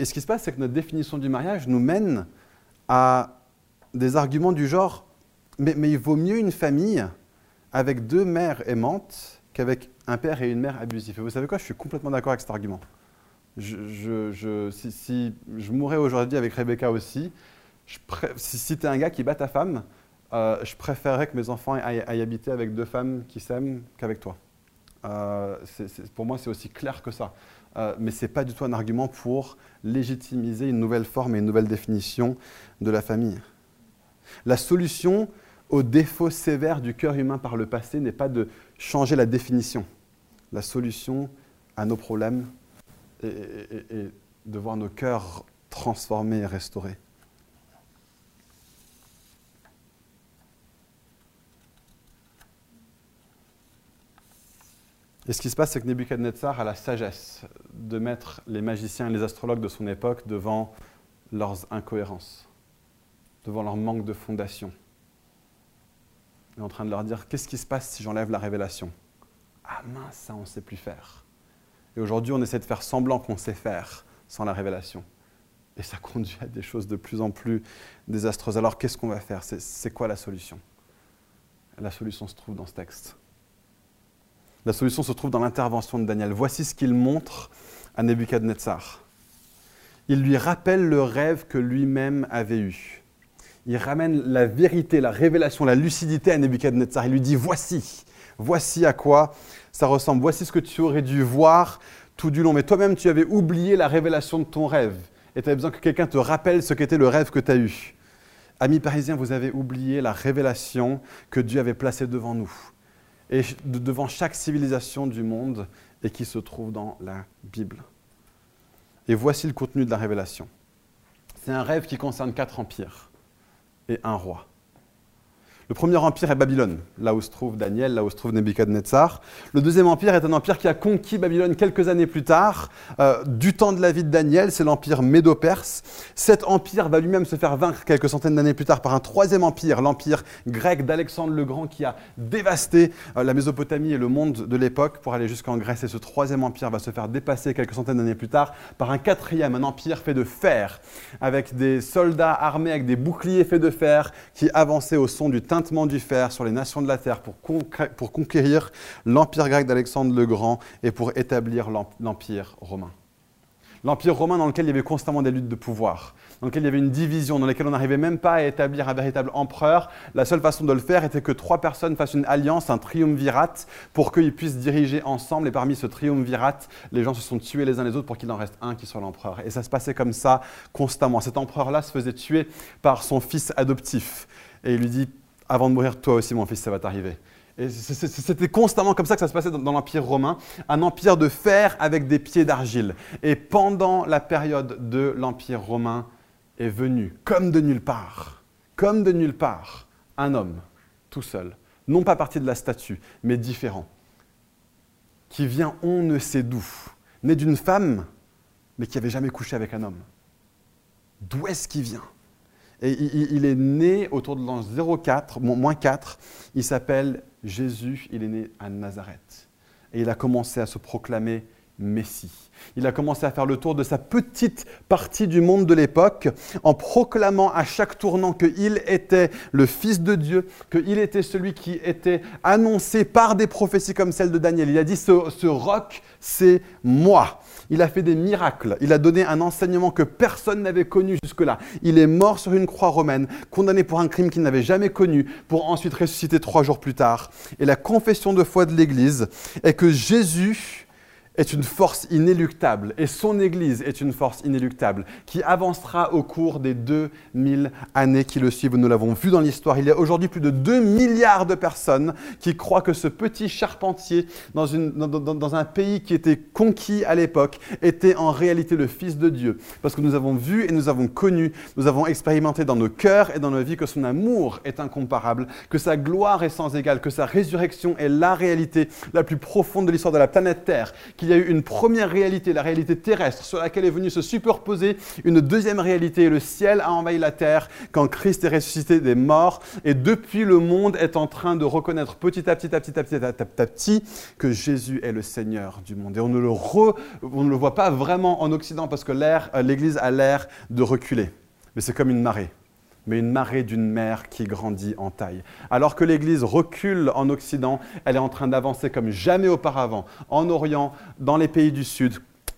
Et, 0.04 0.06
ce 0.06 0.12
qui 0.12 0.20
se 0.20 0.26
passe, 0.26 0.42
c'est 0.42 0.52
que 0.52 0.60
notre 0.60 0.74
définition 0.74 1.16
du 1.16 1.30
mariage 1.30 1.66
nous 1.66 1.78
mène 1.80 2.26
à 2.88 3.40
des 3.94 4.16
arguments 4.16 4.52
du 4.52 4.68
genre 4.68 5.06
mais, 5.58 5.90
il 5.90 5.98
vaut 5.98 6.16
mieux 6.16 6.38
une 6.38 6.52
famille 6.52 7.06
avec 7.72 8.06
deux 8.06 8.24
mères 8.24 8.68
aimantes 8.68 9.40
qu'avec 9.52 9.88
un 10.06 10.16
père 10.16 10.42
et 10.42 10.50
une 10.50 10.60
mère 10.60 10.80
abusifs. 10.80 11.16
Et 11.18 11.20
vous 11.20 11.30
savez 11.30 11.46
quoi 11.46 11.58
Je 11.58 11.64
suis 11.64 11.74
complètement 11.74 12.10
d'accord 12.10 12.32
avec 12.32 12.40
cet 12.40 12.50
argument. 12.50 12.80
Si, 13.56 13.64
je 15.56 15.72
mourrais 15.72 15.96
aujourd'hui 15.96 16.36
avec 16.36 16.52
Rebecca 16.54 16.90
aussi, 16.90 17.32
si, 18.36 18.72
es 18.72 18.86
un 18.86 18.98
gars 18.98 19.10
qui 19.10 19.22
bat 19.22 19.36
ta 19.36 19.46
femme, 19.46 19.84
euh, 20.32 20.58
je 20.64 20.74
préférerais 20.74 21.28
que 21.28 21.36
mes 21.36 21.48
enfants 21.48 21.74
aillent, 21.74 22.00
habiter 22.20 22.50
avec 22.50 22.74
deux 22.74 22.84
femmes 22.84 23.24
qui 23.28 23.38
s'aiment 23.38 23.82
qu'avec 23.96 24.18
toi. 24.18 24.36
Euh, 25.04 25.56
pour 26.14 26.26
moi, 26.26 26.38
c'est 26.38 26.50
aussi 26.50 26.68
clair 26.68 27.02
que 27.02 27.10
ça. 27.12 27.32
Euh, 27.76 27.94
mais 27.98 28.10
ce 28.10 28.24
n'est 28.24 28.32
pas 28.32 28.44
du 28.44 28.54
tout 28.54 28.64
un 28.64 28.72
argument 28.72 29.08
pour 29.08 29.56
légitimiser 29.82 30.68
une 30.68 30.78
nouvelle 30.78 31.04
forme 31.04 31.34
et 31.34 31.38
une 31.38 31.46
nouvelle 31.46 31.66
définition 31.66 32.36
de 32.80 32.90
la 32.90 33.02
famille. 33.02 33.40
La 34.46 34.56
solution 34.56 35.28
au 35.70 35.82
défaut 35.82 36.30
sévère 36.30 36.80
du 36.80 36.94
cœur 36.94 37.14
humain 37.14 37.38
par 37.38 37.56
le 37.56 37.66
passé 37.66 38.00
n'est 38.00 38.12
pas 38.12 38.28
de 38.28 38.48
changer 38.78 39.16
la 39.16 39.26
définition. 39.26 39.84
La 40.52 40.62
solution 40.62 41.28
à 41.76 41.84
nos 41.84 41.96
problèmes 41.96 42.46
est 43.22 44.10
de 44.46 44.58
voir 44.58 44.76
nos 44.76 44.88
cœurs 44.88 45.44
transformés 45.70 46.38
et 46.38 46.46
restaurés. 46.46 46.96
Et 55.26 55.32
ce 55.32 55.40
qui 55.40 55.48
se 55.48 55.56
passe, 55.56 55.72
c'est 55.72 55.80
que 55.80 55.86
Nebuchadnezzar 55.86 56.60
a 56.60 56.64
la 56.64 56.74
sagesse 56.74 57.42
de 57.72 57.98
mettre 57.98 58.42
les 58.46 58.60
magiciens 58.60 59.08
et 59.08 59.12
les 59.12 59.22
astrologues 59.22 59.60
de 59.60 59.68
son 59.68 59.86
époque 59.86 60.26
devant 60.26 60.74
leurs 61.32 61.66
incohérences, 61.70 62.48
devant 63.44 63.62
leur 63.62 63.76
manque 63.76 64.04
de 64.04 64.12
fondation. 64.12 64.70
Il 66.56 66.60
est 66.60 66.62
en 66.62 66.68
train 66.68 66.84
de 66.84 66.90
leur 66.90 67.04
dire 67.04 67.26
Qu'est-ce 67.26 67.48
qui 67.48 67.56
se 67.56 67.66
passe 67.66 67.88
si 67.88 68.02
j'enlève 68.02 68.30
la 68.30 68.38
révélation? 68.38 68.92
Ah 69.64 69.82
mince, 69.82 70.14
ça 70.14 70.34
on 70.34 70.40
ne 70.40 70.44
sait 70.44 70.60
plus 70.60 70.76
faire. 70.76 71.24
Et 71.96 72.00
aujourd'hui, 72.00 72.32
on 72.32 72.42
essaie 72.42 72.58
de 72.58 72.64
faire 72.64 72.82
semblant 72.82 73.18
qu'on 73.18 73.38
sait 73.38 73.54
faire 73.54 74.04
sans 74.28 74.44
la 74.44 74.52
révélation. 74.52 75.04
Et 75.76 75.82
ça 75.82 75.96
conduit 75.96 76.36
à 76.40 76.46
des 76.46 76.62
choses 76.62 76.86
de 76.86 76.96
plus 76.96 77.20
en 77.20 77.30
plus 77.30 77.62
désastreuses. 78.08 78.58
Alors 78.58 78.78
qu'est-ce 78.78 78.98
qu'on 78.98 79.08
va 79.08 79.20
faire? 79.20 79.42
C'est 79.42 79.90
quoi 79.90 80.06
la 80.06 80.16
solution? 80.16 80.60
La 81.78 81.90
solution 81.90 82.28
se 82.28 82.34
trouve 82.34 82.54
dans 82.54 82.66
ce 82.66 82.74
texte. 82.74 83.16
La 84.66 84.72
solution 84.72 85.02
se 85.02 85.12
trouve 85.12 85.30
dans 85.30 85.40
l'intervention 85.40 85.98
de 85.98 86.06
Daniel. 86.06 86.32
Voici 86.32 86.64
ce 86.64 86.74
qu'il 86.74 86.94
montre 86.94 87.50
à 87.96 88.02
Nebuchadnezzar. 88.02 89.00
Il 90.08 90.22
lui 90.22 90.38
rappelle 90.38 90.88
le 90.88 91.02
rêve 91.02 91.44
que 91.46 91.58
lui-même 91.58 92.26
avait 92.30 92.58
eu. 92.58 93.02
Il 93.66 93.76
ramène 93.76 94.22
la 94.24 94.46
vérité, 94.46 95.02
la 95.02 95.10
révélation, 95.10 95.66
la 95.66 95.74
lucidité 95.74 96.32
à 96.32 96.38
Nebuchadnezzar. 96.38 97.04
Il 97.04 97.12
lui 97.12 97.20
dit 97.20 97.36
Voici, 97.36 98.06
voici 98.38 98.86
à 98.86 98.94
quoi 98.94 99.34
ça 99.70 99.86
ressemble. 99.86 100.22
Voici 100.22 100.46
ce 100.46 100.52
que 100.52 100.58
tu 100.58 100.80
aurais 100.80 101.02
dû 101.02 101.22
voir 101.22 101.78
tout 102.16 102.30
du 102.30 102.42
long. 102.42 102.54
Mais 102.54 102.62
toi-même, 102.62 102.96
tu 102.96 103.10
avais 103.10 103.24
oublié 103.24 103.76
la 103.76 103.86
révélation 103.86 104.38
de 104.38 104.44
ton 104.44 104.66
rêve. 104.66 104.96
Et 105.36 105.42
tu 105.42 105.48
avais 105.50 105.56
besoin 105.56 105.72
que 105.72 105.78
quelqu'un 105.78 106.06
te 106.06 106.16
rappelle 106.16 106.62
ce 106.62 106.72
qu'était 106.72 106.96
le 106.96 107.08
rêve 107.08 107.30
que 107.30 107.40
tu 107.40 107.50
as 107.50 107.56
eu. 107.56 107.94
Amis 108.60 108.80
parisiens, 108.80 109.16
vous 109.16 109.32
avez 109.32 109.50
oublié 109.50 110.00
la 110.00 110.12
révélation 110.12 111.00
que 111.28 111.40
Dieu 111.40 111.60
avait 111.60 111.74
placée 111.74 112.06
devant 112.06 112.34
nous 112.34 112.50
et 113.30 113.42
devant 113.64 114.08
chaque 114.08 114.34
civilisation 114.34 115.06
du 115.06 115.22
monde 115.22 115.66
et 116.02 116.10
qui 116.10 116.24
se 116.24 116.38
trouve 116.38 116.72
dans 116.72 116.98
la 117.00 117.24
Bible. 117.44 117.82
Et 119.08 119.14
voici 119.14 119.46
le 119.46 119.52
contenu 119.52 119.84
de 119.84 119.90
la 119.90 119.96
révélation. 119.96 120.48
C'est 121.42 121.52
un 121.52 121.62
rêve 121.62 121.86
qui 121.86 121.96
concerne 121.96 122.32
quatre 122.32 122.60
empires 122.60 123.10
et 123.88 123.98
un 124.02 124.14
roi. 124.14 124.46
Le 125.68 125.74
premier 125.74 125.96
empire 125.96 126.30
est 126.30 126.34
Babylone, 126.34 126.78
là 127.00 127.14
où 127.14 127.22
se 127.22 127.30
trouve 127.30 127.56
Daniel, 127.56 127.94
là 127.94 128.04
où 128.04 128.10
se 128.10 128.16
trouve 128.16 128.32
Nebuchadnezzar. 128.32 129.22
Le 129.54 129.62
deuxième 129.62 129.86
empire 129.86 130.14
est 130.14 130.24
un 130.24 130.32
empire 130.34 130.58
qui 130.58 130.68
a 130.68 130.74
conquis 130.74 131.16
Babylone 131.16 131.56
quelques 131.56 131.88
années 131.88 132.06
plus 132.06 132.22
tard. 132.22 132.68
Euh, 133.00 133.24
du 133.24 133.54
temps 133.54 133.72
de 133.72 133.80
la 133.80 133.90
vie 133.90 134.04
de 134.04 134.10
Daniel, 134.10 134.52
c'est 134.52 134.64
l'empire 134.64 135.00
médo-perse. 135.00 135.82
Cet 136.14 136.44
empire 136.44 136.90
va 136.90 137.00
lui-même 137.00 137.24
se 137.24 137.36
faire 137.36 137.56
vaincre 137.56 137.84
quelques 137.84 138.10
centaines 138.10 138.34
d'années 138.34 138.52
plus 138.52 138.66
tard 138.66 138.82
par 138.82 138.94
un 138.94 139.00
troisième 139.00 139.42
empire, 139.42 139.80
l'empire 139.80 140.22
grec 140.46 140.84
d'Alexandre 140.84 141.32
le 141.32 141.46
Grand, 141.46 141.66
qui 141.66 141.86
a 141.86 141.96
dévasté 142.18 142.92
euh, 143.16 143.24
la 143.24 143.32
Mésopotamie 143.32 143.92
et 143.92 143.98
le 143.98 144.08
monde 144.08 144.46
de 144.46 144.56
l'époque 144.58 144.98
pour 144.98 145.14
aller 145.14 145.28
jusqu'en 145.28 145.56
Grèce. 145.56 145.82
Et 145.82 145.88
ce 145.88 145.96
troisième 145.96 146.44
empire 146.44 146.68
va 146.68 146.78
se 146.78 146.90
faire 146.90 147.08
dépasser 147.08 147.54
quelques 147.54 147.74
centaines 147.74 147.96
d'années 147.96 148.14
plus 148.14 148.28
tard 148.28 148.52
par 148.76 148.90
un 148.90 148.98
quatrième, 148.98 149.54
un 149.54 149.62
empire 149.62 149.98
fait 149.98 150.14
de 150.14 150.24
fer, 150.24 150.80
avec 151.22 151.56
des 151.56 151.80
soldats 151.80 152.34
armés 152.34 152.70
avec 152.70 152.84
des 152.84 152.96
boucliers 152.96 153.44
faits 153.44 153.62
de 153.62 153.70
fer 153.70 154.12
qui 154.34 154.50
avançaient 154.52 154.96
au 154.96 155.08
son 155.08 155.28
du 155.28 155.40
du 155.60 156.00
fer 156.00 156.32
sur 156.32 156.44
les 156.44 156.50
nations 156.50 156.82
de 156.82 156.88
la 156.88 156.98
terre 156.98 157.20
pour, 157.20 157.34
pour 157.96 158.12
conquérir 158.12 158.70
l'empire 159.04 159.48
grec 159.48 159.66
d'Alexandre 159.66 160.14
le 160.14 160.26
Grand 160.26 160.58
et 160.82 160.90
pour 160.90 161.16
établir 161.16 161.70
l'empire 162.00 162.56
romain. 162.60 162.90
L'empire 163.84 164.16
romain 164.16 164.38
dans 164.38 164.46
lequel 164.46 164.64
il 164.64 164.68
y 164.68 164.70
avait 164.70 164.82
constamment 164.82 165.20
des 165.20 165.30
luttes 165.30 165.48
de 165.48 165.54
pouvoir, 165.54 166.14
dans 166.40 166.46
lequel 166.46 166.62
il 166.62 166.64
y 166.64 166.68
avait 166.68 166.78
une 166.78 166.90
division, 166.90 167.38
dans 167.38 167.46
lequel 167.46 167.66
on 167.66 167.70
n'arrivait 167.70 167.98
même 167.98 168.16
pas 168.16 168.36
à 168.36 168.42
établir 168.42 168.88
un 168.88 168.94
véritable 168.94 169.30
empereur. 169.34 169.90
La 170.14 170.24
seule 170.24 170.40
façon 170.40 170.64
de 170.64 170.72
le 170.72 170.78
faire 170.78 171.04
était 171.04 171.20
que 171.20 171.32
trois 171.32 171.60
personnes 171.60 171.94
fassent 171.94 172.14
une 172.14 172.24
alliance, 172.24 172.70
un 172.70 172.78
triumvirat, 172.78 173.52
pour 173.92 174.10
qu'ils 174.10 174.34
puissent 174.34 174.56
diriger 174.56 175.02
ensemble. 175.02 175.48
Et 175.48 175.50
parmi 175.50 175.76
ce 175.76 175.86
triumvirat, 175.86 176.60
les 176.92 177.02
gens 177.04 177.12
se 177.12 177.20
sont 177.20 177.38
tués 177.38 177.66
les 177.66 177.78
uns 177.78 177.84
les 177.84 177.94
autres 177.94 178.06
pour 178.06 178.16
qu'il 178.16 178.32
en 178.32 178.36
reste 178.36 178.56
un 178.62 178.74
qui 178.74 178.86
soit 178.86 179.02
l'empereur. 179.02 179.40
Et 179.44 179.50
ça 179.50 179.62
se 179.62 179.68
passait 179.68 179.92
comme 179.92 180.14
ça 180.14 180.40
constamment. 180.72 181.20
Cet 181.20 181.36
empereur-là 181.36 181.82
se 181.82 181.90
faisait 181.90 182.14
tuer 182.14 182.48
par 182.80 183.02
son 183.02 183.20
fils 183.20 183.52
adoptif. 183.58 184.26
Et 184.64 184.72
il 184.72 184.80
lui 184.80 184.88
dit 184.88 185.08
avant 185.48 185.68
de 185.68 185.74
mourir, 185.74 186.00
toi 186.00 186.14
aussi, 186.14 186.34
mon 186.34 186.46
fils, 186.46 186.60
ça 186.60 186.70
va 186.70 186.78
t'arriver. 186.78 187.16
Et 187.56 187.68
c'était 187.68 188.48
constamment 188.48 188.94
comme 188.94 189.06
ça 189.06 189.14
que 189.14 189.20
ça 189.20 189.28
se 189.28 189.32
passait 189.32 189.50
dans 189.50 189.72
l'Empire 189.72 190.04
romain, 190.04 190.38
un 190.68 190.82
empire 190.82 191.16
de 191.16 191.28
fer 191.28 191.76
avec 191.78 192.08
des 192.08 192.18
pieds 192.18 192.44
d'argile. 192.44 192.96
Et 193.22 193.36
pendant 193.36 194.04
la 194.06 194.18
période 194.18 194.88
de 194.90 195.14
l'Empire 195.16 195.60
romain 195.60 196.06
est 196.58 196.68
venu, 196.68 197.14
comme 197.24 197.52
de 197.52 197.60
nulle 197.60 197.80
part, 197.80 198.42
comme 198.74 199.04
de 199.04 199.12
nulle 199.12 199.36
part, 199.36 199.86
un 200.16 200.34
homme, 200.34 200.60
tout 201.10 201.22
seul, 201.22 201.56
non 201.86 202.02
pas 202.02 202.16
parti 202.16 202.40
de 202.40 202.46
la 202.46 202.56
statue, 202.56 203.00
mais 203.22 203.36
différent, 203.36 203.86
qui 205.28 205.46
vient 205.46 205.76
on 205.82 206.02
ne 206.02 206.18
sait 206.18 206.42
d'où, 206.42 206.64
né 207.22 207.36
d'une 207.36 207.56
femme, 207.56 208.06
mais 208.78 208.86
qui 208.86 208.96
n'avait 208.96 209.10
jamais 209.10 209.30
couché 209.30 209.54
avec 209.54 209.74
un 209.74 209.82
homme. 209.84 210.00
D'où 211.20 211.46
est-ce 211.46 211.68
qu'il 211.68 211.82
vient? 211.82 212.02
Et 212.84 212.92
il, 213.32 213.46
est 213.46 213.54
né 213.54 214.08
autour 214.10 214.36
de 214.36 214.44
l'an 214.44 214.60
04, 214.62 215.40
moins 215.40 215.74
4. 215.74 216.18
Il 216.54 216.62
s'appelle 216.62 217.22
Jésus, 217.42 218.06
il 218.12 218.22
est 218.22 218.28
né 218.28 218.50
à 218.60 218.68
Nazareth. 218.68 219.48
Et 219.94 220.02
il 220.02 220.10
a 220.10 220.14
commencé 220.14 220.60
à 220.60 220.66
se 220.66 220.76
proclamer 220.76 221.46
Messie. 221.78 222.50
Il 222.76 222.86
a 222.86 222.92
commencé 222.92 223.24
à 223.24 223.30
faire 223.30 223.46
le 223.46 223.56
tour 223.56 223.74
de 223.74 223.82
sa 223.82 223.96
petite 223.96 224.66
partie 224.88 225.26
du 225.26 225.40
monde 225.40 225.64
de 225.64 225.72
l'époque 225.74 226.28
en 226.62 226.74
proclamant 226.74 227.50
à 227.52 227.64
chaque 227.64 227.98
tournant 227.98 228.34
qu'il 228.34 228.82
était 228.86 229.30
le 229.52 229.64
Fils 229.64 230.00
de 230.00 230.14
Dieu, 230.14 230.46
qu'il 230.70 230.98
était 230.98 231.22
celui 231.22 231.54
qui 231.54 231.80
était 231.82 232.20
annoncé 232.42 233.06
par 233.06 233.34
des 233.34 233.46
prophéties 233.46 233.94
comme 233.94 234.12
celle 234.12 234.30
de 234.30 234.38
Daniel. 234.38 234.68
Il 234.68 234.78
a 234.78 234.84
dit, 234.84 234.96
ce, 234.96 235.30
ce 235.30 235.46
roc, 235.46 236.02
c'est 236.20 236.60
moi. 236.84 237.40
Il 237.70 237.82
a 237.82 237.88
fait 237.88 238.02
des 238.02 238.14
miracles. 238.14 238.76
Il 238.80 238.92
a 238.92 238.98
donné 238.98 239.24
un 239.24 239.40
enseignement 239.40 239.90
que 239.90 240.02
personne 240.02 240.62
n'avait 240.62 240.84
connu 240.84 241.16
jusque-là. 241.22 241.58
Il 241.82 241.98
est 241.98 242.06
mort 242.06 242.38
sur 242.38 242.52
une 242.54 242.66
croix 242.66 242.88
romaine, 242.88 243.26
condamné 243.50 243.84
pour 243.84 244.00
un 244.00 244.08
crime 244.08 244.30
qu'il 244.30 244.42
n'avait 244.42 244.62
jamais 244.62 244.90
connu, 244.90 245.26
pour 245.48 245.70
ensuite 245.70 245.94
ressusciter 245.94 246.40
trois 246.40 246.62
jours 246.62 246.80
plus 246.80 246.94
tard. 246.94 247.30
Et 247.58 247.64
la 247.64 247.76
confession 247.76 248.32
de 248.32 248.44
foi 248.44 248.66
de 248.66 248.72
l'Église 248.72 249.28
est 249.62 249.74
que 249.74 249.90
Jésus 249.90 250.83
est 251.36 251.52
une 251.52 251.62
force 251.62 252.06
inéluctable 252.10 252.94
et 252.96 253.06
son 253.06 253.40
Église 253.40 253.82
est 253.82 254.00
une 254.00 254.12
force 254.12 254.40
inéluctable 254.44 255.04
qui 255.26 255.42
avancera 255.42 256.12
au 256.12 256.22
cours 256.22 256.60
des 256.60 256.74
2000 256.74 257.72
années 257.94 258.24
qui 258.24 258.38
le 258.38 258.50
suivent. 258.50 258.76
Nous 258.76 258.88
l'avons 258.88 259.14
vu 259.14 259.30
dans 259.30 259.40
l'histoire. 259.40 259.78
Il 259.78 259.86
y 259.86 259.90
a 259.90 259.98
aujourd'hui 259.98 260.28
plus 260.28 260.40
de 260.40 260.50
2 260.50 260.80
milliards 260.80 261.46
de 261.46 261.54
personnes 261.54 262.14
qui 262.38 262.56
croient 262.56 262.82
que 262.82 262.92
ce 262.92 263.08
petit 263.08 263.48
charpentier 263.48 264.26
dans, 264.54 265.54
un 265.54 265.64
pays 265.64 266.02
qui 266.02 266.14
était 266.14 266.36
conquis 266.36 267.04
à 267.04 267.14
l'époque 267.14 267.58
était 267.82 268.14
en 268.14 268.30
réalité 268.30 268.76
le 268.76 268.86
Fils 268.86 269.18
de 269.18 269.28
Dieu. 269.28 269.58
Parce 269.82 269.96
que 269.96 270.00
nous 270.00 270.14
avons 270.14 270.34
vu 270.34 270.64
et 270.64 270.72
nous 270.72 270.88
avons 270.88 271.08
connu, 271.08 271.52
nous 271.76 271.86
avons 271.86 272.06
expérimenté 272.06 272.64
dans 272.64 272.76
nos 272.76 272.88
cœurs 272.88 273.34
et 273.34 273.40
dans 273.40 273.50
nos 273.50 273.62
vies 273.62 273.76
que 273.76 273.86
son 273.86 274.04
amour 274.04 274.60
est 274.64 274.78
incomparable, 274.78 275.48
que 275.68 275.78
sa 275.78 275.96
gloire 275.96 276.44
est 276.44 276.48
sans 276.48 276.76
égale, 276.76 277.00
que 277.00 277.10
sa 277.10 277.26
résurrection 277.26 277.96
est 277.98 278.08
la 278.08 278.34
réalité 278.34 278.88
la 279.12 279.24
plus 279.24 279.36
profonde 279.36 279.86
de 279.86 279.92
l'histoire 279.92 280.12
de 280.12 280.18
la 280.18 280.28
planète 280.28 280.64
Terre 280.64 280.92
il 281.24 281.30
y 281.30 281.32
a 281.32 281.36
eu 281.36 281.48
une 281.48 281.62
première 281.62 282.10
réalité, 282.10 282.52
la 282.52 282.62
réalité 282.62 282.96
terrestre, 282.96 283.44
sur 283.44 283.58
laquelle 283.58 283.84
est 283.84 283.90
venue 283.90 284.10
se 284.10 284.22
superposer 284.22 284.96
une 285.24 285.40
deuxième 285.40 285.80
réalité. 285.80 286.28
Le 286.28 286.40
ciel 286.40 286.80
a 286.80 286.92
envahi 286.92 287.18
la 287.18 287.32
terre 287.32 287.68
quand 287.92 288.06
Christ 288.08 288.44
est 288.44 288.48
ressuscité 288.48 289.00
des 289.00 289.14
morts. 289.14 289.60
Et 289.84 289.94
depuis, 289.94 290.44
le 290.44 290.58
monde 290.58 290.96
est 291.00 291.16
en 291.16 291.26
train 291.26 291.56
de 291.56 291.64
reconnaître 291.64 292.16
petit 292.16 292.48
à 292.48 292.56
petit, 292.56 292.68
petit, 292.68 292.98
à 292.98 293.02
petit, 293.04 293.16
à 293.16 293.32
petit, 293.32 293.42
à 293.42 293.66
petit 293.66 294.04
que 294.38 294.52
Jésus 294.52 295.00
est 295.02 295.12
le 295.12 295.22
Seigneur 295.22 295.80
du 295.84 295.94
monde. 295.96 296.16
Et 296.16 296.20
on 296.20 296.28
ne 296.28 296.38
le, 296.38 296.48
on 296.50 297.42
ne 297.42 297.50
le 297.50 297.56
voit 297.56 297.74
pas 297.74 297.90
vraiment 297.90 298.42
en 298.42 298.52
Occident 298.52 298.86
parce 298.86 299.02
que 299.02 299.12
euh, 299.12 299.62
l'Église 299.62 299.96
a 299.98 300.10
l'air 300.10 300.46
de 300.70 300.82
reculer. 300.82 301.30
Mais 301.74 301.82
c'est 301.82 301.92
comme 301.92 302.10
une 302.10 302.22
marée 302.22 302.50
mais 303.06 303.18
une 303.18 303.30
marée 303.30 303.62
d'une 303.62 303.86
mer 303.86 304.28
qui 304.28 304.44
grandit 304.44 304.94
en 304.98 305.10
taille. 305.10 305.42
Alors 305.70 305.94
que 305.94 306.04
l'Église 306.04 306.44
recule 306.44 307.10
en 307.14 307.28
Occident, 307.30 307.80
elle 308.04 308.16
est 308.16 308.20
en 308.20 308.28
train 308.28 308.48
d'avancer 308.48 308.90
comme 308.90 309.10
jamais 309.10 309.48
auparavant, 309.48 310.04
en 310.28 310.48
Orient, 310.50 310.92
dans 311.18 311.36
les 311.36 311.48
pays 311.48 311.72
du 311.72 311.84
Sud, 311.84 312.14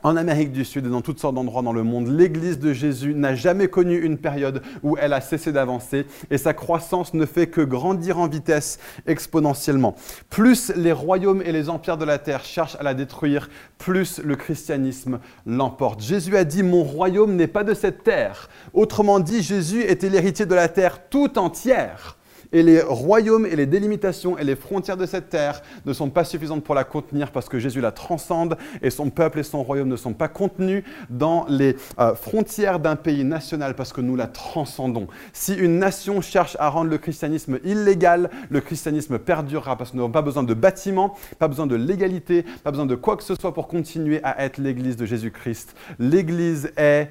en 0.06 0.16
Amérique 0.16 0.52
du 0.52 0.64
Sud 0.64 0.86
et 0.86 0.88
dans 0.88 1.00
toutes 1.00 1.18
sortes 1.18 1.34
d'endroits 1.34 1.62
dans 1.62 1.72
le 1.72 1.82
monde, 1.82 2.06
l'Église 2.06 2.60
de 2.60 2.72
Jésus 2.72 3.12
n'a 3.12 3.34
jamais 3.34 3.66
connu 3.66 3.98
une 4.00 4.18
période 4.18 4.62
où 4.84 4.96
elle 4.96 5.12
a 5.12 5.20
cessé 5.20 5.50
d'avancer 5.50 6.06
et 6.30 6.38
sa 6.38 6.54
croissance 6.54 7.12
ne 7.12 7.26
fait 7.26 7.48
que 7.48 7.60
grandir 7.60 8.20
en 8.20 8.28
vitesse 8.28 8.78
exponentiellement. 9.08 9.96
Plus 10.30 10.70
les 10.76 10.92
royaumes 10.92 11.42
et 11.44 11.50
les 11.50 11.68
empires 11.68 11.98
de 11.98 12.04
la 12.04 12.18
terre 12.18 12.44
cherchent 12.44 12.76
à 12.78 12.84
la 12.84 12.94
détruire, 12.94 13.50
plus 13.78 14.20
le 14.20 14.36
christianisme 14.36 15.18
l'emporte. 15.44 16.00
Jésus 16.00 16.36
a 16.36 16.44
dit, 16.44 16.62
mon 16.62 16.84
royaume 16.84 17.34
n'est 17.34 17.48
pas 17.48 17.64
de 17.64 17.74
cette 17.74 18.04
terre. 18.04 18.48
Autrement 18.74 19.18
dit, 19.18 19.42
Jésus 19.42 19.82
était 19.82 20.08
l'héritier 20.08 20.46
de 20.46 20.54
la 20.54 20.68
terre 20.68 21.08
tout 21.08 21.36
entière. 21.36 22.15
Et 22.52 22.62
les 22.62 22.80
royaumes 22.80 23.46
et 23.46 23.56
les 23.56 23.66
délimitations 23.66 24.38
et 24.38 24.44
les 24.44 24.56
frontières 24.56 24.96
de 24.96 25.06
cette 25.06 25.28
terre 25.28 25.62
ne 25.84 25.92
sont 25.92 26.10
pas 26.10 26.24
suffisantes 26.24 26.64
pour 26.64 26.74
la 26.74 26.84
contenir 26.84 27.32
parce 27.32 27.48
que 27.48 27.58
Jésus 27.58 27.80
la 27.80 27.92
transcende 27.92 28.56
et 28.82 28.90
son 28.90 29.10
peuple 29.10 29.40
et 29.40 29.42
son 29.42 29.62
royaume 29.62 29.88
ne 29.88 29.96
sont 29.96 30.12
pas 30.12 30.28
contenus 30.28 30.84
dans 31.10 31.46
les 31.48 31.76
euh, 31.98 32.14
frontières 32.14 32.78
d'un 32.78 32.96
pays 32.96 33.24
national 33.24 33.74
parce 33.74 33.92
que 33.92 34.00
nous 34.00 34.16
la 34.16 34.26
transcendons. 34.26 35.08
Si 35.32 35.54
une 35.54 35.78
nation 35.78 36.20
cherche 36.20 36.56
à 36.60 36.68
rendre 36.68 36.90
le 36.90 36.98
christianisme 36.98 37.58
illégal, 37.64 38.30
le 38.48 38.60
christianisme 38.60 39.18
perdurera 39.18 39.76
parce 39.76 39.90
que 39.90 39.96
nous 39.96 40.02
n'avons 40.02 40.12
pas 40.12 40.22
besoin 40.22 40.42
de 40.42 40.54
bâtiments, 40.54 41.14
pas 41.38 41.48
besoin 41.48 41.66
de 41.66 41.76
légalité, 41.76 42.44
pas 42.62 42.70
besoin 42.70 42.86
de 42.86 42.94
quoi 42.94 43.16
que 43.16 43.24
ce 43.24 43.34
soit 43.34 43.52
pour 43.52 43.68
continuer 43.68 44.20
à 44.22 44.44
être 44.44 44.58
l'Église 44.58 44.96
de 44.96 45.06
Jésus-Christ. 45.06 45.74
L'Église 45.98 46.72
est 46.76 47.10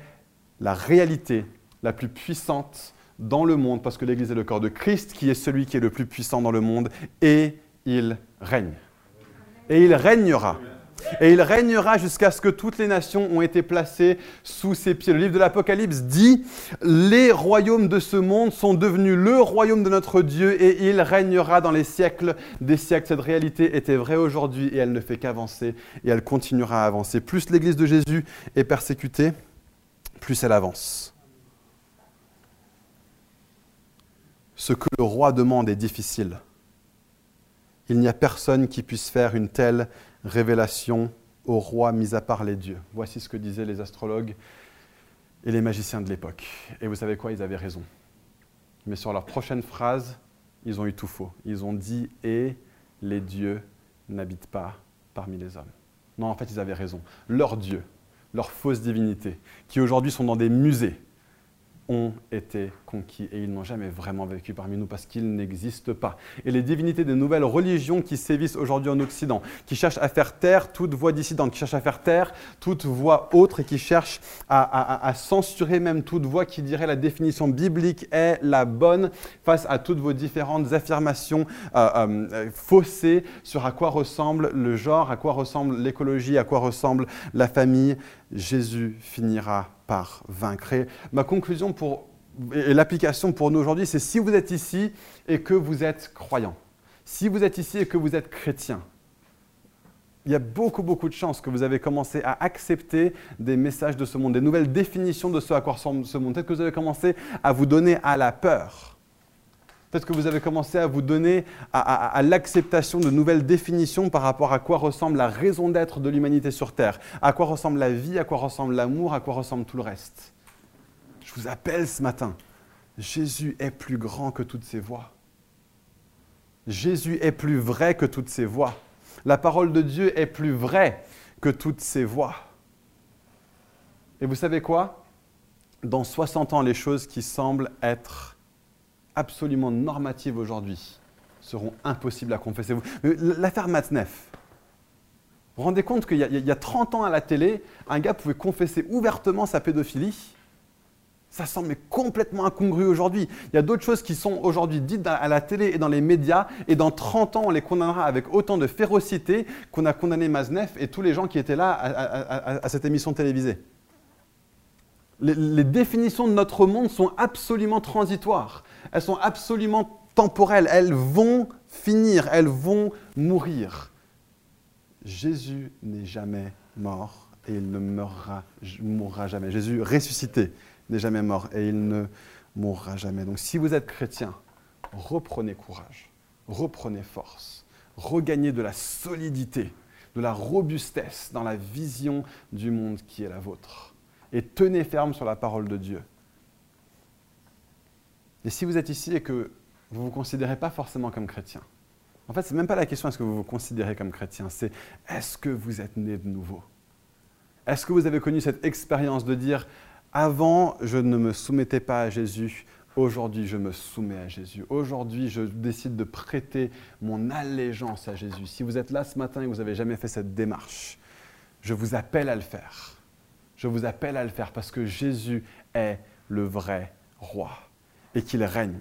la 0.60 0.74
réalité 0.74 1.46
la 1.84 1.94
plus 1.94 2.08
puissante 2.08 2.95
dans 3.20 3.46
le 3.46 3.56
monde, 3.56 3.82
parce 3.82 3.98
que 3.98 4.06
l'Église 4.06 4.32
est 4.32 4.36
le 4.36 4.44
corps 4.44 4.60
de 4.60 4.70
Christ, 4.70 5.14
qui 5.14 5.30
est 5.30 5.36
celui 5.36 5.66
qui 5.66 5.78
est 5.78 5.82
le 5.82 5.90
plus 5.90 6.06
puissant 6.06 6.42
dans 6.42 6.52
le 6.52 6.62
monde, 6.62 6.90
et 7.22 7.58
il 7.86 8.18
règne. 8.42 8.74
Et 9.70 9.84
il 9.84 9.94
régnera. 9.94 10.60
Et 11.22 11.34
il 11.34 11.42
régnera 11.42 11.98
jusqu'à 11.98 12.32
ce 12.32 12.42
que 12.42 12.50
toutes 12.50 12.78
les 12.78 12.88
nations 12.88 13.30
ont 13.32 13.42
été 13.42 13.62
placées 13.62 14.18
sous 14.44 14.74
ses 14.74 14.96
pieds. 14.96 15.14
Le 15.14 15.20
livre 15.20 15.34
de 15.34 15.40
l'Apocalypse 15.40 16.02
dit, 16.02 16.44
les 16.82 17.32
royaumes 17.32 17.88
de 17.88 18.00
ce 18.00 18.18
monde 18.18 18.52
sont 18.52 18.74
devenus 18.74 19.16
le 19.16 19.40
royaume 19.40 19.84
de 19.84 19.90
notre 19.90 20.22
Dieu 20.22 20.60
et 20.62 20.90
il 20.90 21.00
régnera 21.02 21.62
dans 21.62 21.72
les 21.72 21.84
siècles 21.84 22.36
des 22.62 22.78
siècles. 22.78 23.08
Cette 23.08 23.22
réalité 23.22 23.76
était 23.76 23.98
vraie 23.98 24.16
aujourd'hui 24.16 24.68
et 24.68 24.78
elle 24.78 24.94
ne 24.94 25.02
fait 25.02 25.18
qu'avancer 25.18 25.76
et 26.04 26.10
elle 26.10 26.24
continuera 26.24 26.84
à 26.84 26.88
avancer. 26.88 27.20
Plus 27.20 27.50
l'Église 27.50 27.76
de 27.76 27.86
Jésus 27.86 28.26
est 28.56 28.64
persécutée, 28.64 29.32
plus 30.20 30.44
elle 30.44 30.54
avance. 30.54 31.15
Ce 34.56 34.74
que 34.74 34.88
le 34.98 35.04
roi 35.04 35.32
demande 35.32 35.70
est 35.70 35.76
difficile. 35.76 36.40
Il 37.90 38.00
n'y 38.00 38.08
a 38.08 38.14
personne 38.14 38.68
qui 38.68 38.84
puisse 38.84 39.10
faire 39.10 39.36
une 39.36 39.50
telle 39.50 39.90
révélation 40.24 41.12
au 41.46 41.60
roi, 41.60 41.92
mis 41.92 42.16
à 42.16 42.22
part 42.22 42.44
les 42.44 42.56
dieux. 42.56 42.80
Voici 42.94 43.20
ce 43.20 43.30
que 43.30 43.38
disaient 43.38 43.66
les 43.66 43.82
astrologues 43.82 44.36
et 45.44 45.52
les 45.52 45.62
magiciens 45.62 46.02
de 46.02 46.10
l'époque. 46.10 46.46
Et 46.82 46.88
vous 46.88 46.96
savez 46.96 47.18
quoi? 47.18 47.32
Ils 47.32 47.44
avaient 47.44 47.56
raison. 47.56 47.84
Mais 48.88 48.96
sur 48.96 49.14
leur 49.14 49.26
prochaine 49.26 49.62
phrase, 49.62 50.18
ils 50.66 50.80
ont 50.82 50.86
eu 50.86 50.94
tout 50.94 51.08
faux. 51.08 51.32
Ils 51.46 51.64
ont 51.64 51.74
dit 51.74 52.10
Et 52.24 52.56
les 53.02 53.22
dieux 53.22 53.62
n'habitent 54.10 54.48
pas 54.48 54.76
parmi 55.14 55.38
les 55.38 55.58
hommes. 55.58 55.72
Non, 56.18 56.28
en 56.28 56.36
fait, 56.36 56.50
ils 56.52 56.60
avaient 56.60 56.74
raison. 56.74 57.02
Leurs 57.28 57.58
dieux, 57.58 57.84
leurs 58.34 58.52
fausses 58.52 58.82
divinités, 58.82 59.38
qui 59.68 59.80
aujourd'hui 59.80 60.12
sont 60.12 60.24
dans 60.24 60.36
des 60.36 60.50
musées, 60.50 61.00
ont 61.88 62.14
été 62.32 62.72
conquis 62.86 63.30
et 63.32 63.44
ils 63.44 63.52
n'ont 63.52 63.64
jamais 63.64 63.90
vraiment 63.90 64.26
vécu 64.26 64.54
parmi 64.54 64.76
nous 64.76 64.88
parce 64.88 65.06
qu'ils 65.06 65.36
n'existent 65.36 65.94
pas. 65.94 66.18
Et 66.44 66.52
les 66.52 66.64
divinités 66.64 67.06
des 67.06 67.14
nouvelles 67.14 67.44
religions 67.44 68.02
qui 68.02 68.18
sévissent 68.18 68.56
aujourd'hui 68.56 68.90
en 68.90 69.00
Occident, 69.00 69.42
qui 69.66 69.76
cherchent 69.76 70.00
à 70.00 70.10
faire 70.10 70.38
taire 70.38 70.72
toute 70.72 70.94
voix 70.96 71.12
dissidente, 71.12 71.52
qui 71.52 71.60
cherchent 71.60 71.76
à 71.76 71.82
faire 71.82 72.02
taire 72.02 72.34
toute 72.60 72.86
voix 72.86 73.30
autre 73.34 73.60
et 73.60 73.64
qui 73.64 73.78
cherchent 73.78 74.20
à, 74.50 75.14
censurer 75.16 75.80
même 75.80 76.04
toute 76.04 76.26
voix 76.26 76.46
qui 76.46 76.62
dirait 76.62 76.88
la 76.88 76.96
définition 76.96 77.48
biblique 77.48 78.08
est 78.12 78.40
la 78.42 78.66
bonne 78.66 79.12
face 79.44 79.66
à 79.70 79.78
toutes 79.78 80.00
vos 80.00 80.14
différentes 80.14 80.74
affirmations 80.74 81.46
euh, 81.76 81.90
euh, 82.32 82.50
faussées 82.52 83.24
sur 83.44 83.66
à 83.66 83.72
quoi 83.72 83.90
ressemble 83.90 84.50
le 84.54 84.76
genre, 84.76 85.12
à 85.12 85.18
quoi 85.18 85.34
ressemble 85.34 85.78
l'écologie, 85.78 86.38
à 86.38 86.44
quoi 86.44 86.60
ressemble 86.60 87.06
la 87.34 87.48
famille. 87.48 87.98
Jésus 88.32 88.98
finira 89.00 89.75
par 89.88 90.24
vaincre. 90.28 90.86
ma 91.12 91.24
conclusion 91.24 91.74
pour, 91.74 92.08
et 92.54 92.74
l'application 92.74 93.32
pour 93.32 93.52
nous 93.52 93.60
aujourd'hui, 93.60 93.86
c'est 93.86 94.00
si 94.00 94.20
vous 94.20 94.34
êtes 94.34 94.52
ici 94.52 94.92
et 95.28 95.42
que 95.42 95.54
vous 95.54 95.84
êtes 95.84 96.12
croyant, 96.14 96.56
si 97.06 97.28
vous 97.28 97.44
êtes 97.44 97.58
ici 97.58 97.80
et 97.80 97.86
que 97.86 97.98
vous 97.98 98.16
êtes 98.16 98.30
chrétien, 98.30 98.82
il 100.26 100.32
y 100.32 100.36
a 100.36 100.40
beaucoup, 100.40 100.82
beaucoup 100.82 101.08
de 101.08 101.14
chances 101.14 101.40
que 101.40 101.52
vous 101.52 101.62
avez 101.62 101.80
commencé 101.80 102.22
à 102.24 102.44
accepter 102.44 103.14
des 103.40 103.56
messages 103.58 103.96
de 103.96 104.06
ce 104.06 104.18
monde, 104.18 104.34
des 104.34 104.42
nouvelles 104.42 104.72
définitions 104.72 105.30
de 105.30 105.40
ce 105.40 105.54
à 105.54 105.62
quoi 105.62 105.74
ressemble 105.74 106.04
ce 106.06 106.18
monde. 106.18 106.34
Peut-être 106.34 106.48
que 106.48 106.54
vous 106.54 106.62
avez 106.62 106.72
commencé 106.72 107.16
à 107.44 107.52
vous 107.52 107.68
donner 107.68 107.98
à 108.02 108.18
la 108.18 108.32
peur 108.32 108.95
Peut-être 109.96 110.08
que 110.08 110.12
vous 110.14 110.28
avez 110.28 110.42
commencé 110.42 110.78
à 110.78 110.88
vous 110.88 111.02
donner 111.02 111.46
à, 111.72 112.22
l'acceptation 112.22 113.00
de 113.00 113.10
nouvelles 113.10 113.46
définitions 113.46 114.10
par 114.10 114.24
rapport 114.24 114.52
à 114.52 114.60
quoi 114.60 114.78
ressemble 114.78 115.16
la 115.16 115.30
raison 115.30 115.70
d'être 115.70 116.02
de 116.02 116.10
l'humanité 116.10 116.52
sur 116.52 116.74
Terre, 116.74 117.00
à 117.22 117.32
quoi 117.32 117.46
ressemble 117.46 117.80
la 117.80 117.94
vie, 117.94 118.20
à 118.20 118.26
quoi 118.26 118.38
ressemble 118.40 118.76
l'amour, 118.76 119.14
à 119.14 119.22
quoi 119.22 119.36
ressemble 119.36 119.64
tout 119.64 119.78
le 119.78 119.84
reste. 119.84 120.34
Je 121.24 121.34
vous 121.36 121.48
appelle 121.48 121.88
ce 121.88 122.04
matin. 122.04 122.36
Jésus 122.98 123.56
est 123.58 123.72
plus 123.72 123.98
grand 123.98 124.32
que 124.32 124.44
toutes 124.44 124.66
ces 124.66 124.82
voix. 124.82 125.14
Jésus 126.68 127.18
est 127.22 127.32
plus 127.32 127.58
vrai 127.58 127.96
que 127.96 128.06
toutes 128.06 128.28
ces 128.28 128.44
voix. 128.44 128.76
La 129.24 129.38
parole 129.38 129.72
de 129.72 129.82
Dieu 129.82 130.20
est 130.20 130.26
plus 130.26 130.52
vraie 130.52 131.06
que 131.40 131.48
toutes 131.48 131.80
ces 131.80 132.04
voix. 132.04 132.36
Et 134.20 134.26
vous 134.26 134.36
savez 134.36 134.60
quoi? 134.60 135.06
Dans 135.84 136.04
60 136.04 136.52
ans, 136.52 136.62
les 136.62 136.74
choses 136.74 137.08
qui 137.08 137.22
semblent 137.22 137.72
être 137.82 138.35
absolument 139.16 139.72
normatives 139.72 140.38
aujourd'hui 140.38 141.00
seront 141.42 141.74
impossibles 141.84 142.34
à 142.34 142.38
confesser. 142.38 142.76
L'affaire 143.04 143.68
Matzneff, 143.68 144.30
vous 145.56 145.62
vous 145.62 145.64
rendez 145.64 145.84
compte 145.84 146.06
qu'il 146.06 146.18
y, 146.18 146.52
a 146.52 146.56
30 146.56 146.96
ans 146.96 147.04
à 147.04 147.10
la 147.10 147.22
télé, 147.22 147.64
un 147.88 148.00
gars 148.00 148.14
pouvait 148.14 148.34
confesser 148.34 148.86
ouvertement 148.90 149.46
sa 149.46 149.62
pédophilie? 149.62 150.34
Ça 151.30 151.46
semble 151.46 151.76
complètement 151.90 152.46
incongru 152.46 152.86
aujourd'hui. 152.86 153.28
Il 153.52 153.56
y 153.56 153.60
a 153.60 153.62
d'autres 153.62 153.84
choses 153.84 154.02
qui 154.02 154.16
sont 154.16 154.40
aujourd'hui 154.42 154.82
dites 154.82 155.06
à 155.06 155.28
la 155.28 155.42
télé 155.42 155.68
et 155.68 155.78
dans 155.78 155.88
les 155.88 156.02
médias, 156.02 156.48
et 156.68 156.76
dans 156.76 156.92
30 156.92 157.36
ans, 157.36 157.44
on 157.46 157.50
les 157.52 157.62
condamnera 157.62 158.06
avec 158.06 158.34
autant 158.34 158.58
de 158.58 158.68
férocité 158.68 159.46
qu'on 159.72 159.86
a 159.86 159.94
condamné 159.94 160.30
Maznev 160.30 160.70
et 160.78 160.88
tous 160.88 161.02
les 161.02 161.14
gens 161.14 161.28
qui 161.28 161.38
étaient 161.38 161.56
là 161.56 161.74
à 161.74 162.70
cette 162.70 162.86
émission 162.86 163.14
télévisée. 163.14 163.58
Les, 165.20 165.64
définitions 165.64 166.28
de 166.28 166.34
notre 166.34 166.66
monde 166.66 166.90
sont 166.90 167.12
absolument 167.18 167.82
transitoires. 167.82 168.64
Elles 168.92 169.02
sont 169.02 169.16
absolument 169.16 170.02
temporelles. 170.16 170.68
Elles 170.70 170.94
vont 170.94 171.50
finir. 171.68 172.28
Elles 172.32 172.48
vont 172.48 172.92
mourir. 173.16 173.92
Jésus 175.04 175.72
n'est 175.84 176.06
jamais 176.06 176.52
mort 176.76 177.30
et 177.48 177.54
il 177.54 177.72
ne 177.72 177.80
mourra, 177.80 179.28
jamais. 179.28 179.52
Jésus 179.52 179.82
ressuscité 179.82 180.52
n'est 180.90 181.00
jamais 181.00 181.22
mort 181.22 181.48
et 181.54 181.70
il 181.70 181.88
ne 181.88 182.06
mourra 182.56 182.98
jamais. 182.98 183.24
Donc 183.24 183.40
si 183.40 183.58
vous 183.58 183.74
êtes 183.74 183.86
chrétien, 183.86 184.34
reprenez 184.92 185.54
courage, 185.54 186.12
reprenez 186.48 187.04
force, 187.04 187.66
regagnez 187.98 188.52
de 188.52 188.62
la 188.62 188.74
solidité 188.74 189.72
de 190.16 190.22
la 190.22 190.34
robustesse 190.34 191.32
dans 191.34 191.44
la 191.44 191.56
vision 191.56 192.24
du 192.52 192.72
monde 192.72 193.00
qui 193.06 193.24
est 193.24 193.30
la 193.30 193.40
vôtre. 193.40 193.95
Et 194.34 194.42
tenez 194.42 194.84
ferme 194.84 195.14
sur 195.14 195.26
la 195.26 195.36
parole 195.36 195.68
de 195.68 195.78
Dieu. 195.78 196.02
Et 198.44 198.50
si 198.50 198.66
vous 198.66 198.78
êtes 198.78 198.90
ici 198.90 199.16
et 199.16 199.22
que 199.22 199.52
vous 199.92 200.02
ne 200.02 200.06
vous 200.06 200.12
considérez 200.12 200.56
pas 200.56 200.70
forcément 200.70 201.12
comme 201.12 201.28
chrétien, 201.28 201.62
en 202.28 202.34
fait, 202.34 202.42
ce 202.42 202.54
n'est 202.54 202.58
même 202.58 202.68
pas 202.68 202.76
la 202.76 202.86
question 202.86 203.08
est-ce 203.10 203.18
que 203.18 203.24
vous 203.24 203.38
vous 203.38 203.44
considérez 203.44 203.96
comme 203.96 204.12
chrétien, 204.12 204.50
c'est 204.50 204.72
est-ce 205.08 205.38
que 205.38 205.50
vous 205.50 205.82
êtes 205.82 205.96
né 205.96 206.18
de 206.18 206.28
nouveau? 206.28 206.64
Est-ce 207.68 207.86
que 207.86 207.94
vous 207.94 208.06
avez 208.06 208.20
connu 208.20 208.42
cette 208.42 208.66
expérience 208.66 209.26
de 209.26 209.36
dire 209.36 209.68
avant, 210.14 210.78
je 210.82 210.98
ne 210.98 211.18
me 211.18 211.34
soumettais 211.34 211.80
pas 211.80 212.04
à 212.04 212.10
Jésus, 212.10 212.66
aujourd'hui, 212.96 213.48
je 213.48 213.58
me 213.58 213.72
soumets 213.72 214.18
à 214.18 214.28
Jésus. 214.28 214.66
Aujourd'hui, 214.70 215.30
je 215.30 215.42
décide 215.42 215.96
de 215.96 216.04
prêter 216.04 216.72
mon 217.02 217.30
allégeance 217.30 218.08
à 218.08 218.16
Jésus. 218.16 218.46
Si 218.46 218.64
vous 218.64 218.78
êtes 218.78 218.92
là 218.92 219.04
ce 219.04 219.20
matin 219.20 219.42
et 219.42 219.46
que 219.46 219.50
vous 219.50 219.58
n'avez 219.58 219.76
jamais 219.76 219.98
fait 219.98 220.08
cette 220.08 220.34
démarche, 220.34 220.98
je 221.62 221.74
vous 221.74 221.96
appelle 221.96 222.30
à 222.30 222.36
le 222.36 222.42
faire. 222.42 222.95
Je 223.66 223.70
vous 223.72 223.86
appelle 223.86 224.16
à 224.16 224.24
le 224.24 224.30
faire 224.30 224.52
parce 224.52 224.70
que 224.70 224.86
Jésus 224.86 225.44
est 225.74 225.98
le 226.30 226.46
vrai 226.46 226.94
roi 227.18 227.50
et 228.14 228.22
qu'il 228.22 228.44
règne 228.44 228.80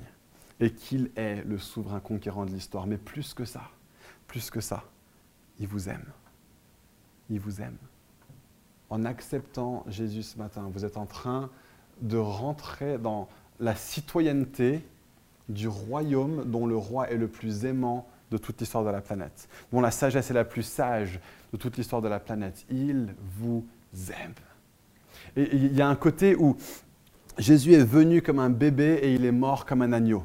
et 0.61 0.70
qu'il 0.74 1.11
est 1.16 1.43
le 1.45 1.57
souverain 1.57 2.01
conquérant 2.01 2.45
de 2.45 2.51
l'histoire. 2.51 2.87
Mais 2.87 2.99
plus 2.99 3.32
que 3.32 3.47
ça, 3.47 3.62
plus 4.26 4.51
que 4.51 4.61
ça, 4.61 4.85
il 5.59 5.68
vous 5.68 5.89
aime. 5.89 6.05
Il 7.30 7.41
vous 7.41 7.62
aime. 7.62 7.78
En 8.91 9.07
acceptant 9.07 9.87
Jésus 9.89 10.22
ce 10.22 10.37
matin, 10.37 10.70
vous 10.70 10.85
êtes 10.85 10.99
en 10.99 11.07
train 11.07 11.49
de 12.03 12.18
rentrer 12.18 12.99
dans 12.99 13.26
la 13.61 13.74
citoyenneté 13.76 14.85
du 15.49 15.66
royaume 15.66 16.45
dont 16.45 16.66
le 16.66 16.76
roi 16.76 17.11
est 17.11 17.16
le 17.16 17.28
plus 17.28 17.64
aimant 17.64 18.07
de 18.30 18.37
toute 18.37 18.61
l'histoire 18.61 18.85
de 18.85 18.91
la 18.91 19.01
planète, 19.01 19.49
dont 19.72 19.80
la 19.80 19.91
sagesse 19.91 20.30
est 20.30 20.35
la 20.35 20.45
plus 20.45 20.62
sage 20.62 21.20
de 21.55 21.57
toute 21.57 21.78
l'histoire 21.78 22.03
de 22.03 22.09
la 22.09 22.20
planète. 22.20 22.66
Il 22.68 23.14
vous 23.39 23.66
aime. 24.11 24.35
Il 25.36 25.74
y 25.74 25.82
a 25.82 25.88
un 25.88 25.96
côté 25.96 26.36
où 26.36 26.56
Jésus 27.38 27.72
est 27.72 27.84
venu 27.84 28.22
comme 28.22 28.38
un 28.38 28.50
bébé 28.50 29.00
et 29.02 29.14
il 29.14 29.24
est 29.24 29.32
mort 29.32 29.66
comme 29.66 29.82
un 29.82 29.92
agneau. 29.92 30.24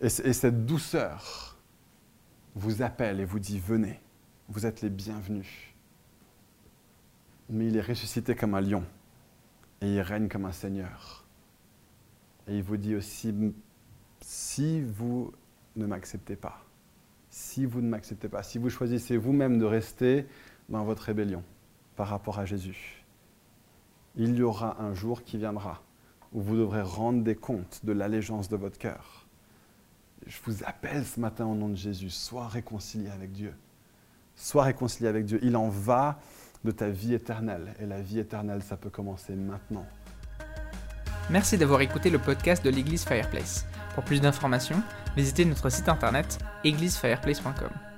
Et, 0.00 0.08
cette 0.08 0.66
douceur 0.66 1.56
vous 2.54 2.82
appelle 2.82 3.20
et 3.20 3.24
vous 3.24 3.38
dit, 3.38 3.58
venez, 3.58 4.00
vous 4.48 4.66
êtes 4.66 4.82
les 4.82 4.90
bienvenus. 4.90 5.74
Mais 7.48 7.68
il 7.68 7.76
est 7.76 7.82
ressuscité 7.82 8.34
comme 8.34 8.54
un 8.54 8.60
lion 8.60 8.84
et 9.80 9.94
il 9.94 10.00
règne 10.00 10.28
comme 10.28 10.44
un 10.44 10.52
seigneur. 10.52 11.24
Et 12.48 12.56
il 12.56 12.62
vous 12.62 12.76
dit 12.76 12.94
aussi, 12.94 13.34
si 14.20 14.80
vous 14.80 15.32
ne 15.76 15.86
m'acceptez 15.86 16.36
pas, 16.36 16.62
si 17.30 17.66
vous 17.66 17.80
ne 17.80 17.88
m'acceptez 17.88 18.28
pas, 18.28 18.42
si 18.42 18.58
vous 18.58 18.70
choisissez 18.70 19.16
vous-même 19.16 19.58
de 19.58 19.64
rester 19.64 20.26
dans 20.68 20.84
votre 20.84 21.02
rébellion 21.02 21.42
par 21.94 22.08
rapport 22.08 22.38
à 22.38 22.44
Jésus, 22.44 22.95
il 24.16 24.34
y 24.36 24.42
aura 24.42 24.80
un 24.80 24.94
jour 24.94 25.22
qui 25.22 25.36
viendra 25.36 25.82
où 26.32 26.40
vous 26.40 26.56
devrez 26.56 26.82
rendre 26.82 27.22
des 27.22 27.36
comptes 27.36 27.80
de 27.84 27.92
l'allégeance 27.92 28.48
de 28.48 28.56
votre 28.56 28.78
cœur 28.78 29.26
je 30.26 30.36
vous 30.44 30.64
appelle 30.64 31.04
ce 31.04 31.20
matin 31.20 31.46
au 31.46 31.54
nom 31.54 31.68
de 31.68 31.76
Jésus, 31.76 32.10
sois 32.10 32.48
réconcilié 32.48 33.10
avec 33.10 33.32
Dieu. 33.32 33.54
Sois 34.34 34.64
réconcilié 34.64 35.08
avec 35.08 35.24
Dieu. 35.24 35.38
Il 35.42 35.56
en 35.56 35.68
va 35.68 36.18
de 36.64 36.70
ta 36.70 36.88
vie 36.88 37.14
éternelle. 37.14 37.74
Et 37.80 37.86
la 37.86 38.00
vie 38.00 38.18
éternelle, 38.18 38.62
ça 38.62 38.76
peut 38.76 38.90
commencer 38.90 39.34
maintenant. 39.34 39.86
Merci 41.30 41.58
d'avoir 41.58 41.80
écouté 41.80 42.10
le 42.10 42.18
podcast 42.18 42.64
de 42.64 42.70
l'Église 42.70 43.04
Fireplace. 43.04 43.66
Pour 43.94 44.04
plus 44.04 44.20
d'informations, 44.20 44.82
visitez 45.16 45.44
notre 45.44 45.70
site 45.70 45.88
internet 45.88 46.38
églisefireplace.com. 46.64 47.95